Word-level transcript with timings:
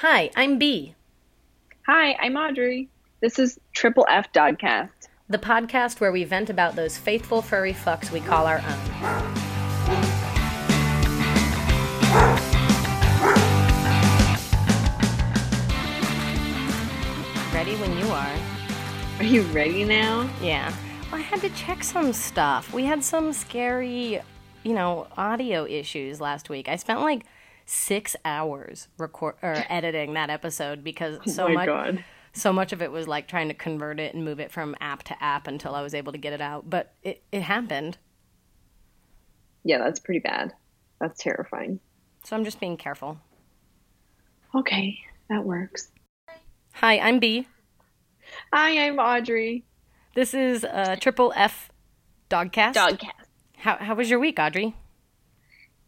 Hi, 0.00 0.30
I'm 0.36 0.60
B, 0.60 0.94
Hi, 1.88 2.14
I'm 2.20 2.36
Audrey. 2.36 2.88
This 3.20 3.40
is 3.40 3.58
Triple 3.72 4.06
F 4.08 4.32
Dogcast. 4.32 4.90
the 5.28 5.38
podcast 5.38 5.98
where 5.98 6.12
we 6.12 6.22
vent 6.22 6.50
about 6.50 6.76
those 6.76 6.96
faithful 6.96 7.42
furry 7.42 7.72
fucks 7.72 8.12
we 8.12 8.20
call 8.20 8.46
our 8.46 8.58
own. 8.58 8.78
Ready 17.52 17.74
when 17.74 17.98
you 17.98 18.06
are. 18.06 18.36
Are 19.18 19.24
you 19.24 19.42
ready 19.52 19.82
now? 19.82 20.30
Yeah. 20.40 20.72
I 21.10 21.18
had 21.18 21.40
to 21.40 21.48
check 21.50 21.82
some 21.82 22.12
stuff. 22.12 22.72
We 22.72 22.84
had 22.84 23.02
some 23.02 23.32
scary, 23.32 24.20
you 24.62 24.74
know, 24.74 25.08
audio 25.16 25.66
issues 25.66 26.20
last 26.20 26.48
week. 26.48 26.68
I 26.68 26.76
spent 26.76 27.00
like 27.00 27.24
six 27.70 28.16
hours 28.24 28.88
record 28.96 29.34
or 29.42 29.62
editing 29.68 30.14
that 30.14 30.30
episode 30.30 30.82
because 30.82 31.18
so 31.30 31.44
oh 31.44 31.48
my 31.48 31.54
much 31.54 31.66
god. 31.66 32.04
so 32.32 32.50
much 32.50 32.72
of 32.72 32.80
it 32.80 32.90
was 32.90 33.06
like 33.06 33.28
trying 33.28 33.48
to 33.48 33.52
convert 33.52 34.00
it 34.00 34.14
and 34.14 34.24
move 34.24 34.40
it 34.40 34.50
from 34.50 34.74
app 34.80 35.02
to 35.02 35.22
app 35.22 35.46
until 35.46 35.74
I 35.74 35.82
was 35.82 35.92
able 35.92 36.12
to 36.12 36.18
get 36.18 36.32
it 36.32 36.40
out. 36.40 36.70
But 36.70 36.94
it, 37.02 37.22
it 37.30 37.42
happened. 37.42 37.98
Yeah, 39.64 39.78
that's 39.78 40.00
pretty 40.00 40.20
bad. 40.20 40.54
That's 40.98 41.22
terrifying. 41.22 41.78
So 42.24 42.34
I'm 42.36 42.44
just 42.44 42.58
being 42.58 42.78
careful. 42.78 43.18
Okay, 44.54 44.98
that 45.28 45.44
works. 45.44 45.90
Hi, 46.72 46.98
I'm 46.98 47.18
B. 47.18 47.46
Hi, 48.50 48.86
I'm 48.86 48.98
Audrey. 48.98 49.66
This 50.14 50.32
is 50.32 50.64
uh, 50.64 50.96
Triple 50.98 51.34
F 51.36 51.70
Dogcast. 52.30 52.74
Dogcast. 52.74 53.10
How, 53.58 53.76
how 53.76 53.94
was 53.94 54.08
your 54.08 54.20
week, 54.20 54.38
Audrey? 54.38 54.74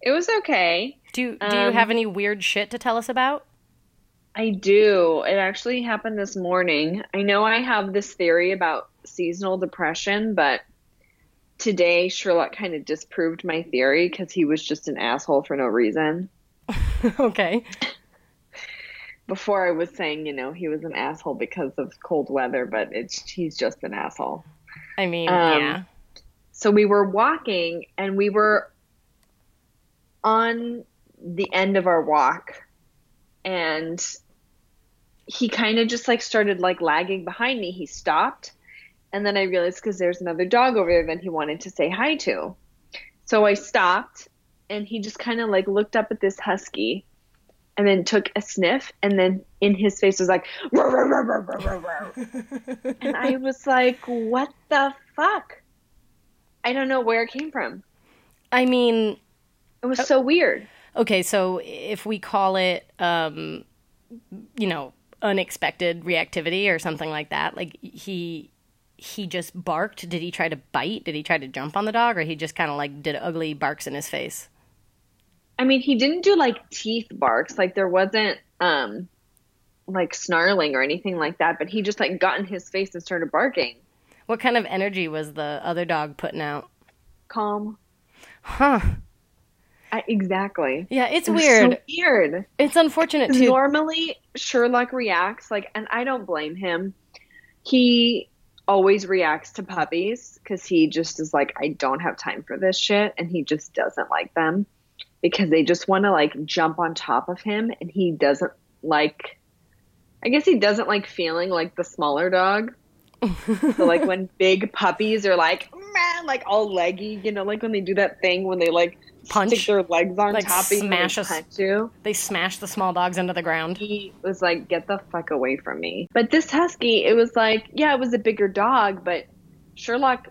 It 0.03 0.11
was 0.11 0.29
okay. 0.29 1.00
Do, 1.13 1.23
you- 1.23 1.37
do 1.39 1.57
you 1.57 1.63
Um, 1.69 1.73
have 1.73 1.91
any 1.91 2.07
weird 2.07 2.43
shit 2.45 2.71
to 2.71 2.79
tell 2.79 2.97
us 2.97 3.09
about? 3.09 3.45
I 4.35 4.51
do. 4.51 5.23
It 5.27 5.35
actually 5.35 5.83
happened 5.83 6.17
this 6.19 6.37
morning. 6.37 7.03
I 7.13 7.23
know 7.23 7.45
I 7.45 7.59
have 7.59 7.93
this 7.93 8.13
theory 8.15 8.53
about 8.53 8.89
seasonal 9.05 9.59
depression, 9.59 10.35
but 10.35 10.61
today 11.59 12.09
Sherlock 12.09 12.55
kind 12.55 12.75
of 12.75 12.85
disproved 12.85 13.43
my 13.45 13.65
theory 13.65 14.09
because 14.09 14.31
he 14.33 14.45
was 14.45 14.65
just 14.65 14.87
an 14.89 14.97
asshole 14.97 15.43
for 15.43 15.57
no 15.57 15.67
reason. 15.67 16.29
okay. 17.19 17.65
Before 19.27 19.67
I 19.67 19.73
was 19.73 19.91
saying, 19.91 20.27
you 20.27 20.33
know, 20.33 20.53
he 20.53 20.69
was 20.69 20.85
an 20.85 20.93
asshole 20.93 21.35
because 21.35 21.73
of 21.77 21.93
cold 22.03 22.31
weather, 22.31 22.67
but 22.67 22.91
it's 22.93 23.29
he's 23.29 23.57
just 23.57 23.83
an 23.83 23.95
asshole. 23.95 24.45
I 24.97 25.07
mean, 25.07 25.29
Um, 25.29 25.61
yeah. 25.61 25.83
so 26.53 26.71
we 26.71 26.85
were 26.85 27.05
walking 27.09 27.87
and 27.99 28.17
we 28.17 28.31
were 28.31 28.71
on 30.23 30.85
the 31.23 31.53
end 31.53 31.77
of 31.77 31.87
our 31.87 32.03
walk 32.03 32.63
and 33.45 34.05
he 35.27 35.49
kind 35.49 35.79
of 35.79 35.89
just 35.89 36.09
like 36.09 36.23
started 36.23 36.61
like 36.61 36.81
lagging 36.81 37.25
behind 37.25 37.61
me. 37.61 37.71
He 37.71 37.87
stopped 37.87 38.53
and 39.13 39.27
then 39.27 39.37
i 39.37 39.43
realized 39.43 39.83
because 39.83 39.99
there's 39.99 40.21
another 40.21 40.45
dog 40.45 40.77
over 40.77 40.91
there 40.91 41.07
that 41.07 41.21
he 41.21 41.29
wanted 41.29 41.61
to 41.63 41.71
say 41.71 41.89
hi 41.89 42.17
to. 42.17 42.55
So 43.25 43.45
i 43.45 43.55
stopped 43.55 44.29
and 44.69 44.87
he 44.87 45.01
just 45.01 45.19
kind 45.19 45.41
of 45.41 45.49
like 45.49 45.67
looked 45.67 45.97
up 45.97 46.09
at 46.11 46.21
this 46.21 46.39
husky 46.39 47.05
and 47.77 47.87
then 47.87 48.05
took 48.05 48.31
a 48.37 48.43
sniff 48.43 48.93
and 49.03 49.19
then 49.19 49.45
in 49.61 49.75
his 49.75 49.99
face 49.99 50.21
was 50.21 50.29
like 50.29 50.47
and 53.01 53.17
i 53.17 53.37
was 53.37 53.67
like 53.67 54.01
what 54.07 54.53
the 54.69 54.95
fuck? 55.17 55.63
I 56.63 56.73
don't 56.73 56.89
know 56.89 57.01
where 57.01 57.23
it 57.23 57.31
came 57.31 57.51
from. 57.51 57.83
I 58.53 58.67
mean, 58.67 59.17
it 59.83 59.87
was 59.87 59.99
uh, 59.99 60.05
so 60.05 60.21
weird 60.21 60.67
okay, 60.97 61.23
so 61.23 61.61
if 61.65 62.07
we 62.07 62.19
call 62.19 62.57
it, 62.57 62.91
um, 62.99 63.65
you 64.57 64.67
know, 64.67 64.93
unexpected 65.23 66.05
reactivity 66.05 66.73
or 66.75 66.79
something 66.79 67.11
like 67.11 67.31
that, 67.31 67.57
like 67.57 67.77
he 67.81 68.51
he 68.97 69.27
just 69.27 69.53
barked. 69.65 70.07
Did 70.09 70.21
he 70.21 70.31
try 70.31 70.49
to 70.49 70.57
bite? 70.73 71.05
Did 71.05 71.15
he 71.15 71.23
try 71.23 71.39
to 71.39 71.49
jump 71.49 71.77
on 71.77 71.85
the 71.85 71.93
dog, 71.93 72.19
or 72.19 72.23
he 72.23 72.37
just 72.37 72.55
kind 72.55 72.71
of 72.71 72.77
like 72.77 73.03
did 73.03 73.17
ugly 73.17 73.55
barks 73.55 73.87
in 73.87 73.95
his 73.95 74.09
face? 74.09 74.49
I 75.59 75.65
mean, 75.65 75.81
he 75.81 75.97
didn't 75.97 76.23
do 76.23 76.37
like 76.37 76.71
teeth 76.71 77.09
barks, 77.13 77.59
like 77.59 77.75
there 77.75 77.89
wasn't 77.89 78.39
um 78.61 79.09
like 79.87 80.15
snarling 80.15 80.75
or 80.75 80.83
anything 80.83 81.17
like 81.17 81.39
that, 81.39 81.59
but 81.59 81.69
he 81.69 81.83
just 81.83 82.01
like 82.01 82.19
got 82.21 82.39
in 82.39 82.47
his 82.47 82.69
face 82.69 82.95
and 82.95 83.03
started 83.03 83.31
barking. 83.31 83.77
What 84.27 84.41
kind 84.41 84.57
of 84.57 84.65
energy 84.67 85.09
was 85.09 85.33
the 85.33 85.61
other 85.65 85.85
dog 85.85 86.17
putting 86.17 86.41
out? 86.41 86.71
Calm. 87.29 87.79
Huh? 88.43 88.81
I, 89.93 90.05
exactly. 90.07 90.87
Yeah, 90.91 91.09
it's 91.09 91.29
It 91.29 91.33
weird. 91.33 91.73
So 91.73 91.79
weird. 91.89 92.47
It's 92.59 92.77
unfortunate 92.77 93.33
too. 93.33 93.47
Normally 93.47 94.17
Sherlock 94.37 94.93
reacts 94.93 95.51
like 95.51 95.71
and 95.75 95.87
I 95.91 96.05
don't 96.05 96.27
blame 96.27 96.57
him. 96.57 96.95
He 97.63 98.29
always 98.69 99.07
reacts 99.07 99.53
to 99.53 99.63
puppies 99.63 100.39
cuz 100.45 100.65
he 100.65 100.87
just 100.89 101.21
is 101.21 101.35
like 101.35 101.53
I 101.61 101.69
don't 101.69 102.01
have 102.01 102.17
time 102.17 102.43
for 102.43 102.57
this 102.57 102.79
shit 102.79 103.15
and 103.19 103.29
he 103.29 103.43
just 103.43 103.75
doesn't 103.75 104.11
like 104.11 104.33
them 104.35 104.67
because 105.23 105.51
they 105.51 105.65
just 105.65 105.89
want 105.89 106.05
to 106.05 106.13
like 106.13 106.45
jump 106.45 106.79
on 106.79 106.95
top 106.95 107.29
of 107.29 107.41
him 107.41 107.71
and 107.81 107.91
he 107.91 108.13
doesn't 108.13 108.53
like 108.83 109.39
I 110.25 110.29
guess 110.29 110.45
he 110.45 110.59
doesn't 110.59 110.89
like 110.89 111.07
feeling 111.07 111.51
like 111.51 111.75
the 111.75 111.85
smaller 111.85 112.31
dog. 112.31 112.75
so 113.77 113.85
like 113.85 114.05
when 114.05 114.29
big 114.39 114.73
puppies 114.73 115.27
are 115.27 115.37
like 115.37 115.71
like 116.25 116.43
all 116.47 116.73
leggy, 116.73 117.21
you 117.25 117.33
know, 117.33 117.43
like 117.45 117.63
when 117.63 117.73
they 117.73 117.81
do 117.81 117.95
that 117.95 118.21
thing 118.21 118.45
when 118.45 118.59
they 118.59 118.71
like 118.71 118.99
Punch. 119.29 119.51
stick 119.51 119.67
their 119.67 119.83
legs 119.83 120.19
on 120.19 120.33
Like 120.33 120.47
top 120.47 120.61
of 120.61 120.67
smash 120.67 121.15
they 121.17 121.21
us- 121.23 121.29
punch 121.29 121.59
you 121.59 121.91
They 122.03 122.13
smashed 122.13 122.61
the 122.61 122.67
small 122.67 122.93
dogs 122.93 123.19
into 123.19 123.33
the 123.33 123.43
ground. 123.43 123.77
he 123.79 124.13
was 124.23 124.41
like, 124.43 124.69
"Get 124.69 124.87
the 124.87 124.99
fuck 125.13 125.31
away 125.31 125.57
from 125.59 125.81
me." 125.81 126.09
But 126.13 126.31
this 126.31 126.51
husky, 126.51 127.05
it 127.05 127.15
was 127.17 127.35
like, 127.37 127.69
yeah, 127.75 127.93
it 127.95 128.01
was 128.01 128.13
a 128.15 128.19
bigger 128.19 128.49
dog, 128.49 129.05
but 129.05 129.27
Sherlock, 129.75 130.29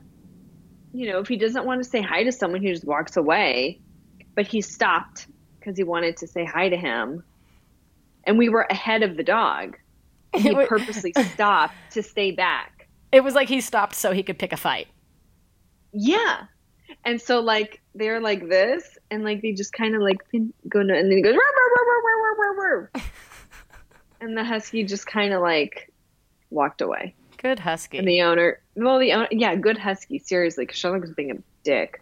you 0.93 1.11
know, 1.11 1.19
if 1.19 1.27
he 1.27 1.37
doesn't 1.37 1.65
want 1.65 1.83
to 1.83 1.89
say 1.89 2.01
hi 2.01 2.23
to 2.23 2.31
someone, 2.31 2.61
he 2.61 2.69
just 2.71 2.85
walks 2.85 3.15
away. 3.17 3.79
But 4.35 4.47
he 4.47 4.61
stopped 4.61 5.27
because 5.59 5.77
he 5.77 5.83
wanted 5.83 6.17
to 6.17 6.27
say 6.27 6.45
hi 6.45 6.69
to 6.69 6.77
him, 6.77 7.23
and 8.25 8.37
we 8.37 8.49
were 8.49 8.65
ahead 8.69 9.03
of 9.03 9.17
the 9.17 9.23
dog. 9.23 9.77
And 10.33 10.41
he 10.43 10.53
purposely 10.67 11.13
stopped 11.33 11.73
to 11.91 12.01
stay 12.03 12.31
back. 12.31 12.87
It 13.11 13.23
was 13.23 13.33
like 13.35 13.49
he 13.49 13.59
stopped 13.61 13.95
so 13.95 14.11
he 14.13 14.23
could 14.23 14.37
pick 14.39 14.53
a 14.53 14.57
fight. 14.57 14.87
Yeah. 15.91 16.43
And 17.05 17.21
so 17.21 17.39
like 17.39 17.81
they're 17.95 18.19
like 18.19 18.47
this, 18.47 18.97
and 19.11 19.23
like 19.23 19.41
they 19.41 19.51
just 19.53 19.73
kind 19.73 19.95
of 19.95 20.01
like 20.01 20.17
pin, 20.31 20.53
go 20.67 20.81
no, 20.81 20.93
and 20.93 21.09
then 21.09 21.17
he 21.17 21.23
goes, 21.23 21.35
and 24.21 24.37
the 24.37 24.43
husky 24.43 24.83
just 24.83 25.05
kind 25.05 25.33
of 25.33 25.41
like 25.41 25.91
walked 26.49 26.81
away. 26.81 27.15
Good 27.37 27.59
husky. 27.59 27.97
And 27.97 28.07
the 28.07 28.21
owner, 28.21 28.59
well, 28.75 28.99
the 28.99 29.13
owner, 29.13 29.27
yeah, 29.31 29.55
good 29.55 29.77
husky, 29.77 30.19
seriously, 30.19 30.65
because 30.65 30.77
Sherlock 30.77 31.01
was 31.01 31.13
being 31.13 31.31
a 31.31 31.35
dick. 31.63 32.01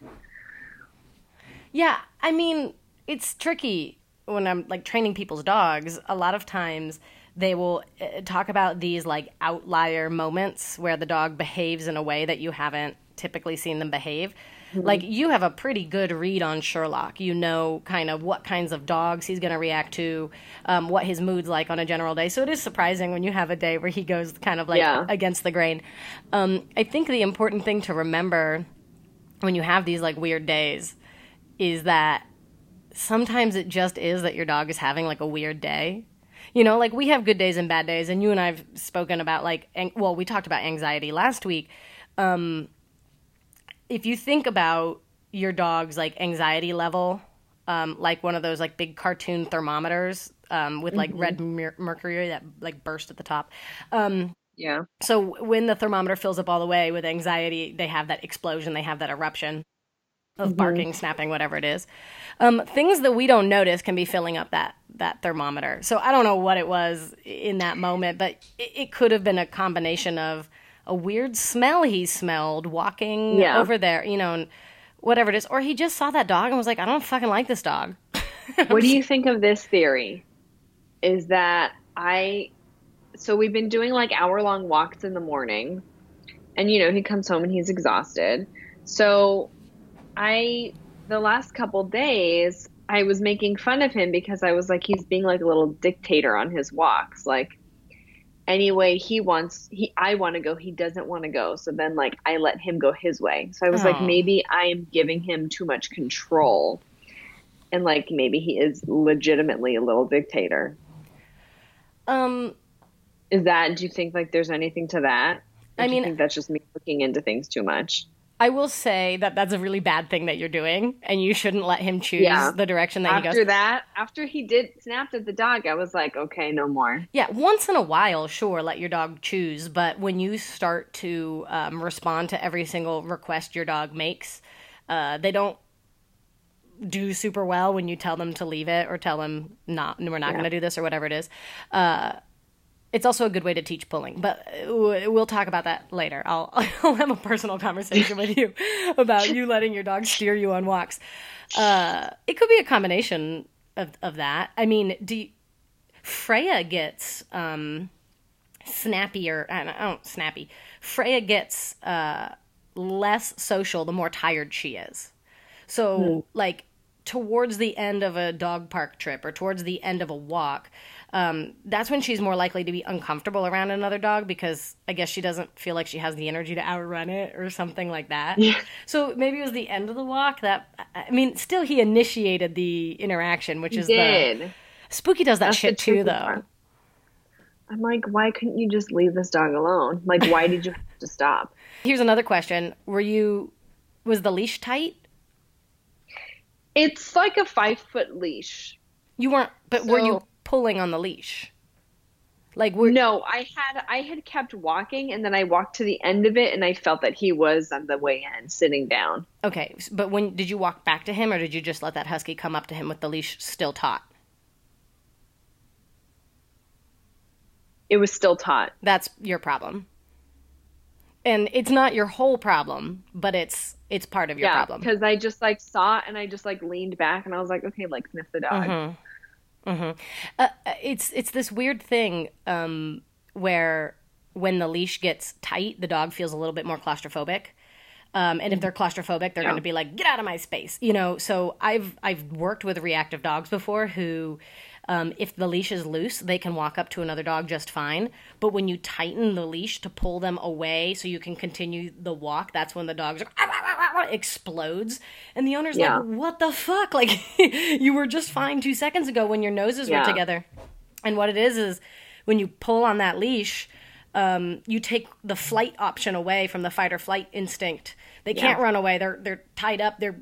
Yeah, 1.71 1.97
I 2.21 2.31
mean, 2.31 2.73
it's 3.05 3.35
tricky 3.35 3.99
when 4.25 4.47
I'm 4.47 4.65
like 4.67 4.83
training 4.83 5.13
people's 5.13 5.43
dogs. 5.43 5.99
A 6.07 6.15
lot 6.15 6.33
of 6.33 6.45
times 6.45 6.99
they 7.35 7.53
will 7.53 7.83
uh, 8.01 8.21
talk 8.25 8.49
about 8.49 8.79
these 8.79 9.05
like 9.05 9.29
outlier 9.39 10.09
moments 10.09 10.79
where 10.79 10.97
the 10.97 11.05
dog 11.05 11.37
behaves 11.37 11.87
in 11.87 11.97
a 11.97 12.01
way 12.01 12.25
that 12.25 12.39
you 12.39 12.49
haven't 12.49 12.97
typically 13.17 13.55
seen 13.55 13.79
them 13.79 13.91
behave. 13.91 14.33
Like 14.73 15.01
you 15.01 15.29
have 15.29 15.43
a 15.43 15.49
pretty 15.49 15.85
good 15.85 16.11
read 16.11 16.41
on 16.43 16.59
Sherlock. 16.59 17.21
You 17.21 17.33
know 17.33 17.81
kind 17.85 18.09
of 18.09 18.21
what 18.21 18.43
kinds 18.43 18.73
of 18.73 18.85
dogs 18.85 19.25
he's 19.25 19.39
going 19.39 19.53
to 19.53 19.57
react 19.57 19.93
to, 19.93 20.29
um, 20.65 20.89
what 20.89 21.05
his 21.05 21.21
mood's 21.21 21.47
like 21.47 21.69
on 21.69 21.79
a 21.79 21.85
general 21.85 22.15
day. 22.15 22.27
So 22.27 22.43
it 22.43 22.49
is 22.49 22.61
surprising 22.61 23.11
when 23.11 23.23
you 23.23 23.31
have 23.31 23.49
a 23.49 23.55
day 23.55 23.77
where 23.77 23.89
he 23.89 24.03
goes 24.03 24.33
kind 24.33 24.59
of 24.59 24.67
like 24.67 24.79
Yeah. 24.79 25.05
against 25.07 25.43
the 25.43 25.51
grain. 25.51 25.81
Um, 26.33 26.67
I 26.75 26.83
think 26.83 27.07
the 27.07 27.21
important 27.21 27.63
thing 27.63 27.81
to 27.83 27.93
remember 27.93 28.65
when 29.39 29.55
you 29.55 29.61
have 29.61 29.85
these 29.85 30.01
like 30.01 30.17
weird 30.17 30.45
days 30.45 30.95
is 31.57 31.83
that 31.83 32.25
sometimes 32.93 33.55
it 33.55 33.69
just 33.69 33.97
is 33.97 34.21
that 34.23 34.35
your 34.35 34.45
dog 34.45 34.69
is 34.69 34.77
having 34.77 35.05
like 35.05 35.21
a 35.21 35.27
weird 35.27 35.61
day. 35.61 36.05
You 36.53 36.63
know, 36.63 36.77
like 36.77 36.91
we 36.93 37.07
have 37.09 37.23
good 37.25 37.37
days 37.37 37.55
and 37.57 37.69
bad 37.69 37.87
days, 37.87 38.09
and 38.09 38.21
you 38.21 38.31
and 38.31 38.39
I've 38.39 38.63
spoken 38.73 39.21
about 39.21 39.43
like, 39.43 39.67
an- 39.75 39.91
well, 39.95 40.15
we 40.15 40.25
talked 40.25 40.47
about 40.47 40.63
anxiety 40.63 41.11
last 41.11 41.45
week. 41.45 41.69
Um, 42.17 42.67
if 43.89 44.05
you 44.05 44.17
think 44.17 44.47
about 44.47 45.01
your 45.31 45.51
dog's 45.51 45.97
like 45.97 46.19
anxiety 46.19 46.73
level, 46.73 47.21
um, 47.67 47.95
like 47.99 48.23
one 48.23 48.35
of 48.35 48.41
those 48.41 48.59
like 48.59 48.77
big 48.77 48.95
cartoon 48.95 49.45
thermometers 49.45 50.31
um, 50.49 50.81
with 50.81 50.95
like 50.95 51.11
red 51.13 51.39
mer- 51.39 51.75
mercury 51.77 52.29
that 52.29 52.43
like 52.61 52.83
burst 52.83 53.11
at 53.11 53.17
the 53.17 53.23
top. 53.23 53.51
Um, 53.91 54.33
Yeah. 54.55 54.83
so 55.01 55.43
when 55.43 55.67
the 55.67 55.75
thermometer 55.75 56.15
fills 56.15 56.39
up 56.39 56.49
all 56.49 56.59
the 56.59 56.65
way 56.65 56.91
with 56.91 57.05
anxiety, 57.05 57.73
they 57.77 57.87
have 57.87 58.07
that 58.07 58.23
explosion, 58.23 58.73
they 58.73 58.81
have 58.81 58.99
that 58.99 59.09
eruption 59.09 59.63
of 60.39 60.55
barking, 60.55 60.93
snapping, 60.93 61.29
whatever 61.29 61.57
it 61.57 61.65
is. 61.65 61.87
Um, 62.39 62.61
things 62.65 63.01
that 63.01 63.13
we 63.13 63.27
don't 63.27 63.49
notice 63.49 63.81
can 63.81 63.95
be 63.95 64.05
filling 64.05 64.37
up 64.37 64.51
that 64.51 64.75
that 64.95 65.21
thermometer. 65.21 65.79
So 65.81 65.97
I 65.97 66.11
don't 66.11 66.23
know 66.23 66.35
what 66.35 66.57
it 66.57 66.67
was 66.67 67.13
in 67.23 67.59
that 67.59 67.77
moment, 67.77 68.17
but 68.17 68.31
it, 68.57 68.71
it 68.75 68.91
could 68.91 69.11
have 69.11 69.23
been 69.23 69.37
a 69.37 69.45
combination 69.45 70.17
of 70.17 70.49
a 70.87 70.95
weird 70.95 71.37
smell 71.37 71.83
he 71.83 72.05
smelled 72.05 72.65
walking 72.65 73.39
Yeah. 73.39 73.59
over 73.59 73.77
there, 73.77 74.03
you 74.05 74.17
know, 74.17 74.33
and 74.33 74.47
whatever 75.01 75.29
it 75.29 75.35
is, 75.35 75.45
or 75.45 75.61
he 75.61 75.75
just 75.75 75.95
saw 75.95 76.09
that 76.11 76.27
dog 76.27 76.47
and 76.47 76.57
was 76.57 76.65
like, 76.67 76.79
I 76.79 76.85
don't 76.85 77.03
fucking 77.03 77.29
like 77.29 77.47
this 77.47 77.61
dog. 77.61 77.95
What 78.69 78.81
do 78.81 78.87
you 78.87 79.03
think 79.03 79.25
of 79.27 79.41
this 79.41 79.63
theory? 79.65 80.23
is 81.03 81.27
that 81.27 81.73
I 81.95 82.49
so 83.15 83.35
we've 83.35 83.53
been 83.53 83.69
doing 83.69 83.91
like 83.91 84.11
hour 84.19 84.41
long 84.41 84.67
walks 84.67 85.03
in 85.03 85.13
the 85.13 85.19
morning 85.19 85.83
and 86.55 86.71
you 86.71 86.79
know 86.79 86.91
he 86.91 87.03
comes 87.03 87.27
home 87.27 87.43
and 87.43 87.51
he's 87.51 87.69
exhausted 87.69 88.47
so 88.83 89.51
i 90.15 90.73
the 91.07 91.19
last 91.19 91.53
couple 91.53 91.83
days 91.83 92.67
i 92.89 93.03
was 93.03 93.21
making 93.21 93.55
fun 93.57 93.81
of 93.83 93.91
him 93.91 94.09
because 94.11 94.41
i 94.41 94.51
was 94.53 94.69
like 94.69 94.83
he's 94.83 95.03
being 95.05 95.23
like 95.23 95.41
a 95.41 95.45
little 95.45 95.67
dictator 95.67 96.35
on 96.35 96.49
his 96.49 96.73
walks 96.73 97.25
like 97.27 97.59
anyway 98.47 98.97
he 98.97 99.19
wants 99.19 99.67
he 99.71 99.93
i 99.97 100.15
want 100.15 100.33
to 100.35 100.39
go 100.39 100.55
he 100.55 100.71
doesn't 100.71 101.05
want 101.07 101.23
to 101.23 101.29
go. 101.29 101.55
So 101.55 101.71
then 101.71 101.95
like 101.95 102.17
i 102.25 102.37
let 102.37 102.59
him 102.59 102.79
go 102.79 102.91
his 102.93 103.19
way. 103.21 103.49
So 103.53 103.65
i 103.65 103.69
was 103.69 103.83
like 103.83 103.97
Oh. 103.99 104.05
maybe 104.05 104.43
i 104.49 104.65
am 104.65 104.87
giving 104.91 105.21
him 105.21 105.49
too 105.49 105.65
much 105.65 105.89
control. 105.89 106.81
And 107.71 107.83
like 107.83 108.07
maybe 108.09 108.39
he 108.39 108.59
is 108.59 108.81
legitimately 108.87 109.75
a 109.75 109.81
little 109.81 110.05
dictator. 110.05 110.77
Um, 112.07 112.55
is 113.29 113.43
that 113.43 113.75
do 113.75 113.83
you 113.83 113.89
think 113.89 114.13
like 114.13 114.31
there's 114.31 114.49
anything 114.49 114.87
to 114.89 115.01
that? 115.01 115.43
Or 115.77 115.83
I 115.83 115.87
mean- 115.89 116.03
think 116.03 116.17
that's 116.17 116.33
just 116.33 116.49
me 116.49 116.61
looking 116.73 117.01
into 117.01 117.21
things 117.21 117.47
too 117.49 117.63
much 117.63 118.05
I 118.39 118.49
will 118.49 118.69
say 118.69 119.17
that 119.17 119.33
that's 119.33 119.51
a 119.53 119.57
really 119.59 119.79
bad 119.79 120.09
thing 120.11 120.27
that 120.27 120.37
you're 120.37 120.47
doing, 120.47 120.95
and 121.01 121.21
you 121.23 121.33
shouldn't 121.33 121.65
let 121.65 121.79
him 121.79 121.99
choose 121.99 122.21
Yeah. 122.21 122.51
the 122.55 122.65
direction 122.67 123.01
that 123.03 123.15
he 123.15 123.21
goes. 123.23 123.29
after 123.29 123.45
that 123.45 123.83
after 123.95 124.25
he 124.25 124.43
did 124.45 124.69
snapped 124.79 125.13
at 125.15 125.25
the 125.25 125.33
dog 125.33 125.65
i 125.65 125.73
was 125.73 125.93
like 125.95 126.15
okay 126.15 126.51
no 126.51 126.67
more 126.67 127.05
Yeah, 127.13 127.31
once 127.31 127.67
in 127.67 127.75
a 127.75 127.81
while, 127.81 128.27
sure, 128.27 128.61
let 128.61 128.77
your 128.79 128.89
dog 128.89 129.21
choose, 129.21 129.69
but 129.69 129.99
when 129.99 130.19
you 130.19 130.37
start 130.37 130.93
to 130.95 131.45
um, 131.49 131.83
respond 131.83 132.29
to 132.29 132.43
every 132.43 132.65
single 132.65 133.01
request 133.01 133.55
your 133.55 133.65
dog 133.65 133.93
makes, 133.93 134.41
uh, 134.87 135.17
they 135.17 135.31
don't 135.31 135.57
do 136.87 137.11
super 137.13 137.43
well 137.43 137.73
when 137.73 137.87
you 137.87 137.95
tell 137.95 138.15
them 138.17 138.33
to 138.35 138.45
leave 138.45 138.67
it 138.67 138.87
or 138.87 138.99
tell 138.99 139.17
them 139.17 139.57
not, 139.65 139.99
we're 139.99 140.19
not 140.19 140.27
Yeah. 140.27 140.33
going 140.33 140.43
to 140.43 140.49
do 140.51 140.59
this 140.59 140.77
or 140.77 140.83
whatever 140.83 141.07
it 141.07 141.11
is. 141.11 141.27
Uh, 141.71 142.13
it's 142.93 143.05
also 143.05 143.25
a 143.25 143.29
good 143.29 143.43
way 143.43 143.53
to 143.53 143.61
teach 143.61 143.89
pulling, 143.89 144.21
but 144.21 144.47
uh, 144.47 145.11
we'll 145.11 145.25
talk 145.25 145.47
about 145.47 145.65
that 145.65 145.91
later. 145.91 146.23
I'll, 146.25 146.51
I'll 146.83 146.95
have 146.95 147.11
a 147.11 147.15
personal 147.15 147.59
conversation 147.59 148.17
with 148.17 148.37
you 148.37 148.53
about 148.97 149.29
you 149.29 149.45
letting 149.45 149.73
your 149.73 149.83
dog 149.83 150.05
steer 150.05 150.35
you 150.35 150.53
on 150.53 150.65
walks. 150.65 150.99
Uh, 151.57 152.09
it 152.27 152.37
could 152.37 152.49
be 152.49 152.57
a 152.57 152.63
combination 152.63 153.47
of, 153.75 153.91
of 154.01 154.15
that. 154.15 154.51
I 154.57 154.65
mean, 154.65 154.95
do 155.03 155.15
you, 155.15 155.29
Freya 156.01 156.63
gets 156.63 157.25
um, 157.33 157.89
snappier. 158.67 159.45
I 159.49 159.63
don't, 159.63 159.75
I 159.75 159.83
don't 159.83 160.05
snappy. 160.05 160.49
Freya 160.79 161.21
gets 161.21 161.75
uh, 161.83 162.35
less 162.75 163.33
social 163.41 163.85
the 163.85 163.91
more 163.91 164.09
tired 164.09 164.53
she 164.53 164.75
is. 164.75 165.11
So, 165.67 166.25
like 166.33 166.63
towards 167.03 167.57
the 167.57 167.75
end 167.77 168.03
of 168.03 168.15
a 168.15 168.31
dog 168.31 168.69
park 168.69 168.99
trip 168.99 169.25
or 169.25 169.31
towards 169.31 169.63
the 169.63 169.81
end 169.83 170.01
of 170.01 170.09
a 170.09 170.15
walk, 170.15 170.69
um, 171.13 171.53
that's 171.65 171.89
when 171.89 172.01
she's 172.01 172.19
more 172.19 172.35
likely 172.35 172.63
to 172.65 172.71
be 172.71 172.81
uncomfortable 172.83 173.47
around 173.47 173.71
another 173.71 173.97
dog 173.97 174.27
because 174.27 174.75
I 174.87 174.93
guess 174.93 175.07
she 175.09 175.21
doesn't 175.21 175.57
feel 175.57 175.73
like 175.73 175.87
she 175.87 175.99
has 175.99 176.15
the 176.15 176.27
energy 176.27 176.53
to 176.55 176.61
outrun 176.61 177.09
it 177.09 177.33
or 177.35 177.49
something 177.49 177.89
like 177.89 178.09
that. 178.09 178.37
Yeah. 178.39 178.59
So 178.85 179.13
maybe 179.15 179.39
it 179.39 179.43
was 179.43 179.53
the 179.53 179.69
end 179.69 179.89
of 179.89 179.95
the 179.95 180.03
walk 180.03 180.41
that 180.41 180.67
I 180.93 181.09
mean, 181.11 181.35
still 181.37 181.61
he 181.63 181.79
initiated 181.79 182.55
the 182.55 182.91
interaction, 182.93 183.61
which 183.61 183.75
is 183.77 183.87
the 183.87 183.93
did 183.95 184.53
Spooky 184.89 185.23
does 185.23 185.39
that 185.39 185.47
That's 185.47 185.57
shit 185.57 185.77
too, 185.77 186.03
though. 186.03 186.11
part. 186.11 186.45
i'm 187.69 187.81
like 187.81 188.05
why 188.07 188.31
couldn't 188.31 188.57
you 188.57 188.69
just 188.69 188.91
leave 188.91 189.13
this 189.13 189.29
dog 189.29 189.53
alone 189.53 190.01
like 190.05 190.23
why 190.27 190.47
did 190.47 190.65
you 190.65 190.71
have 190.71 190.99
to 190.99 191.07
stop 191.07 191.53
Here's 191.83 191.99
another 191.99 192.23
question: 192.23 192.73
Were 192.85 193.01
you 193.01 193.51
was 194.05 194.21
the 194.23 194.31
leash 194.31 194.59
tight? 194.61 194.95
it's 196.75 197.15
like 197.15 197.37
a 197.37 197.45
five 197.45 197.79
foot 197.79 198.15
leash 198.17 198.77
You 199.17 199.31
weren't, 199.31 199.49
but 199.69 199.85
were 199.85 199.99
you 199.99 200.13
So- 200.13 200.26
pulling 200.47 200.79
on 200.79 200.91
the 200.91 200.97
leash? 200.97 201.51
Like 202.55 202.73
we're 202.75 202.89
no 202.89 203.21
i 203.21 203.45
had 203.55 203.83
i 203.87 203.97
had 203.97 204.25
kept 204.25 204.51
walking 204.55 205.13
and 205.13 205.23
then 205.23 205.35
i 205.35 205.43
walked 205.43 205.75
to 205.75 205.83
the 205.83 206.01
end 206.03 206.25
of 206.25 206.37
it 206.37 206.55
and 206.55 206.65
i 206.65 206.73
felt 206.73 207.01
that 207.01 207.13
he 207.13 207.31
was 207.31 207.71
on 207.71 207.85
the 207.85 207.99
way 207.99 208.25
in 208.39 208.49
sitting 208.49 208.87
down 208.87 209.27
okay, 209.43 209.75
but 209.91 210.09
when 210.09 210.35
did 210.35 210.49
you 210.49 210.57
walk 210.57 210.83
back 210.83 211.03
to 211.03 211.13
him, 211.13 211.31
or 211.31 211.37
did 211.37 211.53
you 211.53 211.61
just 211.61 211.83
let 211.83 211.93
that 211.93 212.07
husky 212.07 212.33
come 212.33 212.55
up 212.55 212.65
to 212.67 212.73
him 212.73 212.89
with 212.89 212.99
the 212.99 213.09
leash 213.09 213.37
still 213.39 213.73
taut? 213.73 214.01
it 217.91 217.97
was 217.97 218.11
still 218.11 218.35
taut 218.35 218.71
That's 218.81 219.07
your 219.21 219.37
problem, 219.37 219.85
and 221.23 221.49
it's 221.53 221.69
not 221.69 221.93
your 221.93 222.07
whole 222.07 222.39
problem, 222.39 223.03
but 223.13 223.35
it's 223.35 223.75
it's 223.91 224.07
part 224.07 224.31
of 224.31 224.39
your 224.39 224.49
yeah 224.49 224.65
problem. 224.65 224.81
because 224.81 225.03
i 225.03 225.15
just 225.15 225.41
like 225.41 225.61
saw 225.61 225.99
it 225.99 226.05
and 226.07 226.17
i 226.17 226.25
just 226.25 226.43
like 226.43 226.61
leaned 226.61 226.97
back 226.97 227.25
and 227.25 227.33
i 227.33 227.39
was 227.39 227.49
like 227.49 227.63
okay 227.63 227.85
like 227.85 228.07
sniff 228.09 228.25
the 228.33 228.39
dog 228.41 228.63
mm-hmm. 228.63 228.93
Uh, 229.67 229.93
uh, 230.39 230.47
it's 230.81 231.11
it's 231.13 231.31
this 231.31 231.51
weird 231.51 231.81
thing 231.81 232.29
um, 232.45 233.01
where 233.33 233.95
when 234.33 234.59
the 234.59 234.67
leash 234.67 235.01
gets 235.01 235.33
tight, 235.41 235.81
the 235.81 235.87
dog 235.87 236.13
feels 236.13 236.31
a 236.33 236.37
little 236.37 236.53
bit 236.53 236.65
more 236.65 236.77
claustrophobic. 236.77 237.47
Um, 238.13 238.39
and 238.41 238.53
if 238.53 238.61
they're 238.61 238.71
claustrophobic, 238.71 239.33
they're 239.33 239.43
Yeah. 239.43 239.49
going 239.49 239.57
to 239.57 239.61
be 239.61 239.73
like, 239.73 239.95
"Get 239.95 240.07
out 240.07 240.17
of 240.19 240.25
my 240.25 240.37
space," 240.37 240.77
you 240.81 240.93
know. 240.93 241.17
So 241.17 241.55
I've 241.59 241.97
I've 242.01 242.23
worked 242.31 242.63
with 242.63 242.77
reactive 242.79 243.21
dogs 243.21 243.49
before 243.49 243.87
who, 243.87 244.39
um, 244.87 245.13
if 245.17 245.35
the 245.35 245.45
leash 245.47 245.71
is 245.71 245.85
loose, 245.85 246.19
they 246.19 246.37
can 246.39 246.55
walk 246.55 246.77
up 246.77 246.89
to 246.91 247.01
another 247.01 247.21
dog 247.21 247.47
just 247.47 247.69
fine. 247.69 248.09
But 248.39 248.53
when 248.53 248.67
you 248.69 248.77
tighten 248.77 249.35
the 249.35 249.45
leash 249.45 249.81
to 249.81 249.89
pull 249.89 250.19
them 250.19 250.39
away 250.41 250.93
so 250.93 251.07
you 251.07 251.19
can 251.19 251.35
continue 251.35 251.91
the 251.99 252.13
walk, 252.13 252.53
that's 252.53 252.73
when 252.73 252.85
the 252.87 252.93
dog's 252.93 253.19
like, 253.19 253.29
"Ah, 253.37 253.43
ah, 253.45 253.49
ah, 253.51 253.56
ah," 253.56 253.56
explodes, 254.09 254.99
and 255.35 255.47
the 255.47 255.55
owner's 255.55 255.77
Yeah. 255.77 255.97
like, 255.97 256.05
"What 256.05 256.39
the 256.39 256.51
fuck? 256.51 256.93
Like, 256.97 257.11
you 257.37 257.93
were 257.93 258.07
just 258.07 258.31
fine 258.31 258.61
two 258.61 258.73
seconds 258.73 259.07
ago 259.07 259.25
when 259.25 259.43
your 259.43 259.51
noses 259.51 259.89
Yeah. 259.89 259.99
were 260.01 260.05
together." 260.05 260.45
And 261.03 261.15
what 261.17 261.29
it 261.29 261.37
is 261.37 261.57
is 261.57 261.81
when 262.25 262.39
you 262.39 262.47
pull 262.47 262.83
on 262.83 262.97
that 262.97 263.17
leash, 263.17 263.69
um, 264.15 264.61
you 264.65 264.79
take 264.79 265.07
the 265.23 265.35
flight 265.35 265.75
option 265.77 266.15
away 266.15 266.47
from 266.47 266.63
the 266.63 266.71
fight 266.71 266.91
or 266.91 266.99
flight 266.99 267.27
instinct. 267.31 267.95
They 268.23 268.33
can't 268.33 268.59
run 268.59 268.75
away. 268.75 268.97
They're 268.97 269.19
they're 269.21 269.43
tied 269.55 269.79
up. 269.79 269.99
They're 269.99 270.19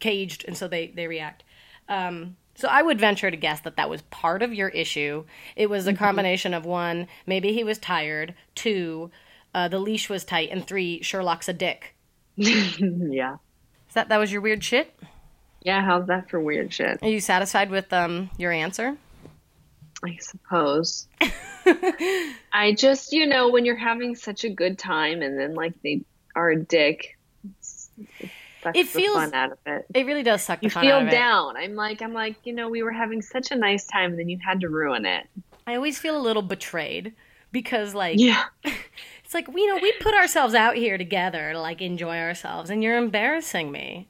caged, 0.00 0.44
and 0.46 0.56
so 0.56 0.66
they 0.68 0.88
they 0.88 1.06
react. 1.06 1.44
Um, 1.88 2.36
so 2.54 2.66
I 2.68 2.82
would 2.82 2.98
venture 2.98 3.30
to 3.30 3.36
guess 3.36 3.60
that 3.60 3.76
that 3.76 3.88
was 3.88 4.02
part 4.02 4.42
of 4.42 4.52
your 4.52 4.68
issue. 4.70 5.24
It 5.54 5.70
was 5.70 5.86
a 5.86 5.92
combination 5.92 6.52
of 6.54 6.66
one, 6.66 7.06
maybe 7.26 7.52
he 7.52 7.62
was 7.62 7.78
tired. 7.78 8.34
Two, 8.56 9.12
uh, 9.54 9.68
the 9.68 9.78
leash 9.78 10.08
was 10.10 10.24
tight, 10.24 10.48
and 10.50 10.66
three, 10.66 11.00
Sherlock's 11.00 11.48
a 11.48 11.52
dick. 11.52 11.94
yeah 13.10 13.34
Is 13.88 13.94
that 13.94 14.08
that 14.08 14.18
was 14.18 14.30
your 14.32 14.40
weird 14.40 14.62
shit? 14.64 14.94
yeah 15.62 15.82
how's 15.84 16.06
that 16.06 16.30
for 16.30 16.38
weird 16.40 16.72
shit 16.72 16.98
Are 17.02 17.08
you 17.08 17.20
satisfied 17.20 17.70
with 17.70 17.92
um 17.92 18.30
your 18.38 18.52
answer? 18.52 18.96
I 20.04 20.16
suppose. 20.20 21.08
I 22.52 22.72
just, 22.76 23.12
you 23.12 23.26
know, 23.26 23.48
when 23.50 23.64
you're 23.64 23.74
having 23.76 24.14
such 24.14 24.44
a 24.44 24.48
good 24.48 24.78
time 24.78 25.22
and 25.22 25.36
then 25.38 25.54
like 25.54 25.74
they 25.82 26.02
are 26.36 26.50
a 26.50 26.56
dick, 26.62 27.18
it's, 27.58 27.90
it 28.74 28.86
feels- 28.86 29.16
fun 29.16 29.34
out 29.34 29.52
of 29.52 29.58
it. 29.66 29.86
It 29.92 30.06
really 30.06 30.22
does 30.22 30.42
suck 30.42 30.60
the 30.60 30.66
You 30.66 30.70
fun 30.70 30.84
out 30.84 30.88
feel 30.88 30.98
of 30.98 31.08
it. 31.08 31.10
down. 31.10 31.56
I'm 31.56 31.74
like, 31.74 32.00
I'm 32.00 32.12
like, 32.12 32.36
you 32.44 32.52
know, 32.52 32.68
we 32.68 32.84
were 32.84 32.92
having 32.92 33.22
such 33.22 33.50
a 33.50 33.56
nice 33.56 33.86
time 33.86 34.10
and 34.12 34.18
then 34.20 34.28
you 34.28 34.38
had 34.38 34.60
to 34.60 34.68
ruin 34.68 35.04
it. 35.04 35.26
I 35.66 35.74
always 35.74 35.98
feel 35.98 36.16
a 36.16 36.22
little 36.22 36.42
betrayed 36.42 37.12
because 37.50 37.92
like 37.94 38.18
Yeah. 38.20 38.44
it's 39.28 39.34
like 39.34 39.46
you 39.46 39.66
know 39.66 39.78
we 39.82 39.92
put 40.00 40.14
ourselves 40.14 40.54
out 40.54 40.76
here 40.76 40.96
together 40.96 41.52
to 41.52 41.60
like 41.60 41.82
enjoy 41.82 42.16
ourselves 42.16 42.70
and 42.70 42.82
you're 42.82 42.96
embarrassing 42.96 43.70
me. 43.70 44.08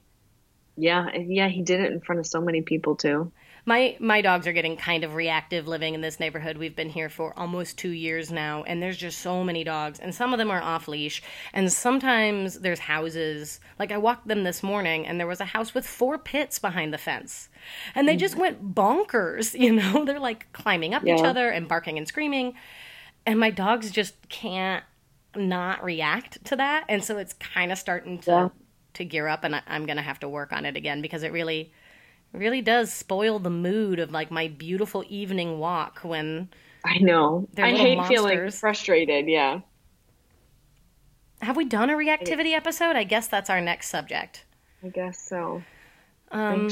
Yeah. 0.77 1.09
Yeah. 1.13 1.49
He 1.49 1.61
did 1.61 1.81
it 1.81 1.91
in 1.91 1.99
front 1.99 2.19
of 2.19 2.25
so 2.25 2.39
many 2.39 2.61
people 2.61 2.95
too. 2.95 3.29
My 3.65 3.97
my 3.99 4.21
dogs 4.21 4.47
are 4.47 4.53
getting 4.53 4.77
kind 4.77 5.03
of 5.03 5.15
reactive 5.15 5.67
living 5.67 5.93
in 5.93 5.99
this 5.99 6.21
neighborhood. 6.21 6.55
We've 6.55 6.73
been 6.73 6.87
here 6.87 7.09
for 7.09 7.37
almost 7.37 7.77
2 7.79 7.89
years 7.89 8.31
now 8.31 8.63
and 8.63 8.81
there's 8.81 8.95
just 8.95 9.19
so 9.19 9.43
many 9.43 9.65
dogs 9.65 9.99
and 9.99 10.15
some 10.15 10.31
of 10.31 10.37
them 10.37 10.49
are 10.49 10.61
off 10.61 10.87
leash 10.87 11.21
and 11.51 11.69
sometimes 11.69 12.57
there's 12.61 12.79
houses. 12.79 13.59
Like 13.77 13.91
I 13.91 13.97
walked 13.97 14.29
them 14.29 14.45
this 14.45 14.63
morning 14.63 15.05
and 15.05 15.19
there 15.19 15.27
was 15.27 15.41
a 15.41 15.45
house 15.45 15.73
with 15.73 15.85
four 15.85 16.17
pits 16.17 16.59
behind 16.59 16.93
the 16.93 16.97
fence. 16.97 17.49
And 17.93 18.07
they 18.07 18.15
just 18.15 18.35
mm. 18.35 18.39
went 18.39 18.73
bonkers, 18.73 19.53
you 19.59 19.73
know? 19.73 20.05
They're 20.05 20.17
like 20.17 20.49
climbing 20.53 20.93
up 20.93 21.05
each 21.05 21.21
other 21.21 21.49
and 21.49 21.67
barking 21.67 21.97
and 21.97 22.07
screaming. 22.07 22.53
And 23.25 23.37
my 23.37 23.49
dogs 23.49 23.91
just 23.91 24.15
can't 24.29 24.85
not 25.39 25.83
react 25.83 26.43
to 26.45 26.55
that 26.55 26.85
and 26.89 27.03
so 27.03 27.17
it's 27.17 27.33
kind 27.33 27.71
of 27.71 27.77
starting 27.77 28.19
to 28.19 28.31
Yeah. 28.31 28.49
to 28.93 29.05
gear 29.05 29.27
up 29.27 29.43
and 29.43 29.55
I, 29.55 29.61
i'm 29.67 29.85
gonna 29.85 30.01
have 30.01 30.19
to 30.19 30.29
work 30.29 30.51
on 30.53 30.65
it 30.65 30.75
again 30.77 31.01
because 31.01 31.23
it 31.23 31.31
really 31.31 31.71
really 32.33 32.61
does 32.61 32.93
spoil 32.93 33.39
the 33.39 33.49
mood 33.49 33.97
of 33.99 34.11
like 34.11 34.29
my 34.29 34.47
beautiful 34.49 35.03
evening 35.09 35.57
walk 35.57 35.99
when 36.03 36.49
I 36.85 36.97
know. 36.99 37.47
I 37.57 37.71
hate 37.71 38.05
feeling 38.05 38.49
frustrated. 38.51 39.27
Yeah. 39.27 39.61
have 41.41 41.57
we 41.57 41.65
done 41.65 41.89
a 41.89 41.93
reactivity 41.93 42.53
episode 42.53 42.95
i 42.95 43.03
guess 43.03 43.27
that's 43.27 43.49
our 43.49 43.61
next 43.61 43.89
subject 43.89 44.45
I 44.83 44.87
guess 44.89 45.19
so. 45.27 45.61
um, 46.31 46.69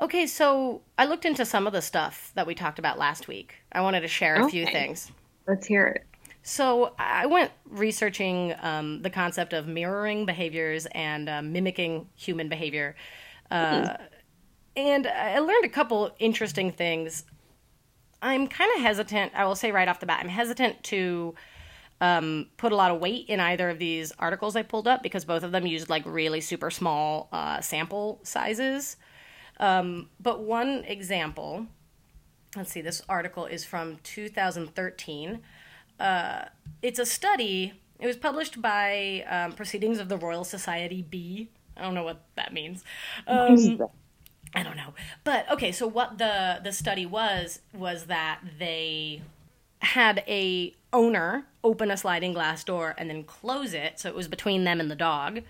okay 0.00 0.26
so 0.26 0.82
i 0.98 1.04
looked 1.04 1.24
into 1.24 1.44
some 1.44 1.66
of 1.66 1.72
the 1.72 1.82
stuff 1.82 2.30
that 2.34 2.46
we 2.46 2.54
talked 2.54 2.78
about 2.78 2.98
last 2.98 3.26
week 3.28 3.54
i 3.72 3.80
wanted 3.80 4.00
to 4.02 4.08
share 4.08 4.36
a 4.36 4.48
few 4.48 4.66
things 4.66 5.10
Let's 5.48 5.66
hear 5.66 5.86
it. 5.88 6.06
So 6.42 6.94
I 6.98 7.26
went 7.26 7.52
researching 7.68 8.54
um, 8.60 9.02
the 9.02 9.10
concept 9.10 9.52
of 9.52 9.68
mirroring 9.68 10.26
behaviors 10.26 10.86
and 10.86 11.28
uh, 11.28 11.42
mimicking 11.42 12.08
human 12.16 12.48
behavior, 12.48 12.96
uh, 13.50 13.96
and 14.74 15.06
I 15.06 15.38
learned 15.38 15.64
a 15.64 15.68
couple 15.68 16.14
interesting 16.18 16.72
things. 16.72 17.24
I'm 18.20 18.48
kind 18.48 18.70
of 18.76 18.82
hesitant. 18.82 19.32
I 19.34 19.44
will 19.44 19.54
say 19.54 19.70
right 19.70 19.86
off 19.88 20.00
the 20.00 20.06
bat, 20.06 20.20
I'm 20.22 20.28
hesitant 20.28 20.82
to 20.84 21.34
um, 22.00 22.48
put 22.56 22.72
a 22.72 22.76
lot 22.76 22.90
of 22.90 23.00
weight 23.00 23.26
in 23.28 23.38
either 23.38 23.70
of 23.70 23.78
these 23.78 24.12
articles 24.18 24.56
I 24.56 24.62
pulled 24.62 24.88
up 24.88 25.02
because 25.02 25.24
both 25.24 25.44
of 25.44 25.52
them 25.52 25.66
used 25.66 25.88
like 25.88 26.02
really 26.04 26.40
super 26.40 26.70
small 26.70 27.28
uh, 27.32 27.60
sample 27.60 28.20
sizes. 28.24 28.96
Um, 29.60 30.08
but 30.18 30.40
one 30.40 30.84
example, 30.84 31.66
let's 32.56 32.72
see, 32.72 32.80
this 32.80 33.02
article 33.08 33.46
is 33.46 33.64
from 33.64 33.98
2013. 34.02 35.40
Uh, 35.98 36.46
it's 36.82 36.98
a 36.98 37.06
study. 37.06 37.74
It 37.98 38.06
was 38.06 38.16
published 38.16 38.60
by 38.60 39.24
um, 39.28 39.52
Proceedings 39.52 39.98
of 39.98 40.08
the 40.08 40.16
Royal 40.16 40.44
Society 40.44 41.02
B. 41.08 41.48
I 41.76 41.82
don't 41.82 41.94
know 41.94 42.04
what 42.04 42.24
that 42.36 42.52
means. 42.52 42.84
Um, 43.26 43.80
I 44.54 44.62
don't 44.62 44.76
know. 44.76 44.94
But 45.24 45.50
okay, 45.50 45.72
so 45.72 45.86
what 45.86 46.18
the 46.18 46.60
the 46.62 46.72
study 46.72 47.06
was 47.06 47.60
was 47.72 48.06
that 48.06 48.40
they 48.58 49.22
had 49.80 50.22
a 50.28 50.74
owner 50.92 51.46
open 51.64 51.90
a 51.90 51.96
sliding 51.96 52.32
glass 52.32 52.62
door 52.62 52.94
and 52.98 53.08
then 53.08 53.24
close 53.24 53.74
it 53.74 53.98
so 53.98 54.08
it 54.08 54.14
was 54.14 54.28
between 54.28 54.62
them 54.62 54.78
and 54.78 54.88
the 54.90 54.94
dog 54.96 55.40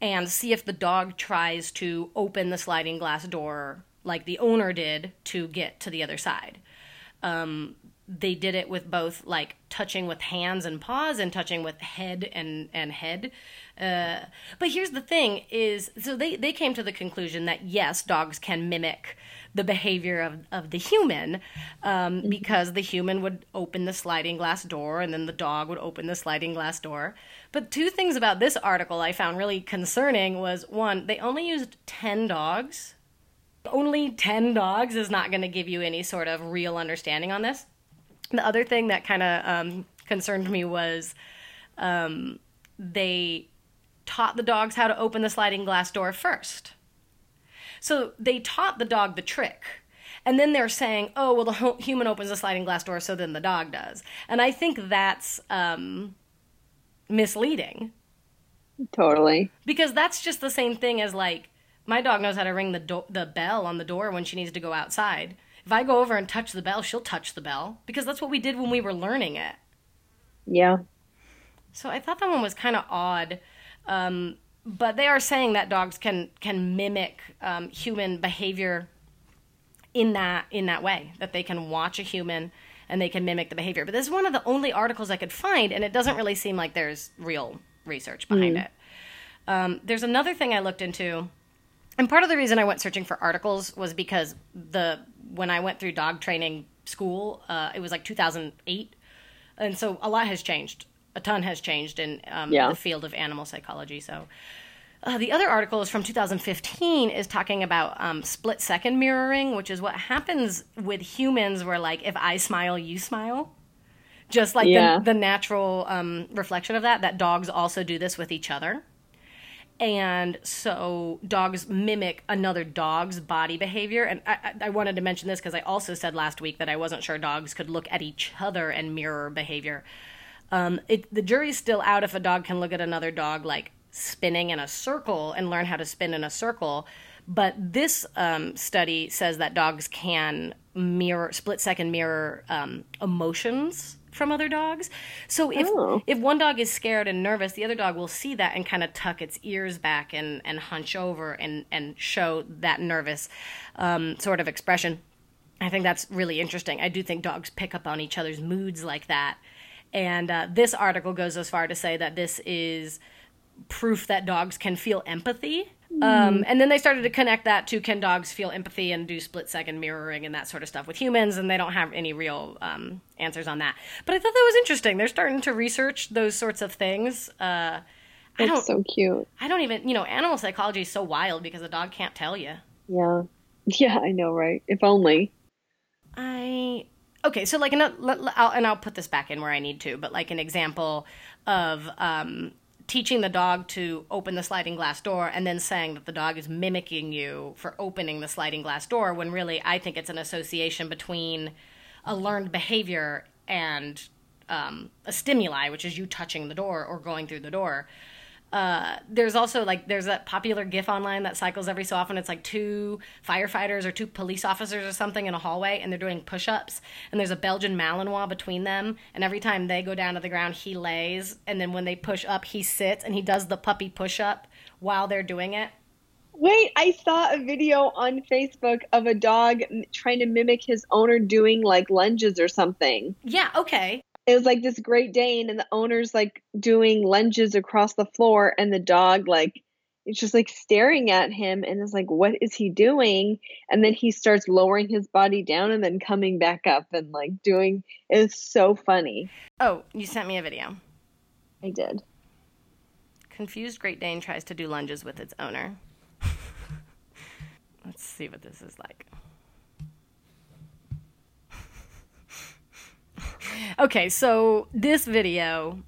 and 0.00 0.28
see 0.28 0.52
if 0.52 0.64
the 0.64 0.72
dog 0.72 1.16
tries 1.16 1.70
to 1.70 2.10
open 2.16 2.50
the 2.50 2.56
sliding 2.56 2.98
glass 2.98 3.26
door 3.26 3.84
like 4.04 4.24
the 4.24 4.38
owner 4.38 4.72
did 4.72 5.12
to 5.24 5.48
get 5.48 5.80
to 5.80 5.90
the 5.90 6.02
other 6.02 6.18
side. 6.18 6.58
Um, 7.22 7.76
they 8.06 8.34
did 8.34 8.54
it 8.54 8.68
with 8.68 8.90
both 8.90 9.24
like 9.24 9.56
touching 9.70 10.06
with 10.06 10.20
hands 10.20 10.66
and 10.66 10.80
paws 10.80 11.18
and 11.18 11.32
touching 11.32 11.62
with 11.62 11.78
head 11.78 12.28
and 12.32 12.68
and 12.72 12.92
head. 12.92 13.30
Uh, 13.80 14.20
but 14.58 14.68
here's 14.68 14.90
the 14.90 15.00
thing 15.00 15.44
is 15.50 15.90
so 15.98 16.14
they 16.14 16.36
they 16.36 16.52
came 16.52 16.74
to 16.74 16.82
the 16.82 16.92
conclusion 16.92 17.46
that 17.46 17.64
yes 17.64 18.02
dogs 18.02 18.38
can 18.38 18.68
mimic 18.68 19.16
the 19.54 19.64
behavior 19.64 20.20
of, 20.20 20.46
of 20.52 20.70
the 20.70 20.78
human 20.78 21.36
um, 21.82 22.20
mm-hmm. 22.20 22.28
because 22.28 22.72
the 22.72 22.80
human 22.80 23.22
would 23.22 23.46
open 23.54 23.84
the 23.84 23.92
sliding 23.92 24.36
glass 24.36 24.64
door 24.64 25.00
and 25.00 25.12
then 25.12 25.26
the 25.26 25.32
dog 25.32 25.68
would 25.68 25.78
open 25.78 26.06
the 26.06 26.16
sliding 26.16 26.52
glass 26.52 26.80
door. 26.80 27.14
But 27.52 27.70
two 27.70 27.88
things 27.88 28.16
about 28.16 28.40
this 28.40 28.56
article 28.56 29.00
i 29.00 29.12
found 29.12 29.38
really 29.38 29.60
concerning 29.60 30.40
was 30.40 30.68
one 30.68 31.06
they 31.06 31.18
only 31.18 31.48
used 31.48 31.76
10 31.86 32.26
dogs. 32.26 32.94
Only 33.66 34.10
10 34.10 34.52
dogs 34.52 34.94
is 34.94 35.08
not 35.08 35.30
going 35.30 35.40
to 35.40 35.48
give 35.48 35.70
you 35.70 35.80
any 35.80 36.02
sort 36.02 36.28
of 36.28 36.52
real 36.52 36.76
understanding 36.76 37.32
on 37.32 37.40
this 37.40 37.64
the 38.38 38.46
other 38.46 38.64
thing 38.64 38.88
that 38.88 39.04
kind 39.04 39.22
of 39.22 39.46
um, 39.46 39.86
concerned 40.06 40.50
me 40.50 40.64
was 40.64 41.14
um, 41.78 42.38
they 42.78 43.48
taught 44.06 44.36
the 44.36 44.42
dogs 44.42 44.74
how 44.74 44.88
to 44.88 44.98
open 44.98 45.22
the 45.22 45.30
sliding 45.30 45.64
glass 45.64 45.90
door 45.90 46.12
first. 46.12 46.72
So 47.80 48.12
they 48.18 48.40
taught 48.40 48.78
the 48.78 48.84
dog 48.84 49.16
the 49.16 49.22
trick. 49.22 49.62
And 50.26 50.38
then 50.38 50.52
they're 50.54 50.70
saying, 50.70 51.10
oh, 51.16 51.34
well, 51.34 51.44
the 51.44 51.82
human 51.82 52.06
opens 52.06 52.30
the 52.30 52.36
sliding 52.36 52.64
glass 52.64 52.82
door, 52.82 52.98
so 52.98 53.14
then 53.14 53.34
the 53.34 53.40
dog 53.40 53.70
does. 53.72 54.02
And 54.26 54.40
I 54.40 54.52
think 54.52 54.88
that's 54.88 55.38
um, 55.50 56.14
misleading. 57.08 57.92
Totally. 58.92 59.50
Because 59.66 59.92
that's 59.92 60.22
just 60.22 60.40
the 60.40 60.50
same 60.50 60.76
thing 60.76 61.00
as 61.00 61.12
like, 61.12 61.50
my 61.86 62.00
dog 62.00 62.22
knows 62.22 62.36
how 62.36 62.44
to 62.44 62.50
ring 62.50 62.72
the 62.72 62.80
do- 62.80 63.04
the 63.10 63.26
bell 63.26 63.66
on 63.66 63.76
the 63.76 63.84
door 63.84 64.10
when 64.10 64.24
she 64.24 64.36
needs 64.36 64.50
to 64.52 64.60
go 64.60 64.72
outside. 64.72 65.36
If 65.64 65.72
I 65.72 65.82
go 65.82 66.00
over 66.00 66.16
and 66.16 66.28
touch 66.28 66.52
the 66.52 66.62
bell, 66.62 66.82
she'll 66.82 67.00
touch 67.00 67.34
the 67.34 67.40
bell 67.40 67.80
because 67.86 68.04
that's 68.04 68.20
what 68.20 68.30
we 68.30 68.38
did 68.38 68.58
when 68.58 68.70
we 68.70 68.80
were 68.80 68.92
learning 68.92 69.36
it. 69.36 69.54
Yeah. 70.46 70.78
So 71.72 71.88
I 71.88 72.00
thought 72.00 72.18
that 72.20 72.28
one 72.28 72.42
was 72.42 72.54
kind 72.54 72.76
of 72.76 72.84
odd. 72.90 73.40
Um, 73.86 74.36
but 74.66 74.96
they 74.96 75.06
are 75.06 75.20
saying 75.20 75.52
that 75.54 75.68
dogs 75.68 75.98
can 75.98 76.30
can 76.40 76.76
mimic 76.76 77.20
um, 77.42 77.68
human 77.68 78.18
behavior 78.18 78.88
in 79.92 80.12
that 80.14 80.46
in 80.50 80.66
that 80.66 80.82
way 80.82 81.12
that 81.18 81.32
they 81.32 81.42
can 81.42 81.68
watch 81.70 81.98
a 81.98 82.02
human 82.02 82.50
and 82.88 83.00
they 83.00 83.08
can 83.08 83.24
mimic 83.24 83.50
the 83.50 83.56
behavior. 83.56 83.84
But 83.84 83.92
this 83.92 84.06
is 84.06 84.12
one 84.12 84.26
of 84.26 84.32
the 84.32 84.42
only 84.44 84.72
articles 84.72 85.10
I 85.10 85.16
could 85.16 85.32
find, 85.32 85.72
and 85.72 85.82
it 85.84 85.92
doesn't 85.92 86.16
really 86.16 86.34
seem 86.34 86.56
like 86.56 86.74
there's 86.74 87.10
real 87.18 87.60
research 87.86 88.28
behind 88.28 88.56
mm. 88.56 88.64
it. 88.64 88.70
Um, 89.46 89.80
there's 89.84 90.02
another 90.02 90.34
thing 90.34 90.52
I 90.52 90.60
looked 90.60 90.82
into, 90.82 91.28
and 91.98 92.08
part 92.08 92.22
of 92.22 92.28
the 92.28 92.36
reason 92.36 92.58
I 92.58 92.64
went 92.64 92.80
searching 92.80 93.04
for 93.04 93.22
articles 93.22 93.76
was 93.76 93.94
because 93.94 94.34
the 94.54 95.00
when 95.34 95.50
I 95.50 95.60
went 95.60 95.80
through 95.80 95.92
dog 95.92 96.20
training 96.20 96.66
school, 96.84 97.42
uh, 97.48 97.70
it 97.74 97.80
was 97.80 97.90
like 97.90 98.04
2008, 98.04 98.96
and 99.58 99.78
so 99.78 99.98
a 100.02 100.08
lot 100.08 100.26
has 100.26 100.42
changed. 100.42 100.86
A 101.16 101.20
ton 101.20 101.42
has 101.44 101.60
changed 101.60 101.98
in 101.98 102.20
um, 102.28 102.52
yeah. 102.52 102.68
the 102.68 102.74
field 102.74 103.04
of 103.04 103.14
animal 103.14 103.44
psychology. 103.44 104.00
So. 104.00 104.26
Uh, 105.06 105.18
the 105.18 105.32
other 105.32 105.46
article 105.46 105.82
is 105.82 105.90
from 105.90 106.02
2015 106.02 107.10
is 107.10 107.26
talking 107.26 107.62
about 107.62 108.00
um, 108.00 108.22
split 108.22 108.58
second 108.62 108.98
mirroring 108.98 109.54
which 109.54 109.70
is 109.70 109.78
what 109.78 109.94
happens 109.94 110.64
with 110.80 111.02
humans 111.02 111.62
where 111.62 111.78
like 111.78 112.02
if 112.06 112.16
i 112.16 112.38
smile 112.38 112.78
you 112.78 112.98
smile 112.98 113.52
just 114.30 114.54
like 114.54 114.66
yeah. 114.66 114.96
the, 114.96 115.04
the, 115.04 115.12
natural 115.12 115.84
um, 115.90 116.26
reflection 116.32 116.74
of 116.74 116.80
that 116.80 117.02
that 117.02 117.18
dogs 117.18 117.50
also 117.50 117.84
do 117.84 117.98
this 117.98 118.16
with 118.16 118.32
each 118.32 118.50
other 118.50 118.82
and 119.80 120.38
so 120.42 121.18
dogs 121.26 121.68
mimic 121.68 122.22
another 122.28 122.64
dog's 122.64 123.20
body 123.20 123.56
behavior. 123.56 124.04
And 124.04 124.22
i, 124.26 124.54
I 124.60 124.70
wanted 124.70 124.96
to 124.96 125.02
mention 125.02 125.28
this 125.28 125.40
because 125.40 125.54
i 125.54 125.60
also 125.60 125.94
said 125.94 126.14
last 126.14 126.40
week 126.40 126.58
that 126.58 126.68
i 126.68 126.76
wasn't 126.76 127.02
sure 127.02 127.18
dogs 127.18 127.54
could 127.54 127.68
look 127.68 127.88
at 127.90 128.02
each 128.02 128.32
other 128.40 128.70
and 128.70 128.94
mirror 128.94 129.30
behavior. 129.30 129.84
Um, 130.52 130.80
it, 130.88 131.12
the 131.12 131.22
jury's 131.22 131.58
still 131.58 131.82
out 131.82 132.04
if 132.04 132.14
a 132.14 132.20
dog 132.20 132.44
can 132.44 132.60
look 132.60 132.72
at 132.72 132.80
another 132.80 133.10
dog 133.10 133.44
like 133.44 133.72
spinning 133.90 134.50
in 134.50 134.58
a 134.58 134.68
circle 134.68 135.32
and 135.32 135.50
learn 135.50 135.66
how 135.66 135.76
to 135.76 135.84
spin 135.84 136.14
in 136.14 136.24
a 136.24 136.30
circle. 136.30 136.86
But 137.26 137.54
this 137.56 138.04
um, 138.16 138.56
study 138.56 139.08
says 139.08 139.38
that 139.38 139.54
dogs 139.54 139.88
can 139.88 140.54
mirror 140.74 141.32
split 141.32 141.60
second 141.60 141.90
mirror 141.90 142.44
um, 142.48 142.84
emotions 143.00 143.96
from 144.14 144.30
other 144.30 144.48
dogs. 144.48 144.90
So 145.28 145.50
if 145.50 145.66
oh. 145.68 146.02
if 146.06 146.18
one 146.18 146.38
dog 146.38 146.60
is 146.60 146.72
scared 146.72 147.08
and 147.08 147.22
nervous, 147.22 147.52
the 147.52 147.64
other 147.64 147.74
dog 147.74 147.96
will 147.96 148.08
see 148.08 148.34
that 148.36 148.54
and 148.54 148.64
kind 148.64 148.82
of 148.82 148.92
tuck 148.94 149.20
its 149.20 149.38
ears 149.42 149.76
back 149.78 150.14
and 150.14 150.40
and 150.44 150.58
hunch 150.58 150.96
over 150.96 151.32
and 151.32 151.66
and 151.70 151.98
show 151.98 152.44
that 152.48 152.80
nervous 152.80 153.28
um, 153.76 154.16
sort 154.18 154.40
of 154.40 154.48
expression. 154.48 155.00
I 155.60 155.68
think 155.68 155.82
that's 155.82 156.06
really 156.10 156.40
interesting. 156.40 156.80
I 156.80 156.88
do 156.88 157.02
think 157.02 157.22
dogs 157.22 157.50
pick 157.50 157.74
up 157.74 157.86
on 157.86 158.00
each 158.00 158.18
other's 158.18 158.40
moods 158.40 158.84
like 158.84 159.06
that. 159.08 159.38
And 159.92 160.30
uh, 160.30 160.48
this 160.50 160.74
article 160.74 161.12
goes 161.12 161.36
as 161.36 161.48
far 161.48 161.68
to 161.68 161.74
say 161.74 161.96
that 161.96 162.16
this 162.16 162.40
is 162.44 162.98
proof 163.68 164.06
that 164.06 164.26
dogs 164.26 164.58
can 164.58 164.76
feel 164.76 165.02
empathy 165.06 165.72
um, 166.02 166.38
mm. 166.38 166.44
and 166.46 166.60
then 166.60 166.68
they 166.68 166.78
started 166.78 167.02
to 167.02 167.10
connect 167.10 167.44
that 167.44 167.66
to 167.68 167.80
can 167.80 168.00
dogs 168.00 168.32
feel 168.32 168.50
empathy 168.50 168.90
and 168.90 169.06
do 169.06 169.20
split 169.20 169.48
second 169.48 169.78
mirroring 169.78 170.26
and 170.26 170.34
that 170.34 170.48
sort 170.48 170.62
of 170.62 170.68
stuff 170.68 170.86
with 170.86 170.96
humans, 170.96 171.36
and 171.36 171.48
they 171.48 171.56
don't 171.56 171.72
have 171.72 171.92
any 171.92 172.12
real 172.12 172.58
um, 172.60 173.00
answers 173.18 173.46
on 173.46 173.58
that. 173.58 173.76
But 174.04 174.16
I 174.16 174.18
thought 174.18 174.34
that 174.34 174.44
was 174.46 174.56
interesting. 174.56 174.96
They're 174.96 175.08
starting 175.08 175.40
to 175.42 175.52
research 175.52 176.08
those 176.08 176.34
sorts 176.34 176.62
of 176.62 176.72
things. 176.72 177.28
Uh, 177.38 177.80
I 178.38 178.46
don't, 178.46 178.64
so 178.64 178.82
cute. 178.82 179.28
I 179.40 179.46
don't 179.46 179.60
even, 179.60 179.86
you 179.88 179.94
know, 179.94 180.04
animal 180.04 180.36
psychology 180.36 180.80
is 180.80 180.90
so 180.90 181.02
wild 181.02 181.44
because 181.44 181.62
a 181.62 181.68
dog 181.68 181.92
can't 181.92 182.14
tell 182.14 182.36
you. 182.36 182.54
Yeah. 182.88 183.22
Yeah, 183.66 183.98
I 183.98 184.12
know, 184.12 184.30
right? 184.30 184.62
If 184.68 184.80
only. 184.82 185.32
I 186.18 186.84
okay, 187.24 187.46
so 187.46 187.56
like, 187.56 187.72
an, 187.72 187.80
I'll, 187.80 188.50
and 188.50 188.66
I'll 188.66 188.76
put 188.76 188.94
this 188.94 189.06
back 189.06 189.30
in 189.30 189.40
where 189.40 189.50
I 189.50 189.58
need 189.58 189.80
to, 189.80 189.96
but 189.96 190.12
like 190.12 190.30
an 190.30 190.38
example 190.38 191.06
of 191.46 191.88
um, 191.96 192.52
teaching 192.86 193.20
the 193.20 193.28
dog 193.28 193.66
to 193.68 194.04
open 194.10 194.34
the 194.34 194.42
sliding 194.42 194.76
glass 194.76 195.00
door 195.00 195.30
and 195.32 195.46
then 195.46 195.58
saying 195.58 195.94
that 195.94 196.04
the 196.04 196.12
dog 196.12 196.36
is 196.36 196.48
mimicking 196.48 197.12
you 197.12 197.54
for 197.56 197.74
opening 197.78 198.20
the 198.20 198.28
sliding 198.28 198.62
glass 198.62 198.86
door 198.86 199.14
when 199.14 199.30
really 199.30 199.62
I 199.64 199.78
think 199.78 199.96
it's 199.96 200.10
an 200.10 200.18
association 200.18 200.88
between 200.88 201.52
a 202.04 202.14
learned 202.14 202.52
behavior 202.52 203.24
and 203.48 204.02
um, 204.48 204.90
a 205.06 205.12
stimuli, 205.12 205.70
which 205.70 205.84
is 205.84 205.96
you 205.96 206.06
touching 206.06 206.48
the 206.48 206.54
door 206.54 206.84
or 206.84 206.98
going 206.98 207.26
through 207.26 207.40
the 207.40 207.50
door. 207.50 207.88
Uh, 208.54 209.00
there's 209.08 209.34
also 209.34 209.64
like 209.64 209.88
there's 209.88 210.04
that 210.04 210.26
popular 210.26 210.64
gif 210.64 210.88
online 210.88 211.24
that 211.24 211.36
cycles 211.36 211.66
every 211.66 211.82
so 211.82 211.96
often. 211.96 212.16
It's 212.16 212.28
like 212.28 212.44
two 212.44 213.00
firefighters 213.26 213.84
or 213.84 213.90
two 213.90 214.06
police 214.06 214.44
officers 214.44 214.86
or 214.86 214.92
something 214.92 215.26
in 215.26 215.34
a 215.34 215.40
hallway 215.40 215.80
and 215.80 215.90
they're 215.90 215.98
doing 215.98 216.20
push-ups 216.20 216.80
and 217.10 217.18
there's 217.18 217.32
a 217.32 217.36
belgian 217.36 217.76
malinois 217.76 218.28
between 218.28 218.62
them 218.62 218.96
and 219.12 219.24
every 219.24 219.40
time 219.40 219.66
they 219.66 219.82
go 219.82 219.96
down 219.96 220.14
to 220.14 220.20
the 220.20 220.28
ground 220.28 220.54
he 220.54 220.76
lays 220.76 221.36
and 221.48 221.60
then 221.60 221.72
when 221.72 221.84
they 221.84 221.96
push 221.96 222.24
up 222.28 222.44
he 222.44 222.62
sits 222.62 223.02
and 223.02 223.12
he 223.12 223.22
does 223.22 223.48
the 223.48 223.56
puppy 223.56 223.88
push-up 223.88 224.46
while 224.78 225.08
they're 225.08 225.24
doing 225.24 225.54
it. 225.54 225.70
Wait, 226.32 226.70
I 226.76 226.96
saw 227.04 227.34
a 227.34 227.44
video 227.44 227.90
on 227.96 228.22
Facebook 228.30 228.82
of 228.92 229.06
a 229.06 229.14
dog 229.14 229.62
trying 229.90 230.20
to 230.20 230.26
mimic 230.26 230.62
his 230.64 230.86
owner 230.92 231.18
doing 231.18 231.64
like 231.64 231.90
lunges 231.90 232.38
or 232.38 232.46
something. 232.46 233.16
Yeah, 233.24 233.50
okay 233.56 234.04
it 234.26 234.34
was 234.34 234.44
like 234.44 234.62
this 234.62 234.78
Great 234.78 235.12
Dane, 235.12 235.50
and 235.50 235.58
the 235.58 235.66
owner's 235.70 236.14
like 236.14 236.42
doing 236.58 237.04
lunges 237.04 237.54
across 237.54 237.94
the 237.94 238.06
floor, 238.06 238.54
and 238.58 238.72
the 238.72 238.78
dog 238.78 239.28
like 239.28 239.62
it's 240.06 240.20
just 240.20 240.34
like 240.34 240.48
staring 240.48 241.10
at 241.10 241.32
him 241.32 241.64
and 241.64 241.80
is 241.80 241.94
like, 241.94 242.10
what 242.10 242.34
is 242.42 242.54
he 242.54 242.68
doing? 242.68 243.38
And 243.70 243.82
then 243.82 243.94
he 243.94 244.10
starts 244.10 244.48
lowering 244.48 244.88
his 244.88 245.08
body 245.08 245.42
down 245.42 245.70
and 245.70 245.82
then 245.82 245.98
coming 245.98 246.38
back 246.38 246.66
up 246.66 246.86
and 246.92 247.10
like 247.10 247.42
doing 247.42 247.82
it 248.10 248.18
was 248.18 248.34
so 248.34 248.74
funny. 248.74 249.30
Oh, 249.60 249.82
you 249.94 250.06
sent 250.06 250.28
me 250.28 250.36
a 250.36 250.42
video. 250.42 250.76
I 251.62 251.70
did. 251.70 252.02
Confused 253.30 253.80
Great 253.80 253.98
Dane 253.98 254.20
tries 254.20 254.44
to 254.44 254.54
do 254.54 254.68
lunges 254.68 255.04
with 255.04 255.20
its 255.20 255.32
owner. 255.38 255.76
Let's 257.84 258.04
see 258.04 258.28
what 258.28 258.42
this 258.42 258.60
is 258.60 258.78
like. 258.78 259.06
Okay, 263.78 264.08
so 264.08 264.68
this 264.72 265.04
video, 265.06 265.78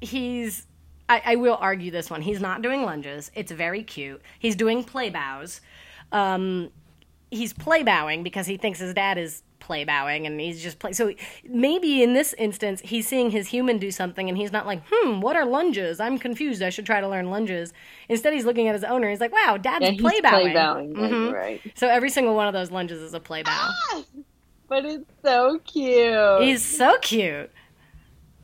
he's. 0.00 0.66
I, 1.08 1.22
I 1.24 1.36
will 1.36 1.56
argue 1.60 1.90
this 1.90 2.08
one. 2.08 2.22
He's 2.22 2.40
not 2.40 2.62
doing 2.62 2.82
lunges. 2.84 3.30
It's 3.34 3.50
very 3.50 3.82
cute. 3.82 4.22
He's 4.38 4.54
doing 4.54 4.84
play 4.84 5.10
bows. 5.10 5.60
Um, 6.12 6.70
he's 7.32 7.52
play 7.52 7.82
bowing 7.82 8.22
because 8.22 8.46
he 8.46 8.56
thinks 8.56 8.78
his 8.78 8.94
dad 8.94 9.18
is 9.18 9.42
play 9.58 9.84
bowing 9.84 10.26
and 10.26 10.40
he's 10.40 10.62
just 10.62 10.78
play. 10.78 10.92
So 10.92 11.12
maybe 11.44 12.02
in 12.02 12.12
this 12.14 12.32
instance, 12.38 12.80
he's 12.84 13.06
seeing 13.08 13.30
his 13.30 13.48
human 13.48 13.78
do 13.78 13.90
something 13.90 14.28
and 14.28 14.38
he's 14.38 14.52
not 14.52 14.66
like, 14.66 14.82
hmm, 14.88 15.20
what 15.20 15.34
are 15.36 15.44
lunges? 15.44 15.98
I'm 16.00 16.16
confused. 16.18 16.62
I 16.62 16.70
should 16.70 16.86
try 16.86 17.00
to 17.00 17.08
learn 17.08 17.28
lunges. 17.30 17.72
Instead, 18.08 18.32
he's 18.32 18.44
looking 18.44 18.68
at 18.68 18.74
his 18.74 18.84
owner. 18.84 19.10
He's 19.10 19.20
like, 19.20 19.32
wow, 19.32 19.56
dad's 19.56 19.84
Yeah, 19.84 19.94
play 19.98 20.20
bowing. 20.20 20.44
play 20.46 20.54
bowing. 20.54 20.94
Right, 20.94 21.12
Mhm. 21.12 21.32
right. 21.32 21.60
So 21.74 21.88
every 21.88 22.10
single 22.10 22.34
one 22.34 22.46
of 22.46 22.52
those 22.54 22.70
lunges 22.70 23.00
is 23.02 23.14
a 23.14 23.20
play 23.20 23.42
bow. 23.42 23.50
Ah, 23.52 24.02
but 24.70 24.86
it's 24.86 25.04
so 25.22 25.58
cute. 25.66 26.42
He's 26.42 26.64
so 26.64 26.96
cute. 27.02 27.50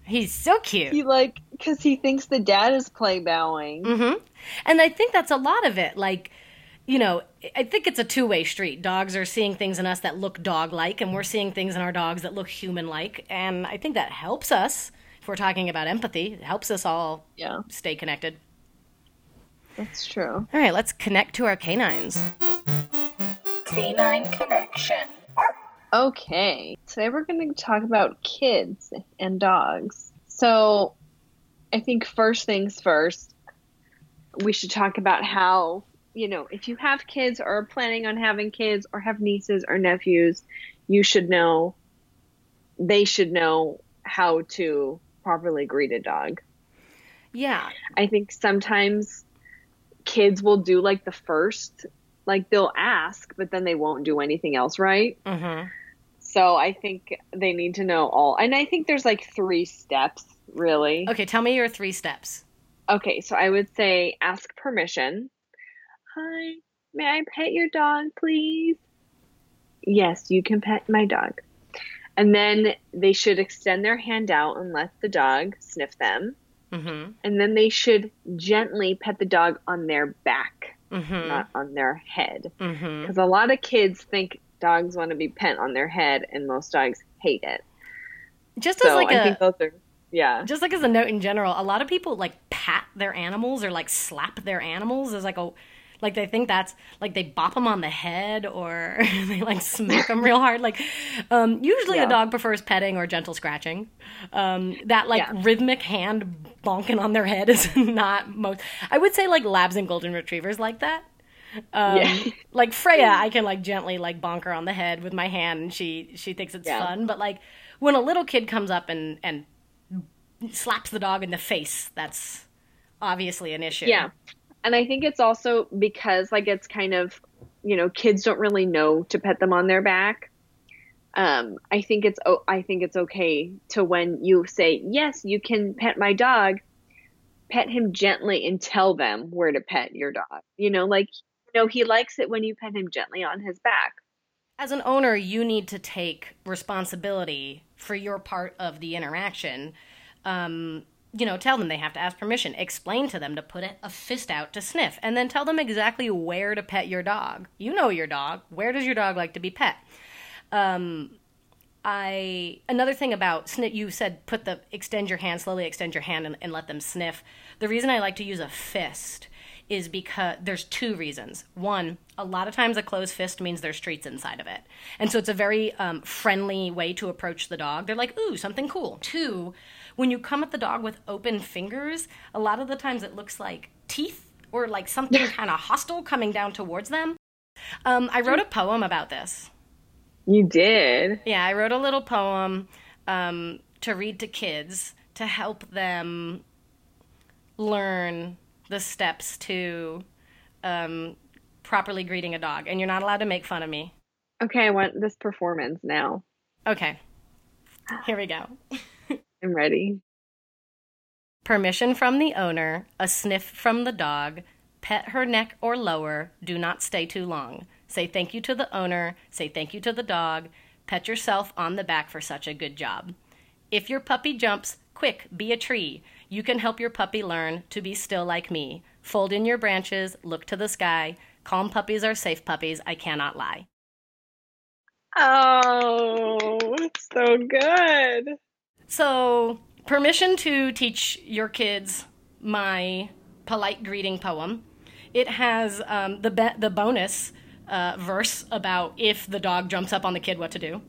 He's 0.05 0.33
so 0.33 0.61
cute. 0.61 0.93
he 0.93 1.03
like 1.03 1.41
because 1.51 1.81
he 1.81 1.97
thinks 1.97 2.27
the 2.27 2.39
dad 2.39 2.75
is 2.75 2.89
play 2.91 3.19
bowing. 3.21 3.83
Mm-hmm. 3.85 4.19
And 4.67 4.81
I 4.83 4.89
think 4.91 5.13
that's 5.13 5.31
a 5.31 5.37
lot 5.37 5.67
of 5.67 5.79
it. 5.79 5.97
Like, 5.97 6.31
you 6.87 6.99
know, 6.99 7.23
I 7.57 7.65
think 7.65 7.87
it's 7.89 7.99
a 7.99 8.05
two 8.05 8.27
way 8.27 8.45
street. 8.45 8.83
Dogs 8.83 9.17
are 9.17 9.25
seeing 9.25 9.55
things 9.57 9.79
in 9.79 9.87
us 9.87 10.01
that 10.01 10.19
look 10.19 10.43
dog 10.43 10.73
like, 10.73 11.01
and 11.01 11.13
we're 11.15 11.23
seeing 11.25 11.51
things 11.51 11.75
in 11.75 11.81
our 11.81 11.91
dogs 11.93 12.23
that 12.23 12.35
look 12.35 12.49
human 12.49 12.87
like. 12.89 13.25
And 13.31 13.67
I 13.67 13.79
think 13.79 13.95
that 13.95 14.11
helps 14.13 14.53
us. 14.53 14.93
If 15.23 15.27
we're 15.29 15.35
talking 15.37 15.69
about 15.69 15.89
empathy, 15.89 16.35
it 16.35 16.43
helps 16.43 16.71
us 16.71 16.85
all 16.87 17.27
Yeah, 17.37 17.63
stay 17.69 17.97
connected. 17.97 18.37
that's 19.77 20.07
true. 20.07 20.47
All 20.53 20.61
right, 20.61 20.73
let's 20.73 20.93
connect 20.93 21.35
to 21.37 21.47
our 21.47 21.57
canines. 21.57 22.17
Canine 23.65 24.31
connection. 24.31 25.09
Okay, 25.97 26.77
today 26.87 27.09
we're 27.09 27.25
going 27.25 27.55
to 27.55 27.55
talk 27.55 27.83
about 27.83 28.23
kids 28.23 28.93
and 29.19 29.41
dogs. 29.41 30.13
So, 30.29 30.93
I 31.73 31.81
think 31.81 32.05
first 32.05 32.45
things 32.45 32.79
first, 32.83 33.35
we 34.45 34.53
should 34.53 34.71
talk 34.71 34.99
about 34.99 35.25
how, 35.25 35.85
you 36.13 36.29
know, 36.29 36.49
if 36.51 36.69
you 36.69 36.77
have 36.77 37.07
kids 37.07 37.41
or 37.41 37.47
are 37.47 37.65
planning 37.65 38.05
on 38.05 38.19
having 38.19 38.51
kids 38.51 38.87
or 38.93 39.01
have 39.01 39.21
nieces 39.21 39.65
or 39.67 39.79
nephews, 39.79 40.43
you 40.87 41.03
should 41.03 41.31
know, 41.31 41.75
they 42.79 43.07
should 43.07 43.33
know 43.33 43.81
how 44.03 44.43
to 44.49 45.01
properly 45.23 45.65
greet 45.65 45.93
a 45.93 46.01
dog. 46.01 46.43
Yeah. 47.33 47.71
I 47.97 48.07
think 48.07 48.33
sometimes 48.33 49.25
kids 50.05 50.43
will 50.43 50.59
do 50.59 50.83
like 50.83 51.07
the 51.07 51.13
first, 51.13 51.87
like 52.27 52.51
they'll 52.51 52.73
ask, 52.77 53.33
but 53.39 53.51
then 53.51 53.65
they 53.65 53.75
won't 53.75 54.05
do 54.05 54.21
anything 54.21 54.57
else 54.57 54.79
right. 54.79 55.17
Mm-hmm. 55.25 55.69
So 56.37 56.55
I 56.55 56.75
think 56.75 57.19
they 57.35 57.55
need 57.55 57.77
to 57.77 57.85
know 57.85 58.09
all. 58.09 58.37
And 58.37 58.55
I 58.55 58.67
think 58.67 58.87
there's 58.87 59.07
like 59.07 59.27
three 59.35 59.65
steps, 59.65 60.23
really. 60.53 61.07
Okay, 61.09 61.25
tell 61.25 61.41
me 61.41 61.55
your 61.55 61.67
three 61.67 61.93
steps. 61.93 62.45
Okay, 62.91 63.23
so 63.23 63.35
I 63.35 63.49
would 63.49 63.75
say 63.75 64.19
ask 64.21 64.55
permission. 64.55 65.31
Hi, 66.15 66.57
may 66.93 67.07
I 67.07 67.23
pet 67.35 67.53
your 67.53 67.69
dog, 67.73 68.09
please? 68.19 68.77
Yes, 69.87 70.31
you 70.31 70.43
can 70.43 70.61
pet 70.61 70.87
my 70.91 71.07
dog. 71.07 71.41
And 72.19 72.35
then 72.35 72.75
they 72.93 73.15
should 73.15 73.39
extend 73.39 73.83
their 73.83 73.97
hand 73.97 74.31
out 74.31 74.59
and 74.59 74.75
let 74.75 74.91
the 75.01 75.09
dog 75.09 75.57
sniff 75.61 75.97
them. 75.97 76.37
Mm-hmm. 76.71 77.13
And 77.25 77.41
then 77.41 77.55
they 77.55 77.71
should 77.71 78.11
gently 78.37 78.95
pet 78.95 79.19
the 79.19 79.25
dog 79.25 79.59
on 79.67 79.87
their 79.87 80.09
back, 80.25 80.77
Mm-hmm. 80.93 81.29
not 81.29 81.49
on 81.55 81.75
their 81.75 81.95
head. 81.95 82.53
Mm-hmm. 82.61 83.03
Because 83.03 83.17
a 83.19 83.25
lot 83.25 83.51
of 83.51 83.61
kids 83.61 84.03
think 84.03 84.39
dogs 84.61 84.97
want 84.97 85.11
to 85.11 85.17
be 85.17 85.29
pet 85.29 85.59
on 85.59 85.73
their 85.73 85.89
head, 85.89 86.27
and 86.33 86.47
most 86.47 86.73
dogs 86.73 87.03
hate 87.21 87.43
it. 87.43 87.63
Just 88.59 88.83
as 88.85 88.91
So 88.91 88.97
like 88.97 89.09
I 89.11 89.15
a 89.15 89.37
think 89.37 89.61
are, 89.61 89.73
yeah. 90.11 90.43
just 90.45 90.63
like 90.63 90.73
as 90.73 90.83
a 90.83 90.89
note 90.89 91.09
in 91.09 91.21
general, 91.21 91.55
a 91.57 91.63
lot 91.63 91.83
of 91.83 91.89
people 91.89 92.17
like 92.17 92.33
pat 92.51 92.85
their 92.95 93.13
animals 93.15 93.63
or 93.63 93.71
like 93.71 93.89
slap 93.89 94.43
their 94.45 94.61
animals 94.61 95.13
as 95.13 95.25
like 95.25 95.37
a 95.37 95.51
like 96.03 96.15
they 96.15 96.27
think 96.27 96.47
that's 96.47 96.75
like 97.01 97.15
they 97.15 97.23
bop 97.23 97.55
them 97.55 97.67
on 97.67 97.81
the 97.81 97.89
head 97.89 98.45
or 98.47 98.97
they 99.27 99.41
like 99.41 99.61
smack 99.63 100.09
them 100.09 100.23
real 100.23 100.39
hard. 100.39 100.61
Like 100.61 100.81
um, 101.31 101.63
usually 101.63 101.99
Yeah. 101.99 102.05
a 102.07 102.09
dog 102.09 102.31
prefers 102.31 102.61
petting 102.61 102.97
or 102.97 103.07
gentle 103.07 103.35
scratching. 103.35 103.89
Um, 104.33 104.77
that 104.87 105.09
like 105.09 105.23
Yeah. 105.23 105.41
rhythmic 105.43 105.83
hand 105.83 106.47
bonking 106.65 107.01
on 107.01 107.13
their 107.13 107.25
head 107.27 107.49
is 107.49 107.69
not 107.77 108.35
most. 108.37 108.61
I 108.91 108.99
would 108.99 109.15
say 109.15 109.27
like 109.27 109.45
labs 109.45 109.77
and 109.77 109.87
golden 109.89 110.13
retrievers 110.13 110.59
like 110.59 110.81
that. 110.81 111.03
Um, 111.73 111.97
Yeah. 111.97 112.19
like 112.53 112.73
Freya, 112.73 113.07
I 113.07 113.31
can 113.31 113.45
like 113.45 113.63
gently 113.63 113.99
like 113.99 114.21
bonk 114.21 114.45
her 114.45 114.53
on 114.53 114.65
the 114.65 114.73
head 114.73 115.03
with 115.03 115.13
my 115.13 115.29
hand, 115.29 115.61
and 115.63 115.75
she 115.75 116.13
she 116.15 116.33
thinks 116.33 116.55
it's 116.55 116.67
Yeah. 116.67 116.79
fun. 116.79 117.07
But 117.07 117.19
like 117.19 117.39
when 117.79 117.95
a 117.95 118.01
little 118.01 118.25
kid 118.25 118.49
comes 118.49 118.71
up 118.71 118.89
and 118.89 119.19
and 119.23 119.45
slaps 120.51 120.91
the 120.91 120.99
dog 120.99 121.23
in 121.23 121.31
the 121.31 121.39
face, 121.39 121.91
that's 121.95 122.47
obviously 123.01 123.53
an 123.55 123.63
issue. 123.63 123.87
Yeah. 123.87 124.11
And 124.65 124.75
I 124.75 124.87
think 124.87 125.05
it's 125.05 125.21
also 125.21 125.69
because 125.79 126.33
like 126.33 126.49
it's 126.49 126.67
kind 126.67 126.95
of, 126.95 127.21
you 127.63 127.77
know, 127.77 127.89
kids 127.89 128.25
don't 128.25 128.39
really 128.39 128.67
know 128.67 129.05
to 129.05 129.19
pet 129.19 129.39
them 129.39 129.53
on 129.53 129.67
their 129.67 129.83
back. 129.83 130.31
Um, 131.15 131.57
I 131.71 131.81
think 131.83 132.05
it's 132.05 132.19
oh, 132.27 132.43
I 132.47 132.63
think 132.63 132.83
it's 132.83 132.97
okay 132.97 133.53
to 133.71 133.83
when 133.85 134.23
you 134.23 134.45
say, 134.47 134.83
"Yes, 134.85 135.23
you 135.25 135.41
can 135.41 135.75
pet 135.75 135.97
my 135.99 136.13
dog." 136.13 136.57
Pet 137.49 137.71
him 137.71 137.93
gently 137.93 138.45
and 138.47 138.61
tell 138.61 138.95
them 138.95 139.31
where 139.31 139.53
to 139.53 139.61
pet 139.61 139.95
your 139.95 140.11
dog. 140.11 140.43
You 140.57 140.69
know, 140.71 140.85
like 140.87 141.09
know, 141.57 141.67
he 141.67 141.85
likes 141.85 142.19
it 142.19 142.31
when 142.31 142.45
you 142.45 142.55
pet 142.55 142.75
him 142.75 142.89
gently 142.91 143.25
on 143.25 143.41
his 143.41 143.59
back. 143.59 143.95
As 144.59 144.73
an 144.73 144.83
owner, 144.85 145.15
you 145.15 145.45
need 145.45 145.69
to 145.69 145.79
take 145.79 146.37
responsibility 146.47 147.65
for 147.77 147.95
your 147.95 148.19
part 148.19 148.55
of 148.59 148.81
the 148.81 148.97
interaction. 148.97 149.75
Um, 150.25 150.85
you 151.13 151.27
know, 151.27 151.37
tell 151.37 151.59
them 151.59 151.69
they 151.69 151.77
have 151.77 151.93
to 151.95 152.01
ask 152.01 152.19
permission. 152.19 152.55
Explain 152.55 153.09
to 153.09 153.19
them 153.19 153.37
to 153.37 153.43
put 153.43 153.65
a, 153.65 153.77
a 153.83 153.91
fist 153.91 154.31
out 154.31 154.53
to 154.53 154.61
sniff, 154.61 154.99
and 155.03 155.17
then 155.17 155.29
tell 155.29 155.45
them 155.45 155.59
exactly 155.59 156.11
where 156.11 156.55
to 156.55 156.63
pet 156.63 156.89
your 156.89 157.03
dog. 157.03 157.49
You 157.59 157.75
know 157.75 157.89
your 157.89 158.07
dog. 158.07 158.43
Where 158.51 158.73
does 158.73 158.85
your 158.85 158.95
dog 158.95 159.17
like 159.17 159.35
to 159.35 159.41
be 159.41 159.51
pet? 159.51 159.77
Um, 160.53 161.11
I 161.85 162.61
another 162.69 162.95
thing 162.95 163.13
about 163.13 163.49
sniff. 163.49 163.75
You 163.75 163.91
said 163.91 164.27
put 164.27 164.45
the 164.45 164.61
extend 164.73 165.09
your 165.09 165.19
hand 165.19 165.41
slowly, 165.41 165.67
extend 165.67 165.95
your 165.95 166.03
hand 166.03 166.27
and, 166.27 166.37
and 166.41 166.53
let 166.53 166.67
them 166.67 166.81
sniff. 166.81 167.23
The 167.61 167.69
reason 167.69 167.91
I 167.91 168.01
like 168.01 168.17
to 168.17 168.25
use 168.25 168.41
a 168.41 168.49
fist 168.49 169.29
is 169.69 169.89
because 169.89 170.37
there's 170.41 170.65
two 170.65 170.95
reasons. 170.95 171.45
One, 171.55 171.99
a 172.17 172.25
lot 172.25 172.49
of 172.49 172.55
times 172.55 172.77
a 172.77 172.83
closed 172.83 173.15
fist 173.15 173.41
means 173.41 173.61
there's 173.61 173.81
treats 173.81 174.07
inside 174.07 174.41
of 174.41 174.47
it, 174.47 174.61
and 174.99 175.11
so 175.11 175.19
it's 175.19 175.29
a 175.29 175.35
very 175.35 175.75
um, 175.75 176.03
friendly 176.03 176.71
way 176.71 176.93
to 176.95 177.09
approach 177.09 177.49
the 177.49 177.57
dog. 177.57 177.87
They're 177.87 177.97
like, 177.97 178.19
ooh, 178.19 178.37
something 178.37 178.69
cool. 178.69 178.99
Two, 179.01 179.55
when 179.97 180.11
you 180.11 180.19
come 180.19 180.43
at 180.43 180.51
the 180.51 180.59
dog 180.59 180.83
with 180.83 181.01
open 181.09 181.41
fingers, 181.41 182.09
a 182.35 182.39
lot 182.39 182.61
of 182.61 182.69
the 182.69 182.77
times 182.77 183.03
it 183.03 183.17
looks 183.17 183.41
like 183.41 183.71
teeth 183.89 184.31
or 184.53 184.69
like 184.69 184.89
something 184.89 185.27
kind 185.29 185.51
of 185.51 185.59
hostile 185.59 186.03
coming 186.03 186.31
down 186.31 186.53
towards 186.53 186.89
them. 186.89 187.17
Um, 187.85 188.11
I 188.13 188.21
wrote 188.21 188.39
a 188.39 188.45
poem 188.45 188.83
about 188.83 189.11
this. 189.11 189.51
You 190.27 190.45
did. 190.45 191.21
Yeah, 191.25 191.45
I 191.45 191.53
wrote 191.53 191.73
a 191.73 191.79
little 191.79 192.03
poem 192.03 192.69
um, 193.07 193.61
to 193.83 193.95
read 193.95 194.21
to 194.21 194.27
kids 194.27 194.95
to 195.15 195.27
help 195.27 195.69
them 195.71 196.45
learn 197.57 198.37
the 198.69 198.81
steps 198.81 199.37
to 199.39 200.03
um, 200.65 201.17
properly 201.63 202.05
greeting 202.05 202.35
a 202.35 202.39
dog. 202.39 202.67
And 202.69 202.81
you're 202.81 202.87
not 202.87 203.03
allowed 203.03 203.19
to 203.19 203.27
make 203.27 203.45
fun 203.45 203.63
of 203.63 203.71
me. 203.71 203.95
Okay, 204.43 204.67
I 204.67 204.71
want 204.71 205.01
this 205.01 205.17
performance 205.17 205.81
now. 205.83 206.23
Okay, 206.67 206.99
here 208.05 208.17
we 208.17 208.27
go. 208.27 208.47
I'm 209.43 209.55
ready. 209.55 210.01
Permission 211.45 211.95
from 211.95 212.19
the 212.19 212.35
owner, 212.35 212.87
a 212.99 213.07
sniff 213.07 213.45
from 213.45 213.85
the 213.85 213.93
dog, 213.93 214.43
pet 214.81 215.11
her 215.11 215.25
neck 215.25 215.57
or 215.61 215.77
lower, 215.77 216.33
do 216.43 216.59
not 216.59 216.83
stay 216.83 217.07
too 217.07 217.25
long. 217.25 217.67
Say 217.87 218.07
thank 218.07 218.35
you 218.35 218.41
to 218.43 218.55
the 218.55 218.75
owner, 218.77 219.17
say 219.31 219.49
thank 219.49 219.73
you 219.73 219.81
to 219.81 219.93
the 219.93 220.03
dog, 220.03 220.49
pet 220.87 221.07
yourself 221.07 221.53
on 221.57 221.77
the 221.77 221.85
back 221.85 222.11
for 222.11 222.21
such 222.21 222.49
a 222.49 222.55
good 222.55 222.77
job. 222.77 223.15
If 223.71 223.89
your 223.89 224.01
puppy 224.01 224.35
jumps, 224.35 224.79
quick, 224.93 225.29
be 225.35 225.53
a 225.53 225.57
tree. 225.57 226.03
You 226.29 226.43
can 226.43 226.59
help 226.59 226.81
your 226.81 226.91
puppy 226.91 227.23
learn 227.23 227.63
to 227.71 227.81
be 227.81 227.95
still 227.95 228.25
like 228.25 228.51
me. 228.51 228.83
Fold 229.01 229.33
in 229.33 229.45
your 229.45 229.59
branches, 229.59 230.17
look 230.25 230.45
to 230.47 230.57
the 230.57 230.69
sky. 230.69 231.17
Calm 231.45 231.71
puppies 231.71 232.03
are 232.03 232.15
safe 232.15 232.45
puppies, 232.45 232.81
I 232.87 232.97
cannot 232.97 233.37
lie. 233.37 233.69
Oh, 235.17 236.59
it's 236.81 237.09
so 237.13 237.39
good. 237.39 238.37
So, 238.89 239.61
permission 239.87 240.37
to 240.39 240.73
teach 240.73 241.19
your 241.25 241.49
kids 241.49 242.05
my 242.41 243.11
polite 243.47 243.83
greeting 243.83 244.19
poem. 244.19 244.65
It 245.15 245.29
has 245.29 245.81
um, 245.87 246.21
the 246.21 246.31
be- 246.31 246.59
the 246.59 246.71
bonus 246.71 247.33
uh, 247.69 247.97
verse 247.99 248.45
about 248.51 248.95
if 248.97 249.27
the 249.27 249.41
dog 249.41 249.71
jumps 249.71 249.93
up 249.93 250.05
on 250.05 250.13
the 250.13 250.21
kid, 250.21 250.39
what 250.39 250.51
to 250.51 250.59
do. 250.59 250.83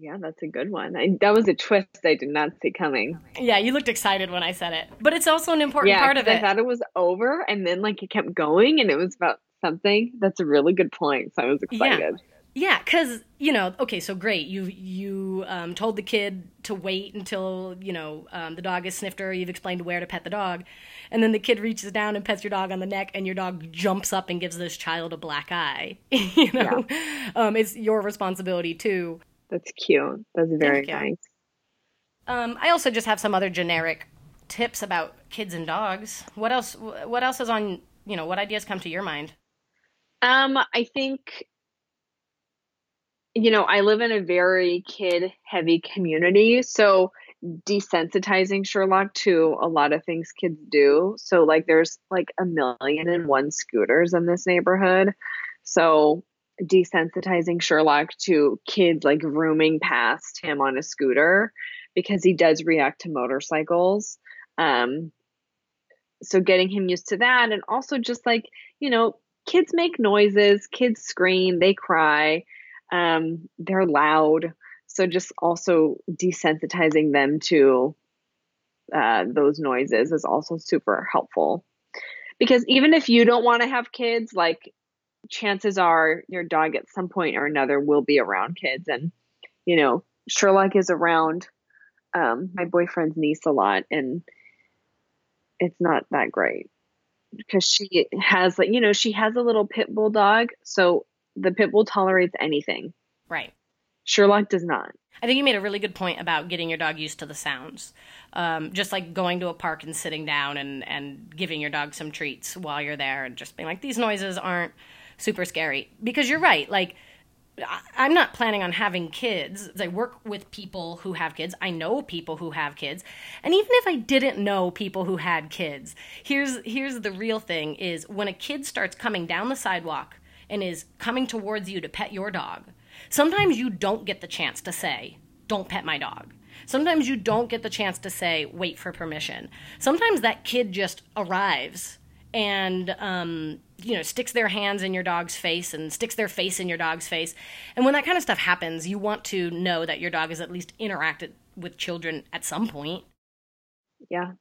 Yeah, 0.00 0.16
that's 0.18 0.42
a 0.42 0.46
good 0.46 0.70
one. 0.70 0.96
I, 0.96 1.18
that 1.20 1.34
was 1.34 1.46
a 1.46 1.54
twist 1.54 1.88
I 2.04 2.14
did 2.14 2.30
not 2.30 2.52
see 2.62 2.72
coming. 2.72 3.18
Yeah, 3.38 3.58
you 3.58 3.72
looked 3.72 3.88
excited 3.88 4.30
when 4.30 4.42
I 4.42 4.52
said 4.52 4.72
it, 4.72 4.88
but 5.00 5.12
it's 5.12 5.26
also 5.26 5.52
an 5.52 5.60
important 5.60 5.90
yeah, 5.90 6.00
part 6.00 6.16
of 6.16 6.24
'cause 6.24 6.32
I 6.32 6.36
it. 6.38 6.40
thought 6.40 6.58
it 6.58 6.64
was 6.64 6.82
over, 6.96 7.42
and 7.46 7.66
then 7.66 7.82
like 7.82 8.02
it 8.02 8.08
kept 8.08 8.32
going, 8.34 8.80
and 8.80 8.90
it 8.90 8.96
was 8.96 9.14
about 9.14 9.40
something. 9.60 10.12
That's 10.18 10.40
a 10.40 10.46
really 10.46 10.72
good 10.72 10.90
point. 10.90 11.34
So 11.34 11.42
I 11.42 11.46
was 11.46 11.62
excited. 11.62 12.16
Yeah, 12.54 12.78
because 12.80 13.20
you 13.38 13.52
know, 13.52 13.74
okay, 13.78 14.00
so 14.00 14.14
great. 14.14 14.46
You 14.46 14.64
you 14.64 15.44
um, 15.46 15.74
told 15.74 15.96
the 15.96 16.02
kid 16.02 16.48
to 16.64 16.74
wait 16.74 17.14
until 17.14 17.76
you 17.80 17.92
know 17.92 18.26
um, 18.32 18.56
the 18.56 18.62
dog 18.62 18.86
is 18.86 18.96
sniffed 18.96 19.20
or 19.20 19.32
You've 19.32 19.50
explained 19.50 19.82
where 19.82 20.00
to 20.00 20.06
pet 20.06 20.24
the 20.24 20.30
dog, 20.30 20.64
and 21.10 21.22
then 21.22 21.32
the 21.32 21.38
kid 21.38 21.60
reaches 21.60 21.92
down 21.92 22.16
and 22.16 22.24
pets 22.24 22.42
your 22.42 22.50
dog 22.50 22.72
on 22.72 22.80
the 22.80 22.86
neck, 22.86 23.10
and 23.14 23.24
your 23.24 23.34
dog 23.36 23.70
jumps 23.70 24.12
up 24.12 24.30
and 24.30 24.40
gives 24.40 24.58
this 24.58 24.76
child 24.76 25.12
a 25.12 25.16
black 25.16 25.52
eye. 25.52 25.98
you 26.10 26.52
know, 26.52 26.84
yeah. 26.90 27.30
um, 27.36 27.54
it's 27.54 27.76
your 27.76 28.00
responsibility 28.00 28.74
too. 28.74 29.20
That's 29.50 29.70
cute. 29.72 30.24
That's 30.34 30.50
very 30.52 30.86
nice. 30.86 31.16
Um, 32.26 32.56
I 32.60 32.70
also 32.70 32.90
just 32.90 33.06
have 33.06 33.18
some 33.18 33.34
other 33.34 33.50
generic 33.50 34.06
tips 34.48 34.82
about 34.82 35.14
kids 35.30 35.54
and 35.54 35.66
dogs. 35.66 36.24
What 36.34 36.52
else? 36.52 36.76
What 36.76 37.22
else 37.22 37.40
is 37.40 37.48
on? 37.48 37.80
You 38.06 38.16
know, 38.16 38.26
what 38.26 38.38
ideas 38.38 38.64
come 38.64 38.80
to 38.80 38.88
your 38.88 39.02
mind? 39.02 39.32
Um, 40.22 40.58
I 40.74 40.84
think 40.84 41.44
you 43.34 43.50
know, 43.50 43.62
I 43.62 43.80
live 43.80 44.00
in 44.00 44.12
a 44.12 44.20
very 44.20 44.82
kid 44.86 45.32
heavy 45.44 45.80
community. 45.80 46.62
So 46.62 47.12
desensitizing 47.44 48.66
Sherlock 48.66 49.14
to 49.14 49.56
a 49.60 49.68
lot 49.68 49.92
of 49.92 50.04
things 50.04 50.32
kids 50.32 50.58
do. 50.70 51.14
So, 51.18 51.44
like, 51.44 51.66
there's 51.66 51.98
like 52.10 52.28
a 52.38 52.44
million 52.44 53.08
and 53.08 53.26
one 53.26 53.50
scooters 53.50 54.12
in 54.12 54.26
this 54.26 54.46
neighborhood. 54.46 55.12
So, 55.62 56.24
desensitizing 56.62 57.62
Sherlock 57.62 58.10
to 58.24 58.60
kids 58.66 59.04
like 59.04 59.22
rooming 59.22 59.80
past 59.80 60.40
him 60.42 60.60
on 60.60 60.78
a 60.78 60.82
scooter 60.82 61.52
because 61.94 62.22
he 62.22 62.34
does 62.34 62.64
react 62.64 63.02
to 63.02 63.10
motorcycles. 63.10 64.18
Um, 64.58 65.12
so, 66.22 66.40
getting 66.40 66.68
him 66.68 66.88
used 66.88 67.08
to 67.08 67.16
that. 67.18 67.50
And 67.50 67.62
also, 67.68 67.98
just 67.98 68.26
like, 68.26 68.44
you 68.78 68.90
know, 68.90 69.16
kids 69.46 69.72
make 69.72 69.98
noises, 69.98 70.66
kids 70.66 71.00
scream, 71.02 71.58
they 71.58 71.74
cry 71.74 72.44
um, 72.92 73.48
they're 73.58 73.86
loud. 73.86 74.52
So 74.86 75.06
just 75.06 75.32
also 75.38 75.96
desensitizing 76.10 77.12
them 77.12 77.38
to 77.44 77.94
uh, 78.94 79.24
those 79.28 79.58
noises 79.58 80.10
is 80.12 80.24
also 80.24 80.56
super 80.58 81.06
helpful. 81.10 81.64
Because 82.38 82.64
even 82.66 82.94
if 82.94 83.08
you 83.08 83.24
don't 83.24 83.44
want 83.44 83.62
to 83.62 83.68
have 83.68 83.92
kids, 83.92 84.32
like 84.32 84.72
chances 85.30 85.78
are 85.78 86.22
your 86.28 86.44
dog 86.44 86.76
at 86.76 86.90
some 86.90 87.08
point 87.08 87.36
or 87.36 87.46
another 87.46 87.80
will 87.80 88.02
be 88.02 88.18
around 88.18 88.56
kids. 88.56 88.88
And, 88.88 89.12
you 89.64 89.76
know, 89.76 90.04
Sherlock 90.28 90.76
is 90.76 90.90
around 90.90 91.48
um, 92.12 92.50
my 92.54 92.64
boyfriend's 92.64 93.16
niece 93.16 93.46
a 93.46 93.52
lot, 93.52 93.84
and 93.90 94.22
it's 95.60 95.80
not 95.80 96.04
that 96.10 96.32
great 96.32 96.68
because 97.36 97.64
she 97.64 98.08
has 98.20 98.58
like 98.58 98.70
you 98.72 98.80
know 98.80 98.92
she 98.92 99.12
has 99.12 99.36
a 99.36 99.40
little 99.40 99.64
pit 99.64 99.94
bull 99.94 100.10
dog 100.10 100.48
so 100.64 101.06
the 101.36 101.52
pit 101.52 101.70
bull 101.70 101.84
tolerates 101.84 102.34
anything. 102.38 102.92
Right. 103.28 103.52
Sherlock 104.04 104.48
does 104.48 104.64
not. 104.64 104.90
I 105.22 105.26
think 105.26 105.36
you 105.36 105.44
made 105.44 105.54
a 105.54 105.60
really 105.60 105.78
good 105.78 105.94
point 105.94 106.20
about 106.20 106.48
getting 106.48 106.68
your 106.68 106.78
dog 106.78 106.98
used 106.98 107.18
to 107.20 107.26
the 107.26 107.34
sounds. 107.34 107.92
Um, 108.32 108.72
just 108.72 108.90
like 108.90 109.14
going 109.14 109.40
to 109.40 109.48
a 109.48 109.54
park 109.54 109.84
and 109.84 109.94
sitting 109.94 110.24
down 110.24 110.56
and, 110.56 110.86
and 110.88 111.34
giving 111.34 111.60
your 111.60 111.70
dog 111.70 111.94
some 111.94 112.10
treats 112.10 112.56
while 112.56 112.80
you're 112.80 112.96
there 112.96 113.24
and 113.24 113.36
just 113.36 113.56
being 113.56 113.66
like, 113.66 113.80
these 113.80 113.98
noises 113.98 114.38
aren't 114.38 114.72
super 115.20 115.44
scary. 115.44 115.90
Because 116.02 116.28
you're 116.28 116.40
right. 116.40 116.68
Like, 116.68 116.96
I'm 117.96 118.14
not 118.14 118.32
planning 118.32 118.62
on 118.62 118.72
having 118.72 119.08
kids. 119.08 119.68
I 119.78 119.88
work 119.88 120.24
with 120.24 120.50
people 120.50 120.96
who 120.98 121.12
have 121.14 121.34
kids. 121.34 121.54
I 121.60 121.70
know 121.70 122.02
people 122.02 122.38
who 122.38 122.52
have 122.52 122.76
kids. 122.76 123.04
And 123.42 123.52
even 123.54 123.68
if 123.70 123.86
I 123.86 123.96
didn't 123.96 124.42
know 124.42 124.70
people 124.70 125.04
who 125.04 125.18
had 125.18 125.50
kids, 125.50 125.94
here's 126.22 126.58
here's 126.64 127.00
the 127.00 127.12
real 127.12 127.40
thing 127.40 127.74
is 127.76 128.08
when 128.08 128.28
a 128.28 128.32
kid 128.32 128.64
starts 128.64 128.96
coming 128.96 129.26
down 129.26 129.48
the 129.48 129.56
sidewalk 129.56 130.16
and 130.48 130.62
is 130.62 130.86
coming 130.98 131.26
towards 131.26 131.70
you 131.70 131.80
to 131.80 131.88
pet 131.88 132.12
your 132.12 132.30
dog, 132.30 132.64
sometimes 133.08 133.58
you 133.58 133.70
don't 133.70 134.04
get 134.04 134.20
the 134.20 134.26
chance 134.26 134.60
to 134.62 134.72
say, 134.72 135.18
don't 135.46 135.68
pet 135.68 135.84
my 135.84 135.98
dog. 135.98 136.32
Sometimes 136.66 137.08
you 137.08 137.16
don't 137.16 137.48
get 137.48 137.62
the 137.62 137.70
chance 137.70 137.98
to 137.98 138.10
say, 138.10 138.46
wait 138.46 138.78
for 138.78 138.92
permission. 138.92 139.48
Sometimes 139.78 140.20
that 140.20 140.44
kid 140.44 140.72
just 140.72 141.02
arrives 141.16 141.98
and, 142.32 142.94
um, 142.98 143.60
you 143.82 143.96
know, 143.96 144.02
sticks 144.02 144.32
their 144.32 144.48
hands 144.48 144.82
in 144.82 144.94
your 144.94 145.02
dog's 145.02 145.36
face 145.36 145.74
and 145.74 145.92
sticks 145.92 146.14
their 146.14 146.28
face 146.28 146.60
in 146.60 146.68
your 146.68 146.78
dog's 146.78 147.08
face. 147.08 147.34
And 147.76 147.84
when 147.84 147.94
that 147.94 148.04
kind 148.04 148.16
of 148.16 148.22
stuff 148.22 148.38
happens, 148.38 148.88
you 148.88 148.98
want 148.98 149.24
to 149.26 149.50
know 149.50 149.86
that 149.86 150.00
your 150.00 150.10
dog 150.10 150.30
has 150.30 150.40
at 150.40 150.50
least 150.50 150.72
interacted 150.78 151.32
with 151.56 151.76
children 151.76 152.24
at 152.32 152.44
some 152.44 152.68
point. 152.68 153.04
Yeah. 154.08 154.32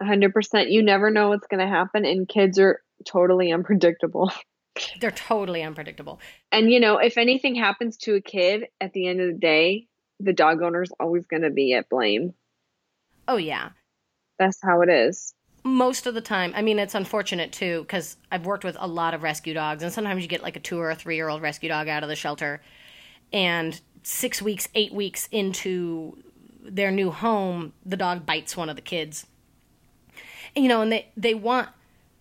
100%. 0.00 0.70
You 0.70 0.82
never 0.82 1.10
know 1.10 1.28
what's 1.28 1.46
going 1.46 1.60
to 1.60 1.66
happen, 1.66 2.04
and 2.04 2.28
kids 2.28 2.58
are 2.58 2.80
totally 3.04 3.52
unpredictable. 3.52 4.32
They're 5.00 5.10
totally 5.10 5.62
unpredictable. 5.62 6.20
And 6.50 6.70
you 6.70 6.80
know, 6.80 6.96
if 6.96 7.18
anything 7.18 7.54
happens 7.54 7.98
to 7.98 8.14
a 8.14 8.22
kid 8.22 8.66
at 8.80 8.92
the 8.92 9.06
end 9.06 9.20
of 9.20 9.26
the 9.26 9.38
day, 9.38 9.86
the 10.18 10.32
dog 10.32 10.62
owner's 10.62 10.92
always 10.98 11.26
going 11.26 11.42
to 11.42 11.50
be 11.50 11.74
at 11.74 11.88
blame. 11.90 12.32
Oh 13.28 13.36
yeah. 13.36 13.70
That's 14.38 14.58
how 14.62 14.80
it 14.80 14.88
is. 14.88 15.34
Most 15.64 16.06
of 16.06 16.14
the 16.14 16.20
time, 16.20 16.52
I 16.56 16.62
mean, 16.62 16.78
it's 16.78 16.94
unfortunate 16.94 17.52
too 17.52 17.82
because 17.82 18.16
I've 18.30 18.46
worked 18.46 18.64
with 18.64 18.76
a 18.80 18.86
lot 18.86 19.14
of 19.14 19.22
rescue 19.22 19.54
dogs, 19.54 19.82
and 19.82 19.92
sometimes 19.92 20.22
you 20.22 20.28
get 20.28 20.42
like 20.42 20.56
a 20.56 20.60
two 20.60 20.78
or 20.78 20.90
a 20.90 20.96
three 20.96 21.16
year 21.16 21.28
old 21.28 21.42
rescue 21.42 21.68
dog 21.68 21.88
out 21.88 22.02
of 22.02 22.08
the 22.08 22.16
shelter, 22.16 22.60
and 23.32 23.80
six 24.02 24.42
weeks, 24.42 24.68
eight 24.74 24.92
weeks 24.92 25.28
into 25.30 26.18
their 26.62 26.90
new 26.90 27.10
home, 27.10 27.72
the 27.84 27.96
dog 27.96 28.26
bites 28.26 28.56
one 28.56 28.68
of 28.68 28.76
the 28.76 28.82
kids. 28.82 29.26
You 30.54 30.68
know, 30.68 30.82
and 30.82 30.92
they 30.92 31.08
they 31.16 31.34
want 31.34 31.68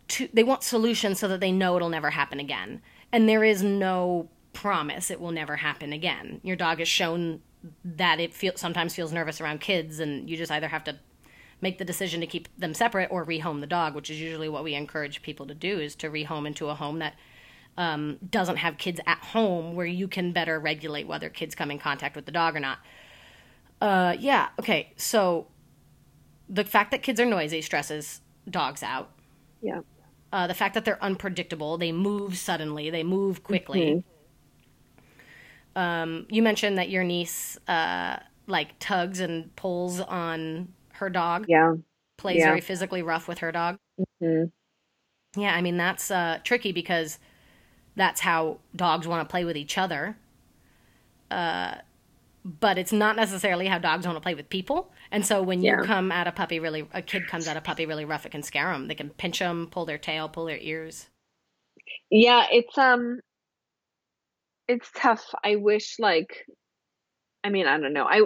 to 0.09 0.29
they 0.33 0.43
want 0.43 0.63
solutions 0.63 1.19
so 1.19 1.27
that 1.27 1.39
they 1.39 1.51
know 1.51 1.75
it'll 1.75 1.89
never 1.89 2.11
happen 2.11 2.39
again. 2.39 2.81
And 3.11 3.27
there 3.27 3.43
is 3.43 3.63
no 3.63 4.29
promise 4.53 5.09
it 5.09 5.19
will 5.19 5.31
never 5.31 5.57
happen 5.57 5.93
again. 5.93 6.41
Your 6.43 6.55
dog 6.55 6.79
has 6.79 6.87
shown 6.87 7.41
that 7.83 8.19
it 8.19 8.33
feels 8.33 8.59
sometimes 8.59 8.95
feels 8.95 9.11
nervous 9.11 9.39
around 9.39 9.61
kids 9.61 9.99
and 9.99 10.29
you 10.29 10.37
just 10.37 10.51
either 10.51 10.67
have 10.67 10.83
to 10.85 10.97
make 11.61 11.77
the 11.77 11.85
decision 11.85 12.19
to 12.21 12.27
keep 12.27 12.47
them 12.57 12.73
separate 12.73 13.09
or 13.11 13.25
rehome 13.25 13.61
the 13.61 13.67
dog, 13.67 13.95
which 13.95 14.09
is 14.09 14.19
usually 14.19 14.49
what 14.49 14.63
we 14.63 14.73
encourage 14.73 15.21
people 15.21 15.45
to 15.47 15.53
do 15.53 15.79
is 15.79 15.95
to 15.95 16.09
rehome 16.09 16.47
into 16.47 16.67
a 16.69 16.75
home 16.75 16.99
that 16.99 17.15
um, 17.77 18.17
doesn't 18.27 18.57
have 18.57 18.77
kids 18.77 18.99
at 19.05 19.19
home 19.19 19.75
where 19.75 19.85
you 19.85 20.07
can 20.07 20.31
better 20.31 20.59
regulate 20.59 21.07
whether 21.07 21.29
kids 21.29 21.55
come 21.55 21.71
in 21.71 21.79
contact 21.79 22.15
with 22.15 22.25
the 22.25 22.31
dog 22.31 22.55
or 22.55 22.59
not. 22.59 22.79
Uh, 23.79 24.15
yeah, 24.19 24.49
okay. 24.59 24.91
So 24.97 25.47
the 26.49 26.63
fact 26.63 26.91
that 26.91 27.01
kids 27.01 27.19
are 27.19 27.25
noisy 27.25 27.61
stresses 27.61 28.21
dogs 28.49 28.83
out. 28.83 29.11
Yeah. 29.61 29.81
Uh, 30.33 30.47
the 30.47 30.53
fact 30.53 30.73
that 30.73 30.85
they're 30.85 31.03
unpredictable, 31.03 31.77
they 31.77 31.91
move 31.91 32.37
suddenly, 32.37 32.89
they 32.89 33.03
move 33.03 33.43
quickly. 33.43 34.03
Mm-hmm. 35.75 35.79
Um, 35.79 36.25
you 36.29 36.41
mentioned 36.41 36.77
that 36.77 36.89
your 36.89 37.03
niece 37.03 37.57
uh, 37.67 38.17
like 38.47 38.77
tugs 38.79 39.19
and 39.19 39.55
pulls 39.55 39.99
on 39.99 40.73
her 41.01 41.09
dog. 41.09 41.45
Yeah, 41.47 41.73
plays 42.17 42.39
yeah. 42.39 42.45
very 42.45 42.61
physically 42.61 43.01
rough 43.03 43.27
with 43.27 43.39
her 43.39 43.51
dog. 43.51 43.77
Mm-hmm. 44.23 45.41
Yeah, 45.41 45.53
I 45.53 45.61
mean 45.61 45.77
that's 45.77 46.09
uh, 46.09 46.39
tricky 46.43 46.71
because 46.71 47.19
that's 47.95 48.21
how 48.21 48.59
dogs 48.75 49.07
want 49.07 49.27
to 49.27 49.31
play 49.31 49.43
with 49.43 49.57
each 49.57 49.77
other. 49.77 50.15
Uh, 51.29 51.75
but 52.43 52.77
it's 52.77 52.91
not 52.91 53.15
necessarily 53.15 53.67
how 53.67 53.77
dogs 53.77 54.05
want 54.05 54.15
to 54.15 54.21
play 54.21 54.33
with 54.33 54.49
people. 54.49 54.91
And 55.11 55.25
so 55.25 55.43
when 55.43 55.61
you 55.61 55.71
yeah. 55.71 55.83
come 55.83 56.11
at 56.11 56.27
a 56.27 56.31
puppy 56.31 56.59
really, 56.59 56.87
a 56.93 57.01
kid 57.01 57.27
comes 57.27 57.47
at 57.47 57.55
a 57.55 57.61
puppy 57.61 57.85
really 57.85 58.05
rough, 58.05 58.25
it 58.25 58.31
can 58.31 58.43
scare 58.43 58.71
them. 58.71 58.87
They 58.87 58.95
can 58.95 59.09
pinch 59.09 59.39
them, 59.39 59.67
pull 59.69 59.85
their 59.85 59.99
tail, 59.99 60.27
pull 60.27 60.45
their 60.45 60.57
ears. 60.57 61.07
Yeah, 62.09 62.47
it's 62.51 62.77
um, 62.77 63.19
it's 64.67 64.89
tough. 64.95 65.23
I 65.43 65.57
wish 65.57 65.97
like, 65.99 66.45
I 67.43 67.49
mean, 67.49 67.67
I 67.67 67.77
don't 67.77 67.93
know. 67.93 68.05
I, 68.05 68.21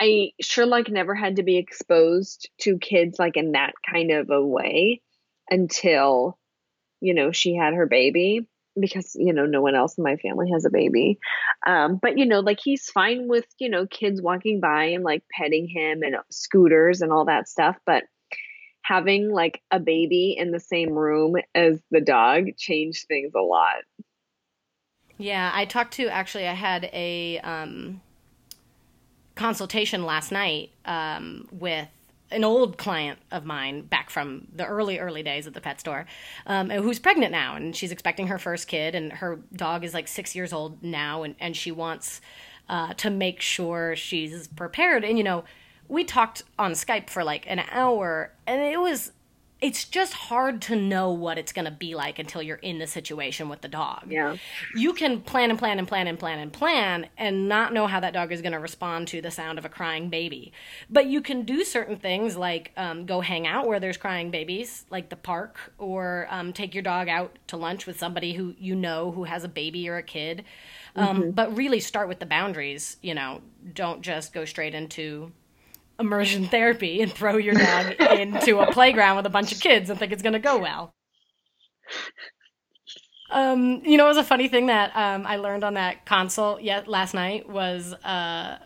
I 0.00 0.32
sure 0.40 0.66
like 0.66 0.88
never 0.88 1.14
had 1.14 1.36
to 1.36 1.42
be 1.42 1.56
exposed 1.56 2.50
to 2.60 2.78
kids 2.78 3.18
like 3.18 3.36
in 3.36 3.52
that 3.52 3.74
kind 3.88 4.10
of 4.10 4.30
a 4.30 4.44
way 4.44 5.00
until, 5.50 6.38
you 7.00 7.14
know, 7.14 7.32
she 7.32 7.54
had 7.54 7.74
her 7.74 7.86
baby 7.86 8.46
because 8.78 9.16
you 9.18 9.32
know 9.32 9.46
no 9.46 9.62
one 9.62 9.74
else 9.74 9.96
in 9.96 10.04
my 10.04 10.16
family 10.16 10.50
has 10.50 10.64
a 10.64 10.70
baby. 10.70 11.18
Um, 11.66 11.98
but 12.00 12.18
you 12.18 12.26
know 12.26 12.40
like 12.40 12.60
he's 12.62 12.90
fine 12.90 13.28
with 13.28 13.46
you 13.58 13.68
know 13.68 13.86
kids 13.86 14.20
walking 14.20 14.60
by 14.60 14.84
and 14.86 15.04
like 15.04 15.24
petting 15.30 15.68
him 15.68 16.02
and 16.02 16.16
scooters 16.30 17.00
and 17.00 17.12
all 17.12 17.24
that 17.26 17.48
stuff 17.48 17.76
but 17.86 18.04
having 18.82 19.30
like 19.30 19.60
a 19.70 19.80
baby 19.80 20.36
in 20.38 20.52
the 20.52 20.60
same 20.60 20.92
room 20.92 21.36
as 21.54 21.80
the 21.90 22.00
dog 22.00 22.56
changed 22.56 23.08
things 23.08 23.32
a 23.34 23.40
lot. 23.40 23.82
Yeah 25.18 25.50
i 25.54 25.64
talked 25.64 25.94
to 25.94 26.08
actually 26.08 26.46
i 26.46 26.52
had 26.52 26.90
a 26.92 27.38
um, 27.38 28.02
consultation 29.36 30.04
last 30.04 30.32
night 30.32 30.70
um, 30.84 31.46
with 31.52 31.88
an 32.32 32.42
old 32.42 32.76
client 32.76 33.20
of 33.30 33.44
mine 33.44 33.82
back 33.82 34.10
from 34.10 34.48
the 34.52 34.66
early 34.66 34.98
early 34.98 35.22
days 35.22 35.46
at 35.46 35.54
the 35.54 35.60
pet 35.60 35.78
store 35.78 36.06
um, 36.46 36.70
who's 36.70 36.98
pregnant 36.98 37.30
now 37.30 37.54
and 37.54 37.76
she's 37.76 37.92
expecting 37.92 38.26
her 38.26 38.38
first 38.38 38.66
kid 38.66 38.96
and 38.96 39.12
her 39.12 39.38
dog 39.54 39.84
is 39.84 39.94
like 39.94 40.08
six 40.08 40.34
years 40.34 40.52
old 40.52 40.82
now 40.82 41.22
and, 41.22 41.36
and 41.38 41.56
she 41.56 41.70
wants 41.70 42.20
uh, 42.68 42.94
to 42.94 43.10
make 43.10 43.40
sure 43.40 43.94
she's 43.96 44.48
prepared. 44.48 45.04
And 45.04 45.18
you 45.18 45.24
know 45.24 45.44
we 45.88 46.02
talked 46.02 46.42
on 46.58 46.72
skype 46.72 47.08
for 47.08 47.22
like 47.22 47.44
an 47.46 47.60
hour 47.70 48.32
and 48.46 48.60
it 48.60 48.80
was 48.80 49.12
it's 49.60 49.84
just 49.84 50.12
hard 50.12 50.60
to 50.62 50.76
know 50.76 51.10
what 51.10 51.38
it's 51.38 51.52
going 51.52 51.64
to 51.64 51.70
be 51.70 51.94
like 51.94 52.18
until 52.18 52.42
you're 52.42 52.56
in 52.58 52.78
the 52.78 52.86
situation 52.86 53.48
with 53.48 53.62
the 53.62 53.68
dog. 53.68 54.04
Yeah. 54.06 54.36
You 54.74 54.92
can 54.92 55.22
plan 55.22 55.48
and 55.48 55.58
plan 55.58 55.78
and 55.78 55.88
plan 55.88 56.06
and 56.06 56.18
plan 56.18 56.38
and 56.38 56.52
plan 56.52 57.06
and 57.16 57.48
not 57.48 57.72
know 57.72 57.86
how 57.86 58.00
that 58.00 58.12
dog 58.12 58.32
is 58.32 58.42
going 58.42 58.52
to 58.52 58.58
respond 58.58 59.08
to 59.08 59.22
the 59.22 59.30
sound 59.30 59.58
of 59.58 59.64
a 59.64 59.70
crying 59.70 60.10
baby. 60.10 60.52
But 60.90 61.06
you 61.06 61.22
can 61.22 61.44
do 61.44 61.64
certain 61.64 61.96
things 61.96 62.36
like 62.36 62.72
um, 62.76 63.06
go 63.06 63.22
hang 63.22 63.46
out 63.46 63.66
where 63.66 63.80
there's 63.80 63.96
crying 63.96 64.30
babies, 64.30 64.84
like 64.90 65.08
the 65.08 65.16
park, 65.16 65.72
or 65.78 66.26
um, 66.30 66.52
take 66.52 66.74
your 66.74 66.82
dog 66.82 67.08
out 67.08 67.38
to 67.46 67.56
lunch 67.56 67.86
with 67.86 67.98
somebody 67.98 68.34
who 68.34 68.54
you 68.58 68.74
know 68.74 69.10
who 69.10 69.24
has 69.24 69.42
a 69.42 69.48
baby 69.48 69.88
or 69.88 69.96
a 69.96 70.02
kid. 70.02 70.44
Um, 70.96 71.30
But 71.30 71.56
really 71.56 71.80
start 71.80 72.08
with 72.08 72.18
the 72.18 72.26
boundaries. 72.26 72.98
You 73.00 73.14
know, 73.14 73.40
don't 73.72 74.02
just 74.02 74.34
go 74.34 74.44
straight 74.44 74.74
into 74.74 75.32
immersion 75.98 76.46
therapy 76.46 77.00
and 77.00 77.12
throw 77.12 77.36
your 77.36 77.54
dog 77.54 77.92
into 78.00 78.58
a 78.58 78.70
playground 78.72 79.16
with 79.16 79.26
a 79.26 79.30
bunch 79.30 79.52
of 79.52 79.60
kids 79.60 79.90
and 79.90 79.98
think 79.98 80.12
it's 80.12 80.22
going 80.22 80.32
to 80.32 80.38
go 80.38 80.58
well. 80.58 80.94
Um, 83.30 83.82
you 83.84 83.96
know, 83.96 84.04
it 84.04 84.08
was 84.08 84.16
a 84.16 84.24
funny 84.24 84.48
thing 84.48 84.66
that 84.66 84.94
um, 84.94 85.26
I 85.26 85.36
learned 85.36 85.64
on 85.64 85.74
that 85.74 86.06
consult 86.06 86.62
yet 86.62 86.86
last 86.86 87.14
night 87.14 87.48
was 87.48 87.92
uh, 87.94 88.58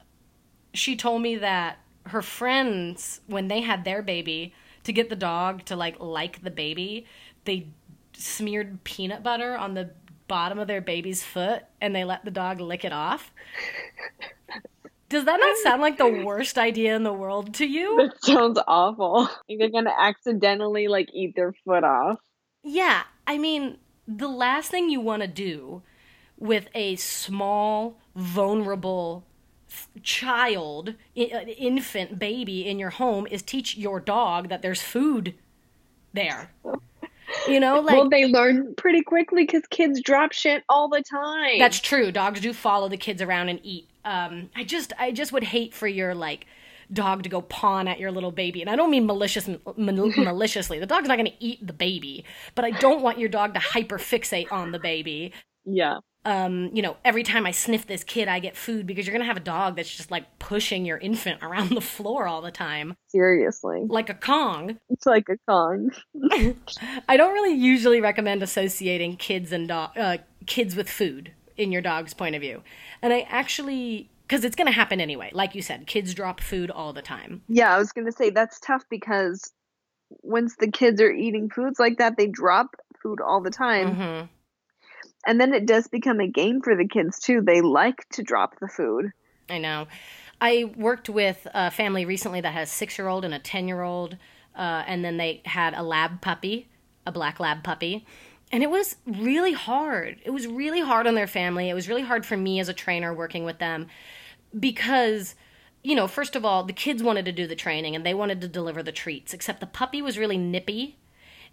she 0.74 0.96
told 0.96 1.22
me 1.22 1.36
that 1.36 1.78
her 2.06 2.22
friends, 2.22 3.20
when 3.26 3.48
they 3.48 3.60
had 3.60 3.84
their 3.84 4.02
baby, 4.02 4.54
to 4.84 4.92
get 4.92 5.08
the 5.10 5.16
dog 5.16 5.64
to 5.66 5.76
like 5.76 6.00
like 6.00 6.42
the 6.42 6.50
baby, 6.50 7.06
they 7.44 7.68
smeared 8.14 8.82
peanut 8.84 9.22
butter 9.22 9.56
on 9.56 9.74
the 9.74 9.90
bottom 10.28 10.58
of 10.58 10.68
their 10.68 10.80
baby's 10.80 11.24
foot 11.24 11.64
and 11.80 11.94
they 11.94 12.04
let 12.04 12.24
the 12.24 12.30
dog 12.30 12.60
lick 12.60 12.84
it 12.84 12.92
off. 12.92 13.32
Does 15.10 15.24
that 15.26 15.38
not 15.40 15.56
sound 15.58 15.82
like 15.82 15.98
the 15.98 16.08
worst 16.24 16.56
idea 16.56 16.96
in 16.96 17.02
the 17.02 17.12
world 17.12 17.52
to 17.54 17.66
you? 17.66 17.96
That 17.98 18.24
sounds 18.24 18.58
awful. 18.66 19.28
Like 19.48 19.58
they're 19.58 19.70
gonna 19.70 19.94
accidentally 19.96 20.88
like 20.88 21.08
eat 21.12 21.34
their 21.36 21.52
foot 21.64 21.84
off. 21.84 22.18
Yeah, 22.62 23.02
I 23.26 23.36
mean, 23.36 23.76
the 24.08 24.28
last 24.28 24.70
thing 24.70 24.88
you 24.88 25.00
want 25.00 25.22
to 25.22 25.28
do 25.28 25.82
with 26.38 26.68
a 26.74 26.96
small, 26.96 27.98
vulnerable 28.16 29.26
child, 30.02 30.94
i- 31.16 31.30
uh, 31.34 31.40
infant 31.58 32.18
baby 32.18 32.66
in 32.66 32.78
your 32.78 32.90
home 32.90 33.26
is 33.30 33.42
teach 33.42 33.76
your 33.76 34.00
dog 34.00 34.48
that 34.48 34.62
there's 34.62 34.80
food 34.82 35.34
there. 36.12 36.50
You 37.48 37.60
know, 37.60 37.80
like 37.80 37.96
well, 37.98 38.08
they 38.08 38.26
learn 38.26 38.74
pretty 38.76 39.02
quickly 39.02 39.44
because 39.44 39.62
kids 39.70 40.00
drop 40.00 40.32
shit 40.32 40.62
all 40.68 40.88
the 40.88 41.02
time. 41.02 41.58
That's 41.58 41.80
true. 41.80 42.10
Dogs 42.12 42.40
do 42.40 42.52
follow 42.52 42.88
the 42.88 42.96
kids 42.96 43.20
around 43.20 43.48
and 43.48 43.60
eat. 43.62 43.89
Um, 44.04 44.50
I 44.56 44.64
just, 44.64 44.92
I 44.98 45.12
just 45.12 45.32
would 45.32 45.44
hate 45.44 45.74
for 45.74 45.86
your 45.88 46.14
like 46.14 46.46
dog 46.92 47.22
to 47.22 47.28
go 47.28 47.40
pawn 47.40 47.86
at 47.86 48.00
your 48.00 48.10
little 48.10 48.32
baby, 48.32 48.60
and 48.60 48.70
I 48.70 48.76
don't 48.76 48.90
mean 48.90 49.06
malicious, 49.06 49.46
mal- 49.48 49.60
maliciously. 49.76 50.78
The 50.78 50.86
dog's 50.86 51.08
not 51.08 51.16
going 51.18 51.30
to 51.30 51.44
eat 51.44 51.64
the 51.66 51.72
baby, 51.72 52.24
but 52.54 52.64
I 52.64 52.70
don't 52.72 53.02
want 53.02 53.18
your 53.18 53.28
dog 53.28 53.54
to 53.54 53.60
hyper 53.60 53.98
fixate 53.98 54.50
on 54.50 54.72
the 54.72 54.78
baby. 54.78 55.32
yeah. 55.64 55.98
Um, 56.22 56.68
you 56.74 56.82
know, 56.82 56.98
every 57.02 57.22
time 57.22 57.46
I 57.46 57.50
sniff 57.50 57.86
this 57.86 58.04
kid, 58.04 58.28
I 58.28 58.40
get 58.40 58.54
food 58.54 58.86
because 58.86 59.06
you're 59.06 59.14
going 59.14 59.22
to 59.22 59.26
have 59.26 59.38
a 59.38 59.40
dog 59.40 59.76
that's 59.76 59.88
just 59.96 60.10
like 60.10 60.38
pushing 60.38 60.84
your 60.84 60.98
infant 60.98 61.38
around 61.42 61.70
the 61.70 61.80
floor 61.80 62.26
all 62.26 62.42
the 62.42 62.50
time, 62.50 62.94
Seriously, 63.08 63.84
like 63.88 64.10
a 64.10 64.14
Kong. 64.14 64.78
it's 64.90 65.06
like 65.06 65.24
a 65.30 65.38
Kong. 65.48 65.88
I 67.08 67.16
don't 67.16 67.32
really 67.32 67.54
usually 67.56 68.02
recommend 68.02 68.42
associating 68.42 69.16
kids 69.16 69.50
and 69.50 69.66
dog, 69.68 69.96
uh, 69.96 70.18
kids 70.44 70.76
with 70.76 70.90
food 70.90 71.32
in 71.60 71.72
your 71.72 71.82
dog's 71.82 72.14
point 72.14 72.34
of 72.34 72.40
view. 72.40 72.62
And 73.02 73.12
I 73.12 73.20
actually, 73.28 74.08
because 74.26 74.44
it's 74.44 74.56
going 74.56 74.66
to 74.66 74.72
happen 74.72 75.00
anyway. 75.00 75.30
Like 75.32 75.54
you 75.54 75.62
said, 75.62 75.86
kids 75.86 76.14
drop 76.14 76.40
food 76.40 76.70
all 76.70 76.92
the 76.92 77.02
time. 77.02 77.42
Yeah, 77.48 77.74
I 77.74 77.78
was 77.78 77.92
gonna 77.92 78.12
say 78.12 78.30
that's 78.30 78.58
tough 78.60 78.84
because 78.90 79.52
once 80.22 80.56
the 80.58 80.70
kids 80.70 81.00
are 81.00 81.12
eating 81.12 81.50
foods 81.50 81.78
like 81.78 81.98
that, 81.98 82.16
they 82.16 82.26
drop 82.26 82.76
food 83.02 83.20
all 83.20 83.40
the 83.40 83.50
time, 83.50 83.94
hmm 83.94 84.26
and 85.26 85.40
then 85.40 85.52
it 85.52 85.66
does 85.66 85.88
become 85.88 86.20
a 86.20 86.26
game 86.26 86.60
for 86.62 86.76
the 86.76 86.86
kids 86.86 87.18
too. 87.18 87.40
They 87.40 87.60
like 87.60 88.08
to 88.10 88.22
drop 88.22 88.58
the 88.58 88.68
food. 88.68 89.12
I 89.48 89.58
know. 89.58 89.86
I 90.40 90.72
worked 90.76 91.08
with 91.08 91.46
a 91.52 91.70
family 91.70 92.04
recently 92.04 92.40
that 92.40 92.54
has 92.54 92.70
a 92.70 92.72
six 92.72 92.96
year 92.96 93.08
old 93.08 93.24
and 93.24 93.34
a 93.34 93.38
10 93.38 93.68
year 93.68 93.82
old, 93.82 94.16
uh, 94.56 94.84
and 94.86 95.04
then 95.04 95.18
they 95.18 95.42
had 95.44 95.74
a 95.74 95.82
lab 95.82 96.20
puppy, 96.22 96.68
a 97.06 97.12
black 97.12 97.38
lab 97.38 97.62
puppy. 97.62 98.06
And 98.52 98.62
it 98.62 98.70
was 98.70 98.96
really 99.06 99.52
hard. 99.52 100.20
It 100.24 100.30
was 100.30 100.46
really 100.46 100.80
hard 100.80 101.06
on 101.06 101.14
their 101.14 101.26
family. 101.26 101.68
It 101.68 101.74
was 101.74 101.88
really 101.88 102.02
hard 102.02 102.26
for 102.26 102.36
me 102.36 102.58
as 102.58 102.68
a 102.68 102.74
trainer 102.74 103.14
working 103.14 103.44
with 103.44 103.58
them 103.58 103.86
because, 104.58 105.36
you 105.84 105.94
know, 105.94 106.08
first 106.08 106.34
of 106.34 106.44
all, 106.44 106.64
the 106.64 106.72
kids 106.72 107.02
wanted 107.02 107.24
to 107.26 107.32
do 107.32 107.46
the 107.46 107.54
training 107.54 107.94
and 107.94 108.04
they 108.04 108.14
wanted 108.14 108.40
to 108.40 108.48
deliver 108.48 108.82
the 108.82 108.92
treats, 108.92 109.32
except 109.32 109.60
the 109.60 109.66
puppy 109.66 110.02
was 110.02 110.18
really 110.18 110.38
nippy. 110.38 110.98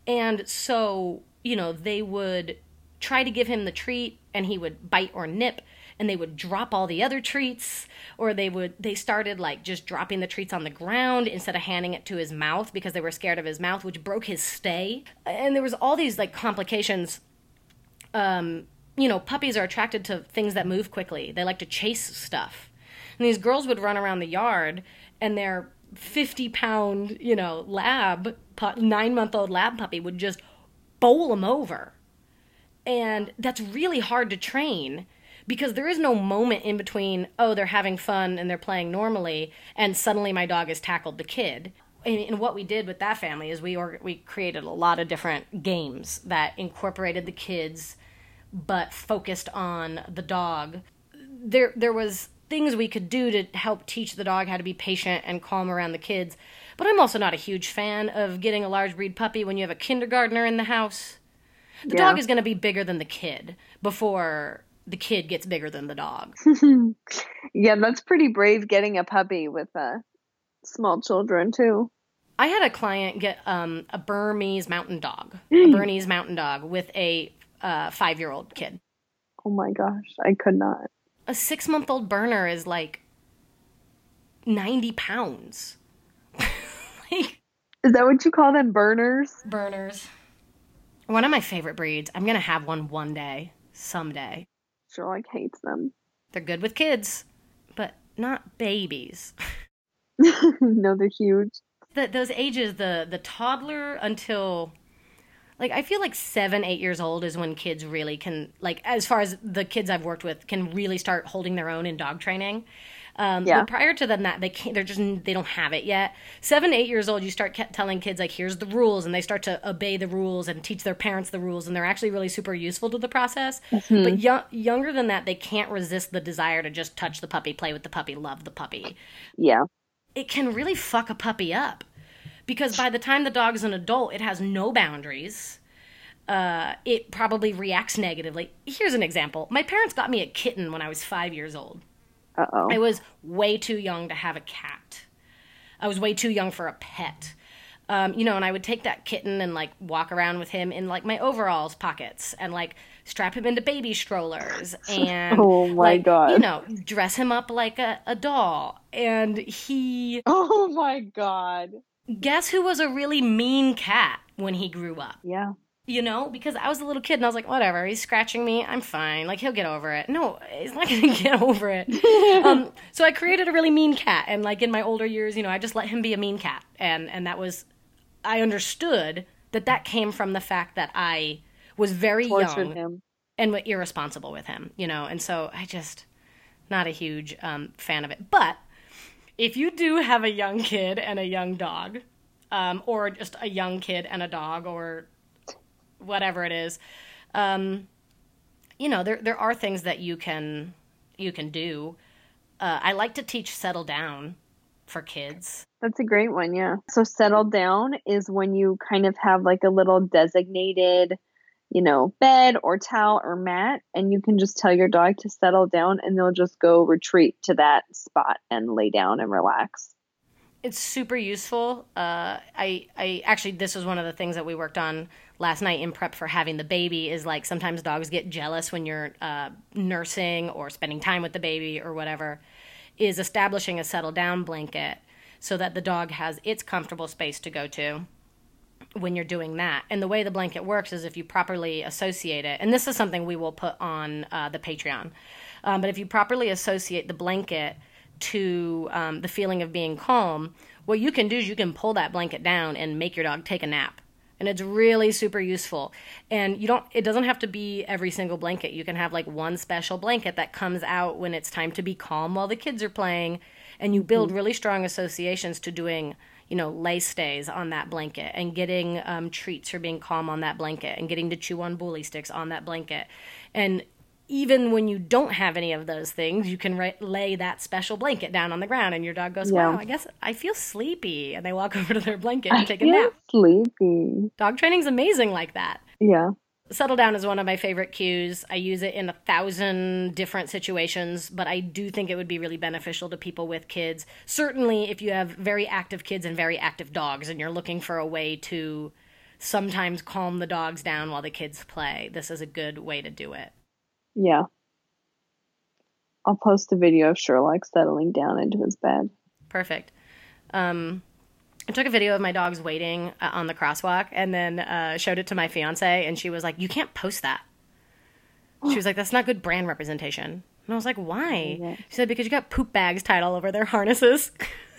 And 0.07 0.47
so, 0.47 1.21
you 1.43 1.55
know, 1.55 1.71
they 1.71 2.01
would 2.01 2.57
try 2.99 3.23
to 3.23 3.29
give 3.29 3.47
him 3.47 3.65
the 3.65 3.71
treat 3.71 4.19
and 4.33 4.47
he 4.47 4.57
would 4.57 4.89
bite 4.89 5.11
or 5.13 5.27
nip 5.27 5.61
and 5.99 6.09
they 6.09 6.15
would 6.15 6.35
drop 6.35 6.73
all 6.73 6.87
the 6.87 7.03
other 7.03 7.19
treats 7.19 7.87
or 8.17 8.33
they 8.33 8.49
would 8.49 8.73
they 8.79 8.95
started 8.95 9.39
like 9.39 9.63
just 9.63 9.85
dropping 9.85 10.19
the 10.19 10.27
treats 10.27 10.53
on 10.53 10.63
the 10.63 10.69
ground 10.69 11.27
instead 11.27 11.55
of 11.55 11.61
handing 11.63 11.93
it 11.93 12.05
to 12.05 12.17
his 12.17 12.31
mouth 12.31 12.71
because 12.73 12.93
they 12.93 13.01
were 13.01 13.11
scared 13.11 13.39
of 13.39 13.45
his 13.45 13.59
mouth 13.59 13.83
which 13.83 14.03
broke 14.03 14.25
his 14.25 14.41
stay. 14.41 15.03
And 15.25 15.55
there 15.55 15.63
was 15.63 15.73
all 15.75 15.95
these 15.95 16.17
like 16.17 16.33
complications. 16.33 17.21
Um 18.13 18.67
you 18.95 19.07
know 19.07 19.19
puppies 19.19 19.57
are 19.57 19.63
attracted 19.63 20.03
to 20.05 20.19
things 20.29 20.53
that 20.53 20.67
move 20.67 20.91
quickly. 20.91 21.31
They 21.31 21.43
like 21.43 21.59
to 21.59 21.65
chase 21.65 22.15
stuff. 22.15 22.69
And 23.17 23.25
these 23.25 23.37
girls 23.37 23.67
would 23.67 23.79
run 23.79 23.97
around 23.97 24.19
the 24.19 24.27
yard 24.27 24.83
and 25.19 25.37
their 25.37 25.69
50 25.95 26.49
pound 26.49 27.17
you 27.19 27.35
know 27.35 27.63
lab 27.67 28.35
pu- 28.55 28.79
nine 28.79 29.15
month 29.15 29.33
old 29.33 29.49
lab 29.49 29.77
puppy 29.77 29.99
would 29.99 30.17
just 30.17 30.41
bowl 30.99 31.29
them 31.29 31.43
over. 31.43 31.93
And 32.85 33.33
that's 33.37 33.59
really 33.59 33.99
hard 33.99 34.29
to 34.29 34.37
train 34.37 35.07
because 35.47 35.73
there 35.73 35.87
is 35.87 35.97
no 35.97 36.13
moment 36.13 36.63
in 36.63 36.77
between, 36.77 37.27
oh, 37.39 37.53
they're 37.55 37.67
having 37.67 37.97
fun 37.97 38.37
and 38.37 38.49
they're 38.49 38.57
playing 38.57 38.91
normally, 38.91 39.51
and 39.75 39.95
suddenly 39.95 40.33
my 40.33 40.45
dog 40.45 40.67
has 40.67 40.79
tackled 40.79 41.17
the 41.17 41.23
kid. 41.23 41.71
And, 42.05 42.19
and 42.19 42.39
what 42.39 42.53
we 42.53 42.63
did 42.63 42.85
with 42.85 42.99
that 42.99 43.17
family 43.17 43.49
is 43.49 43.61
we 43.61 43.75
or, 43.75 43.97
we 44.01 44.15
created 44.15 44.63
a 44.63 44.69
lot 44.69 44.99
of 44.99 45.07
different 45.07 45.63
games 45.63 46.19
that 46.25 46.53
incorporated 46.57 47.25
the 47.25 47.31
kids, 47.31 47.95
but 48.53 48.93
focused 48.93 49.49
on 49.49 50.01
the 50.07 50.21
dog. 50.21 50.81
There 51.39 51.73
there 51.75 51.93
was 51.93 52.29
things 52.49 52.75
we 52.75 52.87
could 52.87 53.09
do 53.09 53.29
to 53.31 53.43
help 53.57 53.85
teach 53.85 54.15
the 54.15 54.23
dog 54.23 54.47
how 54.47 54.55
to 54.57 54.63
be 54.63 54.73
patient 54.73 55.23
and 55.27 55.41
calm 55.41 55.69
around 55.69 55.91
the 55.91 55.97
kids. 55.97 56.37
But 56.77 56.87
I'm 56.87 56.99
also 56.99 57.19
not 57.19 57.33
a 57.33 57.37
huge 57.37 57.67
fan 57.67 58.09
of 58.09 58.39
getting 58.39 58.63
a 58.63 58.69
large 58.69 58.95
breed 58.95 59.15
puppy 59.15 59.43
when 59.43 59.57
you 59.57 59.63
have 59.63 59.71
a 59.71 59.75
kindergartner 59.75 60.45
in 60.45 60.57
the 60.57 60.63
house. 60.65 61.17
The 61.83 61.95
Yeah. 61.95 62.05
dog 62.05 62.19
is 62.19 62.25
going 62.25 62.37
to 62.37 62.43
be 62.43 62.53
bigger 62.53 62.83
than 62.83 62.99
the 62.99 63.05
kid 63.05 63.55
before 63.81 64.63
the 64.87 64.97
kid 64.97 65.27
gets 65.27 65.45
bigger 65.45 65.69
than 65.69 65.87
the 65.87 65.95
dog. 65.95 66.35
yeah, 67.53 67.75
that's 67.75 68.01
pretty 68.01 68.29
brave 68.29 68.67
getting 68.67 68.97
a 68.97 69.03
puppy 69.03 69.47
with 69.47 69.67
uh, 69.75 69.97
small 70.63 71.01
children 71.01 71.51
too. 71.51 71.91
I 72.39 72.47
had 72.47 72.63
a 72.63 72.69
client 72.69 73.19
get 73.19 73.39
um, 73.45 73.85
a 73.89 73.97
Burmese 73.97 74.69
mountain 74.69 74.99
dog, 74.99 75.37
a 75.51 75.71
Bernese 75.71 76.07
mountain 76.07 76.35
dog 76.35 76.63
with 76.63 76.89
a 76.95 77.33
uh, 77.61 77.91
five 77.91 78.19
year 78.19 78.31
old 78.31 78.55
kid. 78.55 78.79
Oh 79.45 79.49
my 79.49 79.71
gosh, 79.71 80.13
I 80.23 80.33
could 80.33 80.55
not. 80.55 80.89
A 81.27 81.35
six 81.35 81.67
month 81.67 81.89
old 81.89 82.07
Berner 82.07 82.47
is 82.47 82.65
like 82.65 83.01
90 84.45 84.93
pounds. 84.93 85.77
like, 86.39 87.41
Is 87.83 87.91
that 87.91 88.05
what 88.05 88.23
you 88.23 88.31
call 88.31 88.53
them, 88.53 88.71
Berners? 88.71 89.33
Berners. 89.45 90.07
One 91.07 91.25
of 91.25 91.31
my 91.31 91.41
favorite 91.41 91.75
breeds. 91.75 92.09
I'm 92.15 92.23
going 92.23 92.35
to 92.35 92.41
have 92.41 92.65
one 92.65 92.87
one 92.87 93.13
day, 93.13 93.53
someday. 93.73 94.47
Sherlock 94.97 95.25
hates 95.31 95.59
them. 95.61 95.93
They're 96.31 96.41
good 96.41 96.61
with 96.61 96.75
kids, 96.75 97.23
but 97.75 97.93
not 98.17 98.57
babies. 98.57 99.33
no, 100.61 100.95
they're 100.97 101.09
huge. 101.15 101.51
the, 101.93 102.07
those 102.07 102.31
ages 102.31 102.75
the 102.75 103.05
the 103.07 103.19
toddler 103.19 103.93
until 103.95 104.73
like 105.59 105.71
i 105.71 105.83
feel 105.83 105.99
like 105.99 106.15
seven 106.15 106.63
eight 106.63 106.79
years 106.79 106.99
old 106.99 107.23
is 107.23 107.37
when 107.37 107.53
kids 107.53 107.85
really 107.85 108.17
can 108.17 108.51
like 108.59 108.81
as 108.83 109.05
far 109.05 109.21
as 109.21 109.37
the 109.43 109.63
kids 109.63 109.91
i've 109.91 110.03
worked 110.03 110.23
with 110.23 110.47
can 110.47 110.71
really 110.71 110.97
start 110.97 111.27
holding 111.27 111.55
their 111.55 111.69
own 111.69 111.85
in 111.85 111.97
dog 111.97 112.19
training 112.19 112.65
um, 113.17 113.45
Yeah. 113.45 113.59
but 113.59 113.67
prior 113.67 113.93
to 113.93 114.05
then 114.07 114.23
that 114.23 114.41
they 114.41 114.49
can't 114.49 114.73
they're 114.75 114.83
just 114.83 114.99
they 115.25 115.33
don't 115.33 115.47
have 115.47 115.73
it 115.73 115.83
yet 115.83 116.13
seven 116.41 116.73
eight 116.73 116.87
years 116.87 117.09
old 117.09 117.23
you 117.23 117.31
start 117.31 117.53
ke- 117.55 117.71
telling 117.71 117.99
kids 117.99 118.19
like 118.19 118.31
here's 118.31 118.57
the 118.57 118.65
rules 118.65 119.05
and 119.05 119.13
they 119.15 119.21
start 119.21 119.43
to 119.43 119.67
obey 119.69 119.97
the 119.97 120.07
rules 120.07 120.47
and 120.47 120.63
teach 120.63 120.83
their 120.83 120.95
parents 120.95 121.29
the 121.29 121.39
rules 121.39 121.67
and 121.67 121.75
they're 121.75 121.85
actually 121.85 122.11
really 122.11 122.29
super 122.29 122.53
useful 122.53 122.89
to 122.89 122.97
the 122.97 123.07
process 123.07 123.61
but 123.89 124.19
yo- 124.19 124.43
younger 124.51 124.91
than 124.93 125.07
that 125.07 125.25
they 125.25 125.35
can't 125.35 125.69
resist 125.71 126.11
the 126.11 126.21
desire 126.21 126.61
to 126.61 126.69
just 126.69 126.95
touch 126.97 127.21
the 127.21 127.27
puppy 127.27 127.53
play 127.53 127.73
with 127.73 127.83
the 127.83 127.89
puppy 127.89 128.15
love 128.15 128.43
the 128.43 128.51
puppy 128.51 128.95
Yeah. 129.37 129.63
it 130.15 130.27
can 130.29 130.53
really 130.53 130.75
fuck 130.75 131.09
a 131.09 131.15
puppy 131.15 131.53
up 131.53 131.83
because 132.45 132.77
by 132.77 132.89
the 132.89 132.99
time 132.99 133.23
the 133.25 133.29
dog 133.29 133.55
is 133.55 133.63
an 133.65 133.73
adult, 133.73 134.13
it 134.13 134.21
has 134.21 134.39
no 134.39 134.71
boundaries. 134.71 135.59
Uh, 136.29 136.75
it 136.85 137.11
probably 137.11 137.51
reacts 137.51 137.97
negatively. 137.97 138.51
Here's 138.65 138.93
an 138.93 139.03
example. 139.03 139.47
My 139.51 139.63
parents 139.63 139.93
got 139.93 140.09
me 140.09 140.21
a 140.21 140.25
kitten 140.27 140.71
when 140.71 140.81
I 140.81 140.87
was 140.87 141.03
five 141.03 141.33
years 141.33 141.55
old. 141.55 141.81
Uh 142.37 142.45
oh. 142.53 142.69
I 142.69 142.79
was 142.79 143.01
way 143.23 143.57
too 143.57 143.77
young 143.77 144.09
to 144.09 144.15
have 144.15 144.35
a 144.35 144.41
cat. 144.41 145.05
I 145.79 145.87
was 145.87 145.99
way 145.99 146.13
too 146.13 146.29
young 146.29 146.51
for 146.51 146.67
a 146.67 146.73
pet. 146.73 147.33
Um, 147.89 148.13
you 148.15 148.25
know, 148.25 148.35
and 148.35 148.43
I 148.43 148.51
would 148.51 148.63
take 148.63 148.83
that 148.83 149.05
kitten 149.05 149.39
and 149.41 149.53
like 149.53 149.71
walk 149.79 150.11
around 150.11 150.39
with 150.39 150.49
him 150.49 150.71
in 150.73 150.87
like 150.89 151.05
my 151.05 151.19
overalls 151.19 151.75
pockets 151.75 152.35
and 152.39 152.53
like 152.53 152.75
strap 153.05 153.35
him 153.35 153.45
into 153.45 153.61
baby 153.61 153.93
strollers 153.93 154.75
and 154.87 155.47
Oh 155.47 155.67
my 155.67 155.97
like, 155.97 155.99
God. 155.99 156.33
you 156.33 156.39
know, 156.39 156.63
dress 156.83 157.15
him 157.15 157.31
up 157.31 157.49
like 157.49 157.79
a, 157.79 157.99
a 158.05 158.15
doll. 158.15 158.81
And 158.91 159.37
he 159.37 160.23
Oh 160.27 160.67
my 160.67 160.99
god. 160.99 161.71
guess 162.19 162.49
who 162.49 162.61
was 162.61 162.79
a 162.79 162.87
really 162.89 163.21
mean 163.21 163.73
cat 163.73 164.19
when 164.35 164.53
he 164.53 164.69
grew 164.69 164.95
up? 164.97 165.19
Yeah. 165.23 165.53
You 165.89 166.01
know, 166.01 166.29
because 166.29 166.57
I 166.57 166.67
was 166.67 166.81
a 166.81 166.85
little 166.85 167.01
kid 167.01 167.13
and 167.13 167.23
I 167.23 167.29
was 167.29 167.35
like, 167.35 167.47
whatever, 167.47 167.85
he's 167.85 168.01
scratching 168.01 168.43
me, 168.43 168.61
I'm 168.63 168.81
fine. 168.81 169.25
Like 169.25 169.39
he'll 169.39 169.53
get 169.53 169.65
over 169.65 169.93
it. 169.93 170.09
No, 170.09 170.37
he's 170.49 170.73
not 170.73 170.89
gonna 170.89 171.15
get 171.15 171.41
over 171.41 171.69
it. 171.69 171.87
um, 172.45 172.73
so 172.91 173.05
I 173.05 173.13
created 173.13 173.47
a 173.47 173.53
really 173.53 173.71
mean 173.71 173.95
cat, 173.95 174.25
and 174.27 174.43
like 174.43 174.61
in 174.61 174.69
my 174.69 174.81
older 174.81 175.05
years, 175.05 175.37
you 175.37 175.43
know, 175.43 175.49
I 175.49 175.57
just 175.57 175.75
let 175.75 175.87
him 175.87 176.01
be 176.01 176.13
a 176.13 176.17
mean 176.17 176.37
cat, 176.39 176.65
and 176.77 177.09
and 177.09 177.25
that 177.25 177.39
was, 177.39 177.63
I 178.25 178.41
understood 178.41 179.25
that 179.53 179.65
that 179.65 179.85
came 179.85 180.11
from 180.11 180.33
the 180.33 180.41
fact 180.41 180.75
that 180.75 180.91
I 180.93 181.39
was 181.77 181.93
very 181.93 182.27
Tortured 182.27 182.67
young 182.67 182.75
him. 182.75 183.01
and 183.37 183.51
were 183.53 183.61
irresponsible 183.65 184.33
with 184.33 184.47
him, 184.47 184.71
you 184.75 184.87
know, 184.87 185.05
and 185.05 185.21
so 185.21 185.49
I 185.53 185.65
just 185.65 186.05
not 186.69 186.87
a 186.87 186.91
huge 186.91 187.37
um, 187.41 187.73
fan 187.77 188.03
of 188.03 188.11
it. 188.11 188.29
But 188.29 188.57
if 189.37 189.55
you 189.55 189.71
do 189.71 189.97
have 189.97 190.25
a 190.25 190.31
young 190.31 190.59
kid 190.59 190.99
and 190.99 191.17
a 191.17 191.23
young 191.23 191.55
dog, 191.55 191.99
um, 192.51 192.83
or 192.85 193.09
just 193.09 193.37
a 193.41 193.47
young 193.47 193.79
kid 193.79 194.05
and 194.05 194.21
a 194.21 194.27
dog, 194.27 194.65
or 194.65 195.07
whatever 195.99 196.43
it 196.43 196.51
is, 196.51 196.79
um, 197.33 197.87
you 198.79 198.89
know, 198.89 199.03
there 199.03 199.19
there 199.21 199.37
are 199.37 199.53
things 199.53 199.83
that 199.83 199.99
you 199.99 200.17
can 200.17 200.73
you 201.17 201.31
can 201.31 201.49
do. 201.49 201.95
Uh, 202.59 202.79
I 202.81 202.93
like 202.93 203.15
to 203.15 203.23
teach 203.23 203.55
settle 203.55 203.83
down 203.83 204.35
for 204.85 205.01
kids. 205.01 205.63
That's 205.81 205.99
a 205.99 206.03
great 206.03 206.31
one, 206.31 206.55
yeah. 206.55 206.77
So 206.89 207.03
settle 207.03 207.43
down 207.43 207.95
is 208.05 208.29
when 208.29 208.55
you 208.55 208.77
kind 208.89 209.05
of 209.05 209.15
have 209.21 209.43
like 209.43 209.63
a 209.63 209.69
little 209.69 209.99
designated, 209.99 211.13
you 211.69 211.81
know, 211.81 212.13
bed 212.19 212.55
or 212.63 212.77
towel 212.77 213.21
or 213.23 213.35
mat, 213.35 213.81
and 213.93 214.11
you 214.11 214.21
can 214.21 214.39
just 214.39 214.57
tell 214.57 214.73
your 214.73 214.87
dog 214.87 215.17
to 215.17 215.29
settle 215.29 215.67
down 215.67 215.99
and 216.01 216.17
they'll 216.17 216.31
just 216.31 216.57
go 216.59 216.81
retreat 216.81 217.35
to 217.43 217.53
that 217.55 217.83
spot 217.93 218.37
and 218.49 218.73
lay 218.73 218.89
down 218.89 219.19
and 219.19 219.29
relax. 219.29 219.93
It's 220.63 220.79
super 220.79 221.15
useful. 221.15 221.85
Uh, 221.95 222.39
I 222.55 222.87
I 222.97 223.21
actually 223.25 223.51
this 223.51 223.75
was 223.75 223.85
one 223.85 223.99
of 223.99 224.05
the 224.05 224.13
things 224.13 224.35
that 224.35 224.45
we 224.45 224.55
worked 224.55 224.77
on 224.77 225.09
last 225.39 225.61
night 225.61 225.79
in 225.79 225.91
prep 225.91 226.15
for 226.15 226.27
having 226.27 226.57
the 226.57 226.63
baby. 226.63 227.09
Is 227.09 227.25
like 227.25 227.45
sometimes 227.45 227.81
dogs 227.81 228.09
get 228.09 228.29
jealous 228.29 228.71
when 228.71 228.85
you're 228.85 229.13
uh, 229.21 229.49
nursing 229.73 230.49
or 230.49 230.69
spending 230.69 230.99
time 230.99 231.21
with 231.21 231.33
the 231.33 231.39
baby 231.39 231.81
or 231.81 231.93
whatever. 231.93 232.39
Is 232.97 233.19
establishing 233.19 233.79
a 233.79 233.83
settle 233.83 234.11
down 234.11 234.43
blanket 234.43 234.97
so 235.39 235.57
that 235.57 235.75
the 235.75 235.81
dog 235.81 236.11
has 236.11 236.39
its 236.43 236.63
comfortable 236.63 237.07
space 237.07 237.39
to 237.41 237.49
go 237.49 237.67
to 237.67 238.05
when 238.93 239.15
you're 239.15 239.25
doing 239.25 239.57
that. 239.57 239.83
And 239.89 240.01
the 240.01 240.07
way 240.07 240.23
the 240.23 240.31
blanket 240.31 240.65
works 240.65 240.93
is 240.93 241.03
if 241.03 241.17
you 241.17 241.23
properly 241.23 241.83
associate 241.83 242.45
it, 242.45 242.59
and 242.61 242.73
this 242.73 242.87
is 242.87 242.95
something 242.95 243.25
we 243.25 243.35
will 243.35 243.51
put 243.51 243.75
on 243.79 244.25
uh, 244.31 244.49
the 244.49 244.59
Patreon, 244.59 245.11
um, 245.63 245.81
but 245.81 245.89
if 245.89 245.97
you 245.97 246.05
properly 246.05 246.49
associate 246.49 247.07
the 247.07 247.13
blanket 247.13 247.75
to 248.19 248.89
um, 248.91 249.21
the 249.21 249.27
feeling 249.27 249.61
of 249.61 249.71
being 249.71 249.97
calm, 249.97 250.55
what 250.85 250.99
you 250.99 251.11
can 251.11 251.27
do 251.27 251.37
is 251.37 251.47
you 251.47 251.55
can 251.55 251.73
pull 251.73 251.93
that 251.93 252.11
blanket 252.11 252.43
down 252.43 252.75
and 252.75 252.97
make 252.97 253.15
your 253.15 253.23
dog 253.23 253.45
take 253.45 253.63
a 253.63 253.67
nap. 253.67 254.01
And 254.39 254.47
it's 254.47 254.61
really 254.61 255.11
super 255.11 255.39
useful. 255.39 255.91
And 256.29 256.61
you 256.61 256.67
don't 256.67 256.85
it 256.91 257.03
doesn't 257.03 257.23
have 257.23 257.39
to 257.39 257.47
be 257.47 257.83
every 257.85 258.11
single 258.11 258.37
blanket. 258.37 258.73
You 258.73 258.83
can 258.83 258.95
have 258.95 259.13
like 259.13 259.27
one 259.27 259.57
special 259.57 259.97
blanket 259.97 260.35
that 260.35 260.53
comes 260.53 260.83
out 260.83 261.17
when 261.17 261.33
it's 261.33 261.49
time 261.49 261.71
to 261.73 261.81
be 261.81 261.95
calm 261.95 262.35
while 262.35 262.47
the 262.47 262.55
kids 262.55 262.83
are 262.83 262.89
playing 262.89 263.39
and 263.79 263.93
you 263.93 264.03
build 264.03 264.31
really 264.31 264.53
strong 264.53 264.85
associations 264.85 265.59
to 265.61 265.71
doing 265.71 266.15
you 266.47 266.55
know 266.55 266.69
lay 266.69 266.99
stays 266.99 267.49
on 267.49 267.69
that 267.69 267.89
blanket 267.89 268.31
and 268.33 268.55
getting 268.55 269.01
um, 269.05 269.29
treats 269.29 269.69
for 269.69 269.79
being 269.79 269.99
calm 269.99 270.29
on 270.29 270.41
that 270.41 270.57
blanket 270.57 270.97
and 270.97 271.09
getting 271.09 271.29
to 271.29 271.35
chew 271.35 271.61
on 271.61 271.75
bully 271.75 272.03
sticks 272.03 272.31
on 272.31 272.49
that 272.49 272.65
blanket 272.65 273.07
and 273.53 273.83
even 274.29 274.71
when 274.71 274.87
you 274.87 274.99
don't 274.99 275.31
have 275.33 275.55
any 275.57 275.71
of 275.73 275.85
those 275.87 276.11
things 276.11 276.47
you 276.47 276.57
can 276.57 276.77
ra- 276.77 276.91
lay 276.99 277.35
that 277.35 277.61
special 277.61 277.97
blanket 277.97 278.31
down 278.31 278.51
on 278.51 278.59
the 278.59 278.67
ground 278.67 278.93
and 278.93 279.05
your 279.05 279.13
dog 279.13 279.33
goes 279.33 279.51
Yeah. 279.51 279.69
wow 279.69 279.77
i 279.79 279.85
guess 279.85 280.05
i 280.21 280.33
feel 280.33 280.53
sleepy 280.53 281.33
and 281.35 281.45
they 281.45 281.53
walk 281.53 281.75
over 281.77 281.93
to 281.93 281.99
their 281.99 282.17
blanket 282.17 282.51
and 282.51 282.67
take 282.67 282.81
a 282.81 282.85
nap 282.85 283.13
sleepy. 283.31 284.31
dog 284.37 284.57
training's 284.57 284.85
amazing 284.85 285.31
like 285.31 285.53
that 285.53 285.79
Yeah. 285.99 286.31
Settle 286.69 286.97
down 286.97 287.15
is 287.15 287.25
one 287.25 287.39
of 287.39 287.45
my 287.45 287.55
favorite 287.55 287.93
cues. 287.93 288.43
I 288.49 288.55
use 288.55 288.81
it 288.83 288.93
in 288.93 289.07
a 289.07 289.13
thousand 289.25 290.15
different 290.15 290.49
situations, 290.49 291.29
but 291.29 291.47
I 291.47 291.61
do 291.61 291.89
think 291.89 292.09
it 292.09 292.17
would 292.17 292.27
be 292.27 292.39
really 292.39 292.57
beneficial 292.57 293.09
to 293.09 293.15
people 293.15 293.47
with 293.47 293.69
kids. 293.69 294.05
Certainly, 294.25 294.89
if 294.91 295.01
you 295.01 295.13
have 295.13 295.29
very 295.29 295.65
active 295.65 296.03
kids 296.03 296.25
and 296.25 296.35
very 296.35 296.57
active 296.59 296.91
dogs, 296.91 297.29
and 297.29 297.39
you're 297.39 297.49
looking 297.49 297.79
for 297.79 297.97
a 297.99 298.05
way 298.05 298.35
to 298.35 298.91
sometimes 299.39 300.01
calm 300.01 300.39
the 300.39 300.45
dogs 300.45 300.83
down 300.83 301.09
while 301.09 301.21
the 301.21 301.29
kids 301.29 301.63
play, 301.69 302.09
this 302.11 302.29
is 302.29 302.41
a 302.41 302.45
good 302.45 302.79
way 302.79 303.01
to 303.01 303.09
do 303.09 303.31
it. 303.31 303.53
Yeah. 304.17 304.43
I'll 306.25 306.35
post 306.35 306.73
a 306.73 306.75
video 306.75 307.11
of 307.11 307.17
Sherlock 307.17 307.63
settling 307.65 308.11
down 308.11 308.39
into 308.39 308.61
his 308.63 308.75
bed. 308.75 309.09
Perfect. 309.47 309.91
Um, 310.53 311.03
I 311.69 311.71
took 311.71 311.85
a 311.85 311.89
video 311.89 312.15
of 312.15 312.21
my 312.21 312.31
dogs 312.31 312.59
waiting 312.59 313.13
uh, 313.21 313.29
on 313.31 313.47
the 313.47 313.53
crosswalk 313.53 314.07
and 314.11 314.33
then 314.33 314.59
uh, 314.59 314.97
showed 314.97 315.19
it 315.19 315.27
to 315.27 315.35
my 315.35 315.47
fiance, 315.47 316.05
and 316.05 316.17
she 316.17 316.29
was 316.29 316.43
like, 316.43 316.55
"You 316.57 316.67
can't 316.67 316.93
post 316.93 317.21
that." 317.21 317.41
She 318.69 318.75
was 318.75 318.85
like, 318.85 318.95
"That's 318.95 319.13
not 319.13 319.25
good 319.25 319.41
brand 319.41 319.67
representation." 319.67 320.23
And 320.23 320.73
I 320.73 320.75
was 320.75 320.85
like, 320.85 320.97
"Why?" 320.97 321.57
Yeah. 321.59 321.75
She 321.75 321.95
said, 321.95 322.07
"Because 322.07 322.25
you 322.25 322.31
got 322.31 322.49
poop 322.49 322.73
bags 322.73 323.03
tied 323.03 323.23
all 323.23 323.35
over 323.35 323.51
their 323.51 323.65
harnesses." 323.75 324.31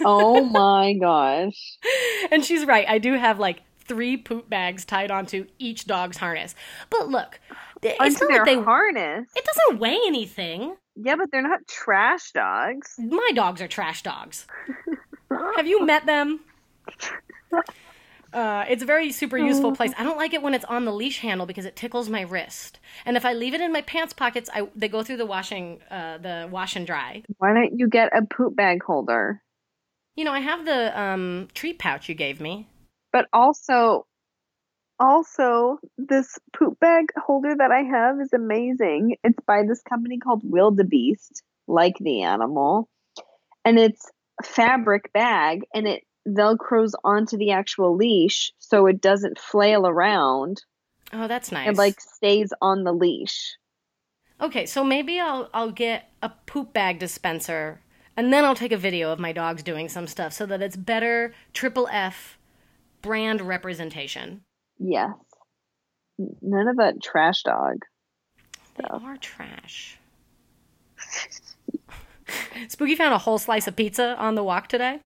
Oh 0.05 0.45
my 0.45 0.95
gosh. 0.95 1.79
and 2.33 2.45
she's 2.45 2.67
right. 2.67 2.87
I 2.89 2.99
do 2.99 3.15
have 3.15 3.39
like 3.39 3.63
three 3.89 4.17
poop 4.17 4.49
bags 4.51 4.85
tied 4.85 5.11
onto 5.11 5.47
each 5.59 5.87
dog's 5.87 6.19
harness. 6.19 6.55
But 6.91 7.09
look, 7.09 7.41
it's 7.83 8.21
not 8.21 8.31
like 8.31 8.45
they. 8.45 8.61
harness. 8.61 9.29
It 9.35 9.45
doesn't 9.45 9.81
weigh 9.81 9.99
anything. 10.07 10.77
Yeah, 10.97 11.17
but 11.17 11.31
they're 11.31 11.43
not 11.43 11.67
trash 11.69 12.33
dogs. 12.33 12.95
My 12.99 13.31
dogs 13.35 13.61
are 13.63 13.69
trash 13.69 14.03
dogs. 14.03 14.47
Have 15.57 15.67
you 15.67 15.85
met 15.85 16.07
them? 16.07 16.41
Uh, 18.33 18.65
it's 18.69 18.83
a 18.83 18.87
very 18.87 19.11
super 19.11 19.39
useful 19.39 19.73
place. 19.73 19.93
I 19.97 20.05
don't 20.05 20.19
like 20.19 20.35
it 20.35 20.43
when 20.43 20.53
it's 20.53 20.65
on 20.67 20.85
the 20.85 20.93
leash 20.93 21.21
handle 21.21 21.47
because 21.47 21.65
it 21.65 21.77
tickles 21.77 22.09
my 22.09 22.23
wrist. 22.23 22.79
And 23.07 23.17
if 23.17 23.25
I 23.25 23.33
leave 23.33 23.55
it 23.55 23.61
in 23.61 23.73
my 23.73 23.81
pants 23.83 24.13
pockets, 24.13 24.51
I 24.53 24.69
they 24.77 24.89
go 24.89 25.03
through 25.03 25.17
the 25.17 25.27
washing, 25.27 25.81
uh, 25.91 26.19
the 26.19 26.49
wash 26.51 26.77
and 26.77 26.87
dry. 26.87 27.23
Why 27.39 27.55
don't 27.55 27.79
you 27.79 27.89
get 27.89 28.11
a 28.17 28.27
poop 28.27 28.55
bag 28.55 28.83
holder? 28.83 29.43
You 30.15 30.25
know, 30.25 30.33
I 30.33 30.41
have 30.41 30.67
the 30.67 31.01
um, 31.01 31.49
treat 31.55 31.79
pouch 31.79 32.09
you 32.09 32.15
gave 32.15 32.41
me. 32.41 32.69
But 33.13 33.27
also, 33.33 34.07
also 34.99 35.79
this 35.97 36.39
poop 36.57 36.79
bag 36.81 37.07
holder 37.17 37.55
that 37.57 37.71
I 37.71 37.83
have 37.83 38.21
is 38.21 38.33
amazing. 38.33 39.17
It's 39.25 39.39
by 39.47 39.63
this 39.67 39.83
company 39.83 40.19
called 40.19 40.43
Wildebeest, 40.45 41.43
like 41.67 41.97
the 42.01 42.23
animal, 42.23 42.89
and 43.65 43.79
it's 43.79 44.11
a 44.41 44.45
fabric 44.45 45.13
bag, 45.13 45.63
and 45.75 45.87
it 45.87 46.05
velcros 46.27 46.93
onto 47.05 47.39
the 47.39 47.53
actual 47.53 47.97
leash 47.97 48.53
so 48.59 48.87
it 48.87 49.01
doesn't 49.01 49.39
flail 49.39 49.87
around 49.87 50.63
Oh, 51.13 51.27
that's 51.27 51.53
nice. 51.53 51.69
It 51.69 51.77
like 51.77 52.01
stays 52.01 52.53
on 52.61 52.85
the 52.85 52.93
leash. 52.93 53.57
Okay, 54.41 54.67
so 54.67 54.85
maybe 54.85 55.19
I'll 55.19 55.49
I'll 55.53 55.73
get 55.73 56.11
a 56.23 56.29
poop 56.29 56.73
bag 56.73 56.99
dispenser 56.99 57.81
and 58.17 58.33
then 58.33 58.45
I'll 58.45 58.55
take 58.55 58.73
a 58.73 58.77
video 58.77 59.13
of 59.13 59.19
my 59.19 59.33
dogs 59.33 59.63
doing 59.63 59.89
some 59.89 60.07
stuff 60.07 60.33
so 60.33 60.47
that 60.47 60.63
it's 60.63 60.77
better 60.77 61.35
triple 61.53 61.89
F 61.91 62.39
brand 63.03 63.41
representation. 63.41 64.43
Yes. 64.79 65.11
None 66.43 66.69
of 66.69 66.77
that 66.79 67.03
trash 67.03 67.43
dog. 67.43 67.85
They 68.77 68.85
are 68.91 69.17
trash. 69.19 69.99
Spooky 72.69 72.95
found 72.95 73.15
a 73.15 73.19
whole 73.19 73.39
slice 73.39 73.67
of 73.67 73.77
pizza 73.77 74.15
on 74.19 74.35
the 74.35 74.43
walk 74.45 74.69
today. 74.69 75.01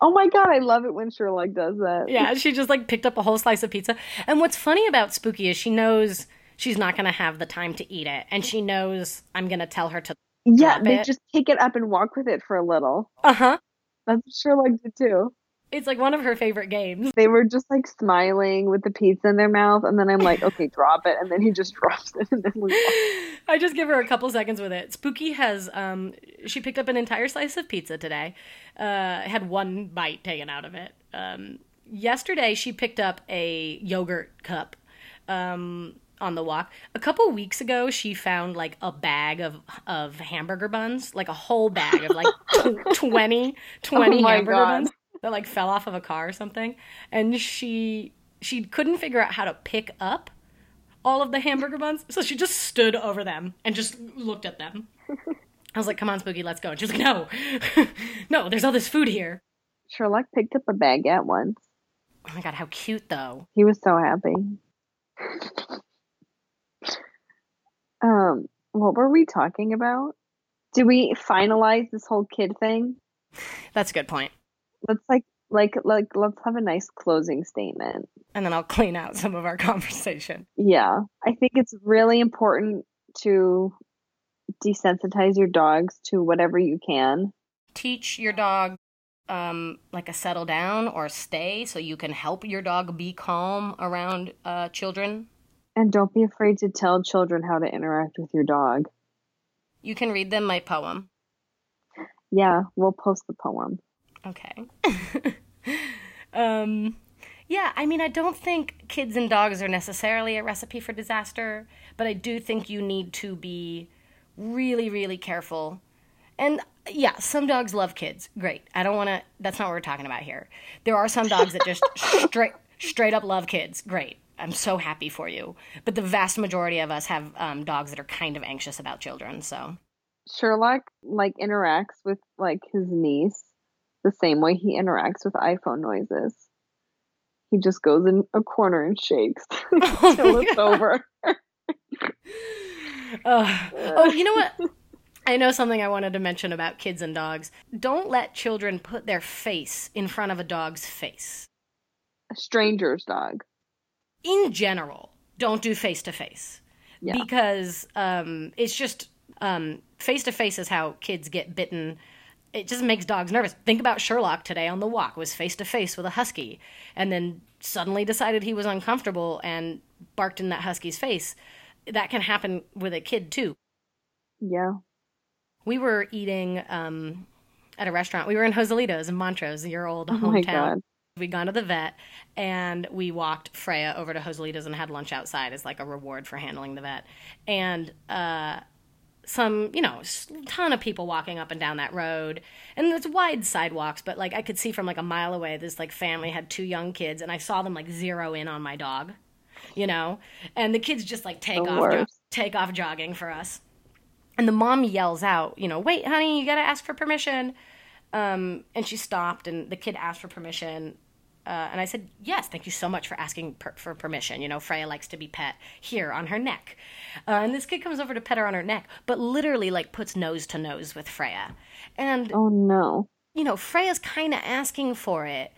Oh 0.00 0.12
my 0.12 0.28
god, 0.28 0.48
I 0.48 0.58
love 0.58 0.84
it 0.84 0.94
when 0.94 1.10
Sherlock 1.10 1.52
does 1.52 1.76
that. 1.78 2.04
Yeah, 2.08 2.34
she 2.34 2.52
just 2.52 2.68
like 2.68 2.86
picked 2.86 3.04
up 3.04 3.16
a 3.16 3.22
whole 3.22 3.38
slice 3.38 3.62
of 3.64 3.70
pizza. 3.70 3.96
And 4.28 4.38
what's 4.38 4.56
funny 4.56 4.86
about 4.86 5.12
Spooky 5.12 5.48
is 5.48 5.56
she 5.56 5.70
knows 5.70 6.26
she's 6.56 6.78
not 6.78 6.94
going 6.94 7.06
to 7.06 7.12
have 7.12 7.38
the 7.40 7.46
time 7.46 7.74
to 7.74 7.92
eat 7.92 8.06
it 8.06 8.26
and 8.30 8.44
she 8.44 8.62
knows 8.62 9.22
I'm 9.34 9.48
going 9.48 9.58
to 9.58 9.66
tell 9.66 9.88
her 9.88 10.00
to 10.02 10.14
Yeah, 10.44 10.80
they 10.82 11.00
it. 11.00 11.04
just 11.06 11.18
pick 11.34 11.48
it 11.48 11.60
up 11.60 11.74
and 11.74 11.90
walk 11.90 12.14
with 12.16 12.28
it 12.28 12.42
for 12.46 12.56
a 12.56 12.64
little. 12.64 13.10
Uh-huh. 13.24 13.58
That's 14.06 14.20
what 14.24 14.34
Sherlock 14.34 14.80
did 14.84 14.92
too. 14.96 15.32
It's 15.70 15.86
like 15.86 15.98
one 15.98 16.14
of 16.14 16.22
her 16.22 16.34
favorite 16.34 16.68
games. 16.70 17.10
They 17.14 17.28
were 17.28 17.44
just 17.44 17.66
like 17.70 17.86
smiling 17.86 18.70
with 18.70 18.82
the 18.82 18.90
pizza 18.90 19.28
in 19.28 19.36
their 19.36 19.48
mouth, 19.50 19.84
and 19.84 19.98
then 19.98 20.08
I'm 20.08 20.20
like, 20.20 20.42
okay, 20.42 20.66
drop 20.74 21.02
it, 21.06 21.16
and 21.20 21.30
then 21.30 21.42
he 21.42 21.50
just 21.50 21.74
drops 21.80 22.12
it, 22.18 22.28
and 22.30 22.42
then 22.42 22.52
we. 22.56 22.72
I 23.48 23.58
just 23.58 23.74
give 23.74 23.88
her 23.88 24.00
a 24.00 24.06
couple 24.06 24.28
seconds 24.30 24.60
with 24.60 24.72
it. 24.72 24.92
Spooky 24.92 25.32
has 25.32 25.68
um 25.74 26.14
she 26.46 26.60
picked 26.60 26.78
up 26.78 26.88
an 26.88 26.96
entire 26.96 27.28
slice 27.28 27.56
of 27.56 27.68
pizza 27.68 27.98
today. 27.98 28.34
Uh 28.78 29.20
had 29.22 29.48
one 29.48 29.86
bite 29.86 30.24
taken 30.24 30.48
out 30.48 30.64
of 30.64 30.74
it. 30.74 30.92
Um 31.12 31.58
yesterday 31.90 32.54
she 32.54 32.72
picked 32.72 33.00
up 33.00 33.20
a 33.28 33.78
yogurt 33.82 34.42
cup 34.42 34.76
um 35.28 35.96
on 36.20 36.34
the 36.34 36.42
walk. 36.42 36.72
A 36.94 36.98
couple 36.98 37.30
weeks 37.30 37.60
ago 37.60 37.90
she 37.90 38.12
found 38.14 38.56
like 38.56 38.76
a 38.82 38.90
bag 38.92 39.40
of 39.40 39.60
of 39.86 40.16
hamburger 40.16 40.68
buns, 40.68 41.14
like 41.14 41.28
a 41.28 41.34
whole 41.34 41.70
bag 41.70 42.02
of 42.04 42.10
like 42.16 42.26
tw- 42.54 42.94
20 42.94 43.54
20 43.82 44.24
Oh 44.24 44.26
hamburger 44.26 44.52
God. 44.56 44.64
buns. 44.66 44.90
That 45.22 45.32
like 45.32 45.46
fell 45.46 45.68
off 45.68 45.86
of 45.86 45.94
a 45.94 46.00
car 46.00 46.28
or 46.28 46.32
something, 46.32 46.76
and 47.10 47.40
she 47.40 48.12
she 48.40 48.64
couldn't 48.64 48.98
figure 48.98 49.20
out 49.20 49.32
how 49.32 49.44
to 49.44 49.54
pick 49.54 49.90
up 50.00 50.30
all 51.04 51.22
of 51.22 51.32
the 51.32 51.40
hamburger 51.40 51.78
buns, 51.78 52.04
so 52.08 52.22
she 52.22 52.36
just 52.36 52.56
stood 52.56 52.94
over 52.94 53.24
them 53.24 53.54
and 53.64 53.74
just 53.74 53.98
looked 54.16 54.44
at 54.44 54.58
them. 54.58 54.88
I 55.74 55.78
was 55.78 55.86
like, 55.86 55.96
"Come 55.98 56.10
on, 56.10 56.20
Spooky, 56.20 56.42
let's 56.42 56.60
go." 56.60 56.70
And 56.70 56.80
she's 56.80 56.90
like, 56.90 57.00
"No, 57.00 57.28
no, 58.30 58.48
there's 58.48 58.64
all 58.64 58.72
this 58.72 58.88
food 58.88 59.08
here." 59.08 59.42
Sherlock 59.88 60.26
picked 60.34 60.54
up 60.54 60.62
a 60.68 60.72
baguette 60.72 61.24
once. 61.24 61.56
Oh 62.28 62.34
my 62.34 62.42
god, 62.42 62.54
how 62.54 62.66
cute 62.70 63.08
though! 63.08 63.48
He 63.54 63.64
was 63.64 63.80
so 63.82 63.96
happy. 63.96 64.34
um, 68.02 68.46
what 68.72 68.94
were 68.94 69.08
we 69.08 69.24
talking 69.24 69.72
about? 69.72 70.14
Did 70.74 70.86
we 70.86 71.14
finalize 71.14 71.90
this 71.90 72.06
whole 72.06 72.24
kid 72.24 72.52
thing? 72.60 72.96
That's 73.72 73.90
a 73.90 73.94
good 73.94 74.08
point. 74.08 74.32
Let's 74.88 75.00
like 75.08 75.24
like 75.50 75.74
like 75.84 76.06
let's 76.14 76.36
have 76.44 76.56
a 76.56 76.60
nice 76.60 76.88
closing 76.94 77.44
statement. 77.44 78.08
And 78.34 78.44
then 78.44 78.52
I'll 78.52 78.62
clean 78.62 78.96
out 78.96 79.16
some 79.16 79.34
of 79.34 79.44
our 79.44 79.56
conversation. 79.70 80.46
Yeah. 80.56 81.00
I 81.24 81.34
think 81.34 81.52
it's 81.54 81.74
really 81.82 82.20
important 82.20 82.84
to 83.22 83.72
desensitize 84.64 85.36
your 85.36 85.48
dogs 85.48 85.98
to 86.06 86.22
whatever 86.22 86.58
you 86.58 86.78
can. 86.84 87.32
Teach 87.74 88.18
your 88.18 88.32
dog 88.32 88.76
um, 89.28 89.78
like 89.92 90.08
a 90.08 90.12
settle 90.12 90.44
down 90.44 90.88
or 90.88 91.08
stay 91.08 91.64
so 91.64 91.78
you 91.78 91.96
can 91.96 92.12
help 92.12 92.44
your 92.44 92.62
dog 92.62 92.96
be 92.96 93.12
calm 93.12 93.74
around 93.78 94.32
uh, 94.44 94.68
children. 94.70 95.26
And 95.76 95.92
don't 95.92 96.12
be 96.12 96.24
afraid 96.24 96.58
to 96.58 96.70
tell 96.70 97.02
children 97.02 97.42
how 97.42 97.58
to 97.58 97.66
interact 97.66 98.16
with 98.18 98.30
your 98.34 98.44
dog. 98.44 98.88
You 99.80 99.94
can 99.94 100.10
read 100.10 100.30
them 100.30 100.44
my 100.44 100.60
poem. 100.60 101.08
Yeah, 102.30 102.62
we'll 102.74 102.92
post 102.92 103.22
the 103.28 103.34
poem. 103.40 103.78
Okay. 104.28 105.34
um, 106.32 106.96
yeah, 107.48 107.72
I 107.76 107.86
mean, 107.86 108.00
I 108.00 108.08
don't 108.08 108.36
think 108.36 108.84
kids 108.88 109.16
and 109.16 109.30
dogs 109.30 109.62
are 109.62 109.68
necessarily 109.68 110.36
a 110.36 110.42
recipe 110.42 110.80
for 110.80 110.92
disaster, 110.92 111.66
but 111.96 112.06
I 112.06 112.12
do 112.12 112.38
think 112.38 112.68
you 112.68 112.82
need 112.82 113.12
to 113.14 113.34
be 113.34 113.88
really, 114.36 114.90
really 114.90 115.16
careful. 115.16 115.80
And 116.38 116.60
yeah, 116.90 117.16
some 117.18 117.46
dogs 117.46 117.74
love 117.74 117.94
kids. 117.94 118.28
Great. 118.38 118.62
I 118.74 118.82
don't 118.82 118.96
want 118.96 119.08
to. 119.08 119.22
That's 119.40 119.58
not 119.58 119.66
what 119.66 119.72
we're 119.72 119.80
talking 119.80 120.06
about 120.06 120.22
here. 120.22 120.48
There 120.84 120.96
are 120.96 121.08
some 121.08 121.26
dogs 121.26 121.52
that 121.54 121.64
just 121.64 121.82
straight 121.96 122.52
straight 122.78 123.14
up 123.14 123.24
love 123.24 123.46
kids. 123.46 123.82
Great. 123.86 124.18
I'm 124.38 124.52
so 124.52 124.76
happy 124.76 125.08
for 125.08 125.28
you. 125.28 125.56
But 125.84 125.96
the 125.96 126.02
vast 126.02 126.38
majority 126.38 126.78
of 126.78 126.90
us 126.90 127.06
have 127.06 127.32
um, 127.36 127.64
dogs 127.64 127.90
that 127.90 127.98
are 127.98 128.04
kind 128.04 128.36
of 128.36 128.44
anxious 128.44 128.78
about 128.78 129.00
children. 129.00 129.42
So 129.42 129.76
Sherlock 130.32 130.82
like 131.02 131.32
interacts 131.40 132.04
with 132.04 132.18
like 132.38 132.60
his 132.72 132.84
niece 132.88 133.42
the 134.04 134.12
same 134.12 134.40
way 134.40 134.54
he 134.54 134.78
interacts 134.78 135.24
with 135.24 135.34
iPhone 135.34 135.80
noises. 135.80 136.34
He 137.50 137.58
just 137.58 137.82
goes 137.82 138.06
in 138.06 138.24
a 138.34 138.42
corner 138.42 138.84
and 138.84 139.00
shakes 139.00 139.44
until 139.70 140.38
it's 140.38 140.58
over. 140.58 141.04
uh, 143.24 143.58
oh, 143.74 144.12
you 144.12 144.24
know 144.24 144.34
what? 144.34 144.70
I 145.26 145.36
know 145.36 145.50
something 145.50 145.82
I 145.82 145.88
wanted 145.88 146.14
to 146.14 146.18
mention 146.18 146.52
about 146.52 146.78
kids 146.78 147.02
and 147.02 147.14
dogs. 147.14 147.50
Don't 147.78 148.08
let 148.08 148.34
children 148.34 148.78
put 148.78 149.06
their 149.06 149.20
face 149.20 149.90
in 149.94 150.08
front 150.08 150.32
of 150.32 150.40
a 150.40 150.44
dog's 150.44 150.86
face. 150.86 151.46
A 152.32 152.36
stranger's 152.36 153.04
dog. 153.04 153.44
In 154.24 154.52
general, 154.52 155.10
don't 155.38 155.62
do 155.62 155.74
face 155.74 156.02
to 156.02 156.12
face. 156.12 156.60
Because 157.00 157.86
um, 157.94 158.52
it's 158.56 158.74
just 158.74 159.10
face 159.98 160.22
to 160.24 160.32
face 160.32 160.58
is 160.58 160.68
how 160.68 160.96
kids 161.00 161.28
get 161.28 161.54
bitten. 161.54 161.98
It 162.52 162.66
just 162.66 162.82
makes 162.82 163.04
dogs 163.04 163.30
nervous. 163.30 163.54
Think 163.66 163.78
about 163.80 164.00
Sherlock 164.00 164.42
today 164.44 164.68
on 164.68 164.80
the 164.80 164.86
walk 164.86 165.16
was 165.16 165.34
face 165.34 165.54
to 165.56 165.64
face 165.64 165.96
with 165.96 166.06
a 166.06 166.10
husky 166.10 166.58
and 166.96 167.12
then 167.12 167.42
suddenly 167.60 168.04
decided 168.04 168.42
he 168.42 168.54
was 168.54 168.66
uncomfortable 168.66 169.40
and 169.44 169.80
barked 170.16 170.40
in 170.40 170.48
that 170.48 170.62
husky's 170.62 170.98
face. 170.98 171.34
That 171.86 172.08
can 172.10 172.22
happen 172.22 172.62
with 172.74 172.94
a 172.94 173.00
kid 173.00 173.30
too. 173.30 173.54
Yeah. 174.40 174.72
We 175.64 175.78
were 175.78 176.08
eating 176.10 176.62
um, 176.68 177.26
at 177.76 177.88
a 177.88 177.92
restaurant. 177.92 178.28
We 178.28 178.36
were 178.36 178.44
in 178.44 178.52
Joselito's 178.52 179.08
in 179.08 179.14
Montrose, 179.16 179.66
your 179.66 179.86
old 179.86 180.10
Oh 180.10 180.14
my 180.14 180.40
hometown. 180.40 180.44
god. 180.44 180.78
We'd 181.18 181.32
gone 181.32 181.46
to 181.46 181.52
the 181.52 181.62
vet 181.62 181.94
and 182.36 182.86
we 182.92 183.10
walked 183.10 183.54
Freya 183.56 183.94
over 183.96 184.14
to 184.14 184.20
Joselito's 184.20 184.66
and 184.66 184.74
had 184.74 184.88
lunch 184.88 185.12
outside 185.12 185.52
as 185.52 185.64
like 185.64 185.80
a 185.80 185.84
reward 185.84 186.26
for 186.28 186.36
handling 186.36 186.76
the 186.76 186.80
vet. 186.80 187.04
And 187.46 187.92
uh, 188.08 188.60
some, 189.28 189.70
you 189.74 189.82
know, 189.82 190.00
ton 190.46 190.72
of 190.72 190.80
people 190.80 191.06
walking 191.06 191.38
up 191.38 191.50
and 191.50 191.60
down 191.60 191.76
that 191.76 191.92
road. 191.92 192.40
And 192.76 192.86
it's 192.86 193.06
wide 193.06 193.44
sidewalks, 193.44 194.00
but 194.00 194.16
like 194.16 194.32
I 194.32 194.40
could 194.40 194.58
see 194.58 194.72
from 194.72 194.86
like 194.86 194.96
a 194.96 195.02
mile 195.02 195.34
away, 195.34 195.56
this 195.58 195.78
like 195.78 195.92
family 195.92 196.30
had 196.30 196.48
two 196.48 196.62
young 196.62 196.92
kids 196.92 197.20
and 197.20 197.30
I 197.30 197.36
saw 197.36 197.62
them 197.62 197.74
like 197.74 197.90
zero 197.90 198.32
in 198.32 198.48
on 198.48 198.62
my 198.62 198.74
dog, 198.74 199.12
you 199.74 199.86
know? 199.86 200.18
And 200.56 200.74
the 200.74 200.78
kids 200.78 201.04
just 201.04 201.26
like 201.26 201.40
take 201.40 201.62
The 201.62 201.70
off, 201.70 201.92
jo- 201.92 202.06
take 202.30 202.54
off 202.54 202.72
jogging 202.72 203.12
for 203.12 203.30
us. 203.30 203.60
And 204.38 204.48
the 204.48 204.52
mom 204.52 204.82
yells 204.84 205.22
out, 205.22 205.58
you 205.58 205.68
know, 205.68 205.78
wait, 205.78 206.06
honey, 206.06 206.40
you 206.40 206.46
gotta 206.46 206.62
ask 206.62 206.84
for 206.84 206.94
permission. 206.94 207.54
Um, 208.12 208.64
and 208.74 208.86
she 208.86 208.96
stopped, 208.96 209.46
and 209.46 209.68
the 209.68 209.76
kid 209.76 209.94
asked 209.94 210.22
for 210.22 210.28
permission. 210.28 210.96
Uh, 211.48 211.68
and 211.72 211.80
I 211.80 211.86
said, 211.86 212.10
yes, 212.22 212.46
thank 212.46 212.66
you 212.66 212.72
so 212.72 212.90
much 212.90 213.08
for 213.08 213.18
asking 213.18 213.54
per- 213.54 213.72
for 213.76 213.94
permission. 213.94 214.42
You 214.42 214.48
know, 214.48 214.60
Freya 214.60 214.86
likes 214.86 215.08
to 215.08 215.16
be 215.16 215.28
pet 215.28 215.54
here 215.80 216.12
on 216.12 216.26
her 216.26 216.38
neck. 216.38 216.76
Uh, 217.26 217.40
and 217.42 217.54
this 217.54 217.64
kid 217.64 217.82
comes 217.82 218.00
over 218.00 218.12
to 218.12 218.20
pet 218.20 218.36
her 218.36 218.46
on 218.46 218.52
her 218.52 218.62
neck, 218.62 218.86
but 219.06 219.18
literally, 219.18 219.70
like, 219.70 219.90
puts 219.90 220.14
nose 220.14 220.46
to 220.48 220.58
nose 220.58 220.94
with 220.94 221.08
Freya. 221.08 221.56
And 221.96 222.30
Oh 222.34 222.48
no. 222.50 223.08
you 223.34 223.44
know, 223.44 223.56
Freya's 223.56 223.98
kind 223.98 224.34
of 224.34 224.40
asking 224.44 224.94
for 224.94 225.24
it 225.24 225.52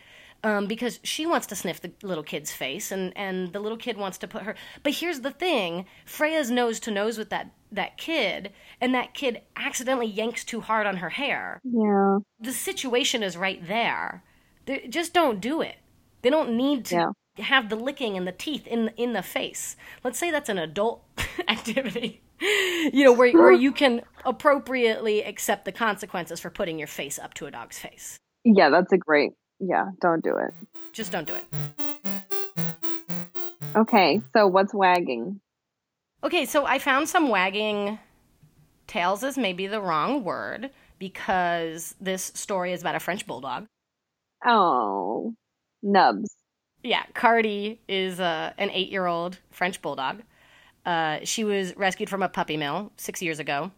um, 0.44 0.66
because 0.66 1.00
she 1.02 1.26
wants 1.26 1.46
to 1.48 1.56
sniff 1.56 1.80
the 1.80 1.92
little 2.02 2.24
kid's 2.24 2.52
face, 2.52 2.92
and 2.92 3.12
and 3.16 3.52
the 3.52 3.60
little 3.60 3.78
kid 3.78 3.96
wants 3.96 4.18
to 4.18 4.28
put 4.28 4.42
her. 4.42 4.54
But 4.84 4.94
here's 4.94 5.20
the 5.20 5.32
thing: 5.32 5.86
Freya's 6.06 6.50
nose 6.52 6.78
to 6.80 6.90
nose 6.90 7.18
with 7.18 7.30
that 7.30 7.50
that 7.72 7.98
kid, 7.98 8.52
and 8.80 8.94
that 8.94 9.12
kid 9.14 9.42
accidentally 9.56 10.06
yanks 10.06 10.44
too 10.44 10.60
hard 10.60 10.86
on 10.86 10.98
her 10.98 11.10
hair. 11.10 11.60
Yeah. 11.64 12.18
The 12.40 12.52
situation 12.52 13.22
is 13.22 13.36
right 13.36 13.66
there. 13.66 14.22
They, 14.70 14.86
just 14.86 15.12
don't 15.12 15.40
do 15.40 15.60
it. 15.62 15.74
They 16.22 16.30
don't 16.30 16.56
need 16.56 16.84
to 16.86 17.12
have 17.38 17.70
the 17.70 17.74
licking 17.74 18.16
and 18.16 18.24
the 18.24 18.30
teeth 18.30 18.68
in 18.68 18.92
in 18.96 19.14
the 19.14 19.22
face. 19.22 19.74
Let's 20.04 20.16
say 20.16 20.30
that's 20.30 20.48
an 20.48 20.58
adult 20.58 21.02
activity. 21.48 22.22
You 22.40 23.04
know, 23.04 23.12
where 23.12 23.32
where 23.32 23.50
you 23.50 23.72
can 23.72 24.02
appropriately 24.24 25.24
accept 25.24 25.64
the 25.64 25.72
consequences 25.72 26.38
for 26.38 26.50
putting 26.50 26.78
your 26.78 26.86
face 26.86 27.18
up 27.18 27.34
to 27.34 27.46
a 27.46 27.50
dog's 27.50 27.80
face. 27.80 28.16
Yeah, 28.44 28.70
that's 28.70 28.92
a 28.92 28.96
great. 28.96 29.32
Yeah, 29.58 29.86
don't 30.00 30.22
do 30.22 30.36
it. 30.36 30.54
Just 30.92 31.10
don't 31.10 31.26
do 31.26 31.34
it. 31.34 31.44
Okay, 33.74 34.22
so 34.32 34.46
what's 34.46 34.72
wagging? 34.72 35.40
Okay, 36.22 36.46
so 36.46 36.64
I 36.64 36.78
found 36.78 37.08
some 37.08 37.28
wagging 37.28 37.98
tails 38.86 39.24
is 39.24 39.36
maybe 39.36 39.66
the 39.66 39.80
wrong 39.80 40.22
word 40.22 40.70
because 41.00 41.96
this 42.00 42.30
story 42.36 42.72
is 42.72 42.82
about 42.82 42.94
a 42.94 43.00
French 43.00 43.26
bulldog. 43.26 43.66
Oh, 44.44 45.34
nubs. 45.82 46.34
Yeah, 46.82 47.04
Cardi 47.14 47.80
is 47.88 48.20
uh, 48.20 48.52
an 48.56 48.70
eight 48.70 48.90
year 48.90 49.06
old 49.06 49.38
French 49.50 49.82
bulldog. 49.82 50.22
Uh, 50.86 51.18
she 51.24 51.44
was 51.44 51.76
rescued 51.76 52.08
from 52.08 52.22
a 52.22 52.28
puppy 52.28 52.56
mill 52.56 52.92
six 52.96 53.20
years 53.20 53.38
ago. 53.38 53.70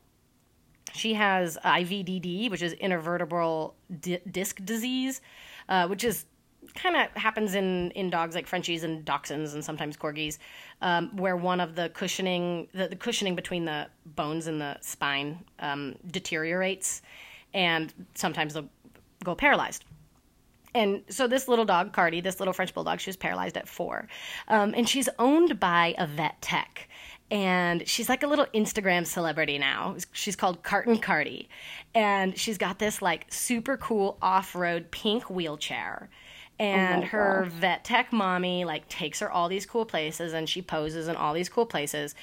She 0.95 1.15
has 1.15 1.59
IVDD, 1.65 2.51
which 2.51 2.63
is 2.63 2.75
intervertebral 2.75 3.73
di- 4.01 4.21
disc 4.31 4.61
disease, 4.65 5.21
uh, 5.69 5.89
which 5.89 6.05
is 6.05 6.27
kind 6.75 6.97
of 6.97 7.09
happens 7.21 7.55
in, 7.55 7.91
in 7.93 8.09
dogs 8.09 8.35
like 8.35 8.47
Frenchies 8.47 8.85
and 8.85 9.05
Dachshunds 9.05 9.55
and 9.55 9.65
sometimes 9.65 9.97
Corgis, 9.97 10.39
um, 10.81 11.17
where 11.17 11.37
one 11.37 11.61
of 11.61 11.75
the 11.75 11.89
cushioning 11.89 12.69
the, 12.73 12.89
the 12.89 12.97
cushioning 12.97 13.35
between 13.35 13.65
the 13.65 13.89
bones 14.05 14.47
in 14.47 14.59
the 14.59 14.77
spine 14.81 15.45
um, 15.59 15.97
deteriorates, 16.11 17.03
and 17.53 17.93
sometimes 18.15 18.55
they'll 18.55 18.69
go 19.25 19.35
paralyzed. 19.35 19.85
And 20.75 21.03
so 21.09 21.27
this 21.27 21.49
little 21.49 21.65
dog, 21.65 21.93
Cardi, 21.93 22.21
this 22.21 22.41
little 22.41 22.55
French 22.55 22.73
bulldog, 22.73 23.01
she 23.01 23.11
was 23.11 23.17
paralyzed 23.17 23.57
at 23.57 23.69
four. 23.69 24.09
Um, 24.49 24.75
and 24.77 24.89
she's 24.89 25.09
owned 25.19 25.61
by 25.61 25.95
a 25.99 26.07
vet 26.07 26.41
tech. 26.41 26.89
And 27.31 27.89
she's 27.89 28.09
like 28.09 28.23
a 28.23 28.27
little 28.27 28.47
Instagram 28.55 29.07
celebrity 29.07 29.59
now. 29.59 29.97
She's 30.13 30.37
called 30.37 30.63
Carton 30.63 30.99
Cardi. 30.99 31.49
And 31.95 32.39
she's 32.39 32.59
got 32.59 32.79
this 32.79 33.01
like 33.01 33.27
super 33.31 33.77
cool 33.77 34.19
off 34.21 34.55
road 34.55 34.91
pink 34.91 35.31
wheelchair. 35.31 36.11
And 36.59 37.01
my 37.01 37.07
her 37.07 37.43
gosh. 37.45 37.53
vet 37.53 37.85
tech 37.85 38.13
mommy 38.13 38.65
like 38.65 38.89
takes 38.89 39.21
her 39.21 39.31
all 39.31 39.49
these 39.49 39.67
cool 39.67 39.87
places 39.87 40.33
and 40.33 40.49
she 40.49 40.61
poses 40.63 41.09
in 41.09 41.17
all 41.17 41.33
these 41.33 41.49
cool 41.49 41.67
places. 41.67 42.15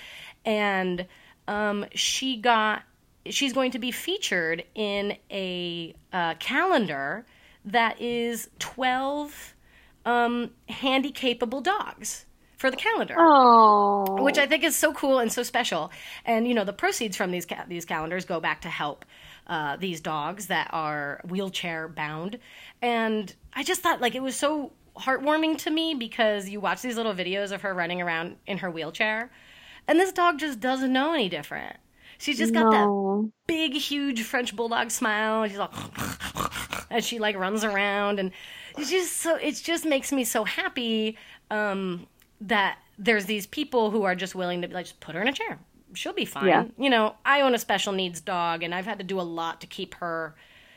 And 0.46 1.08
um, 1.48 1.86
she 1.94 2.38
got 2.38 2.84
she's 3.26 3.54
going 3.54 3.72
to 3.72 3.80
be 3.80 3.92
featured 3.92 4.64
in 4.76 5.18
a 5.32 5.94
uh, 6.14 6.36
calendar 6.36 7.26
that 7.66 8.00
is 8.02 8.50
12 8.60 9.56
um, 10.06 10.52
handy 10.68 11.12
capable 11.12 11.62
dogs 11.62 12.26
for 12.58 12.70
the 12.72 12.78
calendar 12.78 13.16
Oh, 13.18 14.22
which 14.22 14.38
I 14.38 14.46
think 14.46 14.64
is 14.64 14.76
so 14.76 14.92
cool 14.94 15.20
and 15.20 15.32
so 15.32 15.44
special. 15.44 15.92
And 16.26 16.48
you 16.48 16.54
know, 16.54 16.64
the 16.66 16.74
proceeds 16.74 17.16
from 17.16 17.32
these 17.32 17.46
ca- 17.46 17.66
these 17.68 17.86
calendars 17.86 18.26
go 18.26 18.40
back 18.40 18.62
to 18.62 18.70
help 18.70 19.06
uh, 19.48 19.78
these 19.78 20.02
dogs 20.02 20.48
that 20.48 20.70
are 20.72 21.22
wheelchair 21.28 21.88
bound. 21.88 22.38
And 22.82 23.34
I 23.54 23.64
just 23.64 23.82
thought 23.82 24.02
like 24.02 24.16
it 24.16 24.22
was 24.22 24.36
so 24.36 24.74
heartwarming 24.98 25.58
to 25.60 25.70
me 25.72 25.96
because 25.96 26.50
you 26.50 26.60
watch 26.60 26.82
these 26.82 26.98
little 26.98 27.14
videos 27.14 27.52
of 27.54 27.62
her 27.62 27.74
running 27.74 28.02
around 28.02 28.36
in 28.46 28.58
her 28.58 28.70
wheelchair, 28.70 29.32
and 29.88 29.98
this 30.00 30.12
dog 30.12 30.38
just 30.40 30.60
doesn't 30.60 30.92
know 30.92 31.14
any 31.14 31.30
different. 31.30 31.78
She's 32.18 32.38
just 32.38 32.54
got 32.54 32.72
that 32.72 33.32
big, 33.48 33.74
huge 33.74 34.24
French 34.24 34.54
bulldog 34.54 34.92
smile. 34.92 35.48
She's 35.48 35.58
like, 35.58 35.72
as 36.92 37.06
she 37.06 37.20
like 37.20 37.36
runs 37.38 37.64
around, 37.64 38.20
and 38.20 38.32
it's 38.78 38.90
just 38.90 39.18
so. 39.18 39.36
It 39.36 39.56
just 39.56 39.86
makes 39.86 40.12
me 40.12 40.24
so 40.24 40.44
happy 40.44 41.18
um, 41.52 42.08
that 42.42 42.80
there's 42.98 43.26
these 43.26 43.48
people 43.48 43.92
who 43.92 44.04
are 44.04 44.16
just 44.16 44.36
willing 44.36 44.62
to 44.62 44.68
like 44.68 44.86
just 44.86 45.00
put 45.00 45.16
her 45.16 45.22
in 45.22 45.28
a 45.28 45.34
chair. 45.34 45.60
She'll 45.94 46.14
be 46.14 46.26
fine. 46.26 46.48
Yeah. 46.48 46.66
You 46.78 46.90
know, 46.90 47.16
I 47.26 47.42
own 47.42 47.56
a 47.56 47.60
special 47.60 47.94
needs 47.94 48.22
dog, 48.22 48.64
and 48.64 48.76
I've 48.76 48.86
had 48.86 49.00
to 49.00 49.04
do 49.04 49.20
a 49.20 49.24
lot 49.24 49.62
to 49.62 49.68
keep 49.68 49.96
her 49.96 50.36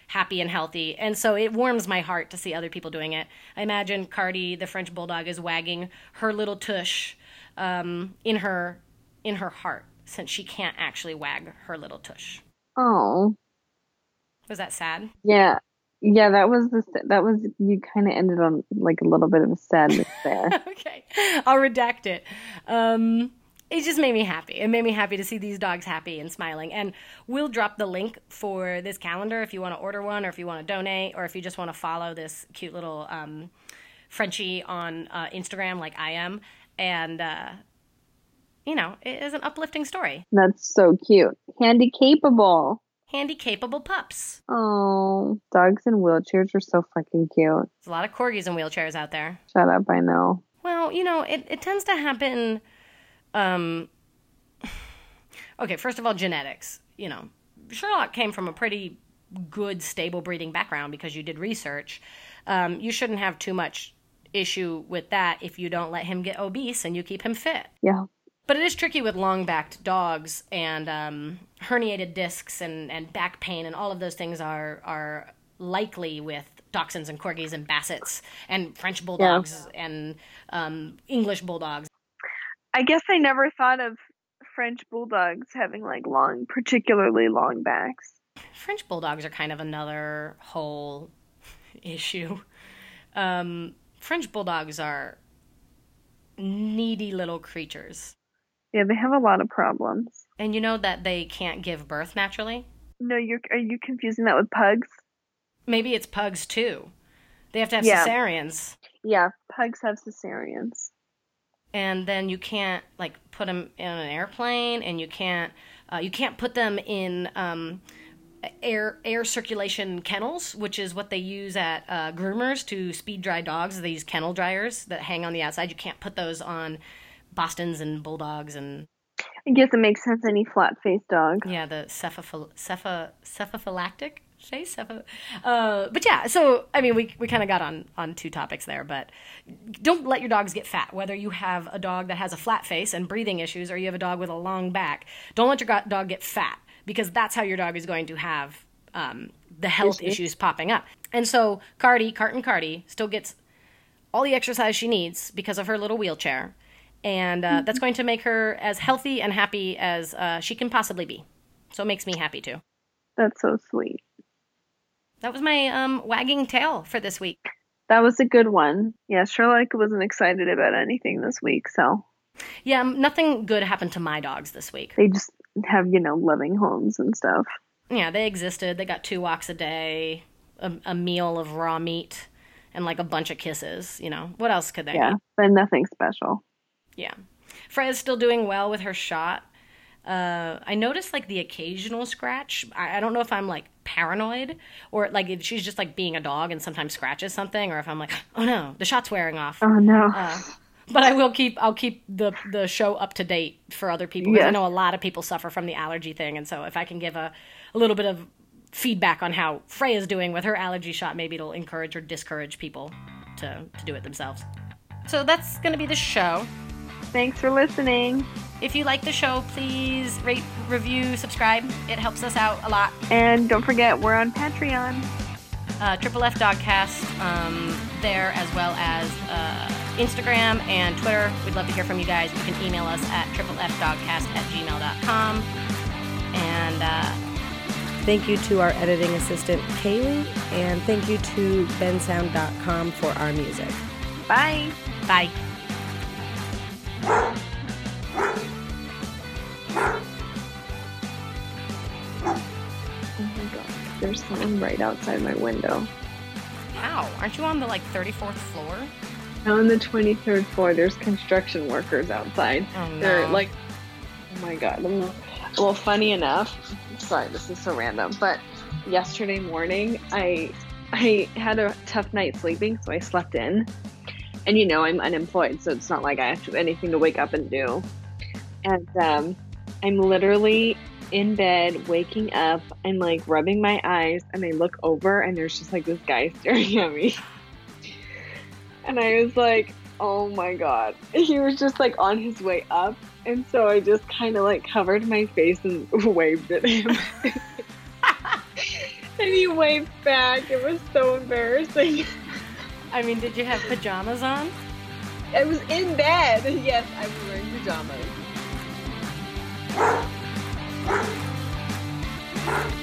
happy 0.09 0.41
and 0.41 0.51
healthy. 0.51 0.95
And 0.97 1.17
so 1.17 1.35
it 1.35 1.53
warms 1.53 1.89
my 1.89 2.01
heart 2.01 2.31
to 2.31 2.37
see 2.37 2.53
other 2.53 2.69
people 2.69 2.91
doing 2.91 3.13
it. 3.13 3.27
I 3.57 3.63
imagine 3.63 4.07
Cardi, 4.07 4.57
the 4.57 4.67
French 4.67 4.95
bulldog, 4.95 5.27
is 5.27 5.41
wagging 5.41 5.89
her 6.15 6.33
little 6.33 6.57
tush 6.57 7.17
um, 7.57 8.15
in 8.25 8.37
her 8.37 8.79
in 9.25 9.37
her 9.37 9.51
heart 9.51 9.85
since 10.05 10.31
she 10.31 10.45
can't 10.45 10.77
actually 10.79 11.15
wag 11.15 11.53
her 11.67 11.79
little 11.79 11.99
tush. 11.99 12.43
Oh. 12.77 13.35
Was 14.49 14.59
that 14.59 14.73
sad? 14.73 15.11
Yeah. 15.25 15.59
Yeah, 16.05 16.31
that 16.31 16.49
was 16.49 16.69
the 16.71 16.83
that 17.07 17.23
was 17.23 17.39
you 17.59 17.81
kind 17.95 18.09
of 18.09 18.17
ended 18.17 18.41
on 18.41 18.65
like 18.73 19.01
a 19.03 19.09
little 19.09 19.29
bit 19.29 19.43
of 19.43 19.53
a 19.53 19.57
sadness 19.57 20.09
there. 20.25 20.47
okay, 20.69 21.05
I'll 21.47 21.59
redact 21.59 22.07
it. 22.07 22.25
Um, 22.67 23.31
it 23.71 23.85
just 23.85 24.01
made 24.01 24.13
me 24.13 24.25
happy. 24.25 24.55
It 24.55 24.69
made 24.69 24.83
me 24.83 24.91
happy 24.91 25.17
to 25.17 25.25
see 25.25 25.39
these 25.39 25.61
dogs 25.61 25.87
happy 25.87 26.19
and 26.19 26.31
smiling. 26.31 26.73
And 26.73 26.93
we'll 27.29 27.49
drop 27.49 27.79
the 27.79 27.87
link 27.87 28.19
for 28.29 28.83
this 28.83 28.99
calendar 28.99 29.43
if 29.43 29.55
you 29.55 29.63
want 29.63 29.75
to 29.75 29.81
order 29.81 30.03
one, 30.03 30.27
or 30.27 30.29
if 30.29 30.39
you 30.39 30.47
want 30.47 30.67
to 30.67 30.75
donate, 30.75 31.15
or 31.17 31.25
if 31.25 31.37
you 31.37 31.41
just 31.41 31.57
want 31.57 31.69
to 31.69 31.73
follow 31.73 32.13
this 32.15 32.47
cute 32.53 32.75
little 32.75 33.07
um, 33.09 33.49
Frenchie 34.11 34.63
on 34.65 35.07
uh, 35.09 35.29
Instagram, 35.33 35.79
like 35.79 35.99
I 35.99 36.13
am. 36.13 36.41
And 36.79 37.21
uh, 37.21 37.51
you 38.67 38.75
know, 38.75 38.97
it 39.03 39.23
is 39.23 39.35
an 39.35 39.41
uplifting 39.43 39.85
story. 39.85 40.27
That's 40.33 40.75
so 40.75 40.99
cute. 41.07 41.37
Handy 41.61 41.91
capable. 41.99 42.83
Handy, 43.13 43.35
capable 43.35 43.81
pups. 43.81 44.41
Oh, 44.49 45.39
dogs 45.53 45.83
in 45.87 45.95
wheelchairs 45.95 46.55
are 46.55 46.61
so 46.61 46.85
fucking 46.95 47.29
cute. 47.35 47.69
There's 47.79 47.87
a 47.87 47.91
lot 47.91 48.07
of 48.07 48.13
corgis 48.13 48.47
in 48.47 48.55
wheelchairs 48.55 48.95
out 48.95 49.11
there. 49.11 49.39
Shut 49.53 49.69
up, 49.69 49.83
I 49.91 50.01
know. 50.01 50.43
Well, 50.63 50.91
you 50.91 51.05
know, 51.05 51.23
it, 51.23 51.47
it 51.51 51.61
tends 51.61 51.85
to 51.85 51.93
happen. 51.93 52.63
Um, 53.35 53.91
okay, 55.61 55.77
first 55.77 55.99
of 55.99 56.07
all, 56.07 56.15
genetics. 56.15 56.81
You 56.97 57.11
know, 57.11 57.29
Sherlock 57.71 58.15
came 58.15 58.33
from 58.33 58.49
a 58.49 58.53
pretty 58.53 58.99
good, 59.51 59.83
stable 59.83 60.23
breeding 60.23 60.53
background 60.53 60.91
because 60.91 61.15
you 61.15 61.23
did 61.23 61.39
research. 61.39 62.01
Um, 62.47 62.81
you 62.81 62.93
shouldn't 62.93 63.19
have 63.19 63.39
too 63.39 63.55
much 63.55 63.95
issue 64.33 64.85
with 64.89 65.11
that 65.11 65.39
if 65.43 65.59
you 65.59 65.69
don't 65.69 65.91
let 65.91 66.05
him 66.07 66.23
get 66.23 66.39
obese 66.39 66.85
and 66.85 66.97
you 66.97 67.03
keep 67.03 67.23
him 67.23 67.35
fit. 67.35 67.67
Yeah. 67.83 68.07
But 68.47 68.57
it 68.57 68.63
is 68.63 68.75
tricky 68.75 69.03
with 69.03 69.15
long 69.15 69.45
backed 69.45 69.85
dogs 69.85 70.45
and 70.51 70.89
um, 70.89 71.39
herniated 71.63 72.15
discs 72.15 72.61
and, 72.61 72.91
and 72.91 73.13
back 73.13 73.41
pain, 73.41 73.67
and 73.67 73.75
all 73.75 73.93
of 73.93 74.01
those 74.01 74.15
things 74.15 74.41
are, 74.41 74.81
are 74.85 75.33
likely 75.59 76.21
with 76.21 76.45
dachshunds 76.73 77.09
and 77.09 77.21
corgis 77.21 77.53
and 77.53 77.67
bassets 77.69 78.23
and 78.49 78.77
French 78.77 79.05
bulldogs 79.05 79.67
and 79.75 80.17
um, 80.51 80.97
English 81.09 81.43
bulldogs. 81.43 81.89
I 82.75 82.83
guess 82.83 83.03
I 83.09 83.19
never 83.19 83.51
thought 83.51 83.81
of 83.81 83.97
French 84.55 84.83
bulldogs 84.91 85.49
having 85.53 85.83
like 85.83 86.07
long, 86.07 86.47
particularly 86.49 87.29
long 87.29 87.63
backs. 87.63 88.13
French 88.55 88.89
bulldogs 88.89 89.25
are 89.25 89.31
kind 89.31 89.53
of 89.53 89.61
another 89.61 90.37
whole 90.39 91.11
issue. 91.83 92.41
Um, 93.15 93.75
French 94.01 94.33
bulldogs 94.33 94.81
are 94.81 95.19
needy 96.39 97.13
little 97.13 97.39
creatures. 97.39 98.17
Yeah, 98.73 98.85
they 98.89 98.95
have 98.95 99.13
a 99.13 99.19
lot 99.19 99.41
of 99.41 99.49
problems. 99.49 100.22
And 100.39 100.55
you 100.55 100.61
know 100.61 100.77
that 100.79 101.05
they 101.05 101.25
can't 101.25 101.63
give 101.63 101.87
birth 101.89 102.17
naturally? 102.17 102.67
No, 103.01 103.17
you're 103.17 103.41
are 103.51 103.57
you 103.59 103.79
confusing 103.83 104.25
that 104.27 104.37
with 104.37 104.51
pugs? 104.51 104.89
Maybe 105.67 105.95
it's 105.95 106.07
pugs 106.07 106.47
too. 106.47 106.91
They 107.53 107.61
have 107.61 107.69
to 107.71 107.77
have 107.77 107.85
Yeah. 107.85 108.07
cesareans. 108.07 108.77
Yeah, 109.05 109.29
pugs 109.55 109.81
have 109.83 109.97
cesareans. 109.97 110.91
and 111.75 112.07
then 112.07 112.29
you 112.29 112.37
can't 112.39 112.85
like 112.99 113.15
put 113.31 113.47
them 113.47 113.71
in 113.79 113.87
an 113.87 114.09
airplane 114.11 114.83
and 114.83 115.01
you 115.01 115.09
can't 115.09 115.53
uh, 115.93 115.97
you 115.97 116.11
can't 116.11 116.37
put 116.39 116.55
them 116.55 116.79
in 116.79 117.31
um, 117.35 117.81
air 118.63 118.99
air 119.05 119.25
circulation 119.25 120.03
kennels 120.03 120.55
which 120.55 120.79
is 120.79 120.95
what 120.95 121.09
they 121.11 121.17
use 121.17 121.57
at 121.57 121.85
uh, 121.89 122.13
groomers 122.13 122.65
to 122.67 122.93
speed 122.93 123.23
dry 123.23 123.41
dogs 123.41 123.81
these 123.81 124.05
kennel 124.05 124.35
dryers 124.35 124.85
that 124.87 125.01
hang 125.01 125.25
on 125.25 125.33
the 125.33 125.41
outside 125.43 125.71
you 125.71 125.77
can't 125.77 125.99
put 126.01 126.15
those 126.17 126.41
on 126.43 126.77
bostons 127.33 127.81
and 127.81 128.03
bulldogs 128.03 128.55
and 128.55 128.87
I 129.47 129.51
guess 129.53 129.69
it 129.73 129.79
makes 129.79 130.05
sense 130.05 130.23
any 130.29 130.45
flat 130.45 130.75
faced 130.83 131.09
dog. 131.09 131.41
yeah 131.47 131.67
the 131.67 131.87
cephaphil- 131.89 132.51
cepha- 132.55 133.11
cephaphylactic 133.25 134.19
face 134.39 134.75
cepha- 134.75 135.05
uh, 135.45 135.89
but 135.93 136.05
yeah 136.05 136.27
so 136.27 136.65
i 136.75 136.81
mean 136.81 136.95
we, 136.97 137.15
we 137.21 137.29
kind 137.29 137.43
of 137.45 137.49
got 137.49 137.63
on 137.63 137.85
on 137.97 138.13
two 138.15 138.29
topics 138.29 138.65
there 138.65 138.83
but 138.83 139.11
don't 139.83 140.05
let 140.05 140.21
your 140.21 140.29
dogs 140.29 140.53
get 140.53 140.67
fat 140.67 140.93
whether 140.93 141.15
you 141.15 141.31
have 141.31 141.69
a 141.73 141.79
dog 141.79 142.09
that 142.09 142.17
has 142.17 142.33
a 142.33 142.37
flat 142.37 142.67
face 142.67 142.93
and 142.93 143.07
breathing 143.07 143.39
issues 143.39 143.71
or 143.71 143.77
you 143.77 143.87
have 143.87 143.95
a 143.95 143.99
dog 143.99 144.19
with 144.19 144.29
a 144.29 144.35
long 144.35 144.71
back 144.73 145.07
don't 145.37 145.49
let 145.49 145.61
your 145.61 145.81
dog 145.87 146.09
get 146.09 146.25
fat 146.25 146.59
because 146.87 147.11
that's 147.13 147.37
how 147.37 147.43
your 147.43 147.57
dog 147.57 147.77
is 147.77 147.87
going 147.87 148.07
to 148.07 148.17
have 148.17 148.65
um, 148.95 149.31
the 149.61 149.69
health 149.69 150.03
Issues. 150.03 150.13
issues 150.15 150.35
popping 150.35 150.73
up 150.73 150.85
and 151.13 151.27
so 151.27 151.61
cardi 151.79 152.11
carton 152.11 152.43
cardi 152.43 152.85
still 152.89 153.09
gets 153.09 153.37
all 154.13 154.23
the 154.25 154.35
exercise 154.35 154.75
she 154.75 154.89
needs 154.89 155.31
because 155.31 155.57
of 155.57 155.69
her 155.69 155.79
little 155.79 155.97
wheelchair 155.97 156.55
and 157.05 157.45
uh, 157.45 157.63
that's 157.67 157.79
going 157.79 157.95
to 157.95 158.05
make 158.05 158.23
her 158.23 158.57
as 158.61 158.79
healthy 158.79 159.21
and 159.23 159.33
happy 159.33 159.77
as 159.79 160.15
uh, 160.15 160.41
she 160.41 160.55
can 160.55 160.71
possibly 160.71 161.05
be 161.05 161.25
so 161.73 161.83
it 161.83 161.87
makes 161.87 162.07
me 162.07 162.17
happy 162.17 162.41
too 162.41 162.61
That's 163.17 163.41
so 163.41 163.57
sweet. 163.71 164.01
that 165.21 165.33
was 165.33 165.43
my 165.43 165.69
um, 165.69 166.03
wagging 166.07 166.47
tail 166.47 166.83
for 166.83 167.01
this 167.01 167.21
week. 167.21 167.39
That 167.89 168.03
was 168.03 168.19
a 168.21 168.25
good 168.25 168.49
one. 168.49 168.95
Yeah, 169.09 169.25
Sherlock 169.25 169.69
wasn't 169.75 170.03
excited 170.03 170.49
about 170.49 170.75
anything 170.75 171.21
this 171.21 171.39
week, 171.43 171.69
so 171.69 172.05
Yeah, 172.65 172.81
um, 172.81 173.01
nothing 173.01 173.45
good 173.47 173.63
happened 173.63 173.93
to 173.93 174.01
my 174.01 174.21
dogs 174.21 174.53
this 174.53 174.73
week. 174.73 174.95
they 174.97 175.09
just 175.09 175.31
have, 175.67 175.87
you 175.93 176.01
know, 176.01 176.17
loving 176.17 176.57
homes 176.57 176.99
and 176.99 177.15
stuff. 177.17 177.45
Yeah, 177.91 178.11
they 178.11 178.27
existed. 178.27 178.79
They 178.79 178.85
got 178.87 179.05
two 179.05 179.21
walks 179.21 179.51
a 179.51 179.55
day, 179.55 180.25
a, 180.59 180.73
a 180.87 180.95
meal 180.95 181.39
of 181.39 181.53
raw 181.53 181.79
meat, 181.79 182.29
and 182.73 182.85
like 182.87 182.99
a 182.99 183.05
bunch 183.05 183.31
of 183.31 183.37
kisses. 183.37 184.01
You 184.03 184.09
know, 184.09 184.31
what 184.39 184.51
else 184.51 184.71
could 184.73 184.87
they 184.87 184.95
Yeah, 184.95 185.11
need? 185.11 185.19
but 185.37 185.51
nothing 185.51 185.85
special. 185.93 186.43
Yeah. 186.97 187.15
Freya's 187.69 187.99
still 187.99 188.17
doing 188.17 188.47
well 188.47 188.71
with 188.71 188.81
her 188.81 188.95
shot. 188.95 189.45
Uh, 190.07 190.59
I 190.67 190.75
noticed 190.75 191.13
like 191.13 191.29
the 191.29 191.39
occasional 191.39 192.07
scratch. 192.07 192.67
I, 192.75 192.97
I 192.97 193.01
don't 193.01 193.13
know 193.13 193.21
if 193.21 193.33
I'm 193.33 193.47
like 193.47 193.67
paranoid 193.85 194.57
or 194.91 195.09
like 195.11 195.29
if 195.29 195.43
she's 195.43 195.65
just 195.65 195.79
like 195.79 195.95
being 195.95 196.17
a 196.17 196.21
dog 196.21 196.51
and 196.51 196.61
sometimes 196.61 196.93
scratches 196.93 197.33
something, 197.33 197.71
or 197.71 197.79
if 197.79 197.89
I'm 197.89 197.99
like, 197.99 198.11
oh 198.35 198.45
no, 198.45 198.75
the 198.79 198.85
shot's 198.85 199.11
wearing 199.11 199.39
off. 199.39 199.63
Oh 199.63 199.79
no. 199.79 200.11
Uh, 200.15 200.39
but 200.91 201.05
I 201.05 201.13
will 201.13 201.31
keep 201.31 201.57
I'll 201.63 201.75
keep 201.75 202.03
the 202.09 202.33
the 202.51 202.67
show 202.67 202.95
up 202.95 203.15
to 203.15 203.25
date 203.25 203.61
for 203.71 203.91
other 203.91 204.07
people 204.07 204.33
because 204.33 204.47
I 204.47 204.51
know 204.51 204.67
a 204.67 204.69
lot 204.69 204.95
of 204.95 205.01
people 205.01 205.23
suffer 205.23 205.51
from 205.51 205.67
the 205.67 205.75
allergy 205.75 206.13
thing, 206.13 206.37
and 206.37 206.47
so 206.47 206.65
if 206.65 206.77
I 206.77 206.85
can 206.85 206.99
give 206.99 207.15
a 207.15 207.33
a 207.75 207.79
little 207.79 207.97
bit 207.97 208.07
of 208.07 208.27
feedback 208.73 209.23
on 209.23 209.33
how 209.33 209.63
Freya's 209.69 210.07
doing 210.07 210.33
with 210.33 210.45
her 210.45 210.57
allergy 210.57 210.93
shot, 210.93 211.15
maybe 211.17 211.37
it'll 211.37 211.53
encourage 211.53 211.95
or 211.95 212.01
discourage 212.01 212.59
people 212.59 212.91
to 213.37 213.65
to 213.79 213.85
do 213.85 213.95
it 213.95 214.03
themselves. 214.03 214.43
So 215.07 215.23
that's 215.23 215.59
going 215.59 215.73
to 215.73 215.79
be 215.79 215.87
the 215.87 215.97
show. 215.97 216.47
Thanks 217.13 217.39
for 217.39 217.51
listening. 217.51 218.25
If 218.61 218.75
you 218.75 218.85
like 218.85 219.03
the 219.03 219.13
show, 219.13 219.45
please 219.49 220.21
rate, 220.23 220.43
review, 220.69 221.17
subscribe. 221.17 221.65
It 221.89 221.99
helps 221.99 222.23
us 222.23 222.37
out 222.37 222.63
a 222.65 222.69
lot. 222.69 222.93
And 223.11 223.49
don't 223.49 223.65
forget, 223.65 223.99
we're 223.99 224.15
on 224.15 224.33
Patreon. 224.33 225.05
uh, 225.81 225.97
Triple 225.97 226.23
F 226.25 226.35
Dogcast 226.39 227.03
um, 227.21 227.77
there, 228.01 228.33
as 228.35 228.53
well 228.55 228.73
as 228.79 229.11
uh, 229.29 229.69
Instagram 229.97 230.61
and 230.69 230.97
Twitter. 230.99 231.31
We'd 231.45 231.55
love 231.55 231.67
to 231.67 231.73
hear 231.73 231.85
from 231.85 231.99
you 231.99 232.07
guys. 232.07 232.33
You 232.33 232.53
can 232.53 232.63
email 232.65 232.85
us 232.85 233.03
at 233.11 233.27
triplefdogcast 233.35 234.29
at 234.35 234.45
gmail.com. 234.53 235.43
And 236.35 236.83
uh, 236.83 237.13
Thank 238.05 238.27
you 238.29 238.37
to 238.37 238.61
our 238.61 238.71
editing 238.71 239.13
assistant, 239.15 239.63
Kaylee, 239.81 240.27
and 240.51 240.83
thank 240.83 241.09
you 241.09 241.19
to 241.19 241.67
bensound.com 241.79 242.91
for 242.93 243.11
our 243.13 243.33
music. 243.33 243.69
Bye. 244.27 244.73
bye. 245.07 245.31
There's 254.13 254.25
someone 254.25 254.61
right 254.61 254.79
outside 254.79 255.23
my 255.23 255.33
window. 255.37 255.81
How? 256.75 257.11
Aren't 257.19 257.39
you 257.39 257.45
on 257.45 257.61
the 257.61 257.67
like 257.67 257.81
34th 257.95 258.35
floor? 258.35 258.77
Now 259.47 259.59
on 259.59 259.69
the 259.69 259.77
23rd 259.77 260.45
floor, 260.45 260.75
there's 260.75 260.97
construction 260.97 261.67
workers 261.67 262.11
outside. 262.11 262.67
Oh 262.77 262.89
no. 262.91 263.01
They're 263.01 263.29
like, 263.29 263.49
oh 264.37 264.41
my 264.43 264.55
god. 264.57 264.83
Well, 264.83 265.15
well, 265.57 265.73
funny 265.73 266.13
enough, 266.13 266.77
sorry, 266.99 267.29
this 267.29 267.49
is 267.49 267.59
so 267.59 267.75
random, 267.75 268.13
but 268.21 268.39
yesterday 268.87 269.39
morning, 269.39 269.99
I 270.11 270.53
I 270.93 271.27
had 271.35 271.59
a 271.59 271.75
tough 271.87 272.13
night 272.13 272.37
sleeping, 272.37 272.79
so 272.83 272.93
I 272.93 272.99
slept 272.99 273.35
in. 273.35 273.67
And 274.47 274.59
you 274.59 274.67
know, 274.67 274.85
I'm 274.85 275.01
unemployed, 275.01 275.63
so 275.63 275.71
it's 275.71 275.89
not 275.89 276.03
like 276.03 276.19
I 276.19 276.29
have 276.29 276.45
to, 276.45 276.55
anything 276.55 276.91
to 276.91 276.99
wake 276.99 277.19
up 277.19 277.33
and 277.33 277.49
do. 277.49 277.83
And 278.65 278.87
um, 279.01 279.37
I'm 279.83 279.97
literally 279.97 280.77
in 281.13 281.35
bed, 281.35 281.87
waking 281.89 282.33
up, 282.35 282.63
and 282.85 282.99
like 282.99 283.23
rubbing 283.27 283.61
my 283.61 283.81
eyes, 283.85 284.23
and 284.33 284.45
I 284.45 284.51
look 284.51 284.79
over, 284.83 285.21
and 285.21 285.37
there's 285.37 285.59
just 285.59 285.73
like 285.73 285.85
this 285.85 286.01
guy 286.07 286.33
staring 286.41 286.79
at 286.79 286.93
me. 286.93 287.15
and 288.85 288.99
I 288.99 289.23
was 289.23 289.37
like, 289.37 289.75
oh 290.01 290.29
my 290.29 290.55
god. 290.55 290.95
He 291.13 291.39
was 291.39 291.57
just 291.57 291.79
like 291.79 291.95
on 291.99 292.19
his 292.19 292.41
way 292.41 292.67
up. 292.71 292.97
And 293.25 293.45
so 293.53 293.69
I 293.69 293.79
just 293.81 294.07
kind 294.09 294.37
of 294.37 294.45
like 294.45 294.67
covered 294.69 295.07
my 295.07 295.27
face 295.27 295.61
and 295.63 295.89
waved 295.93 296.51
at 296.51 296.67
him. 296.67 296.97
and 298.03 299.29
he 299.29 299.47
waved 299.47 299.91
back. 300.03 300.51
It 300.51 300.65
was 300.65 300.81
so 300.93 301.17
embarrassing. 301.17 302.05
I 302.93 303.03
mean, 303.03 303.21
did 303.21 303.37
you 303.37 303.45
have 303.45 303.61
pajamas 303.63 304.23
on? 304.23 304.51
I 305.35 305.45
was 305.45 305.61
in 305.71 305.97
bed. 305.97 306.43
Yes, 306.63 306.87
I 306.99 307.07
was 307.07 307.15
wearing 307.29 307.49
pajamas. 307.59 308.07
Thank 310.85 312.73
you. 312.77 312.82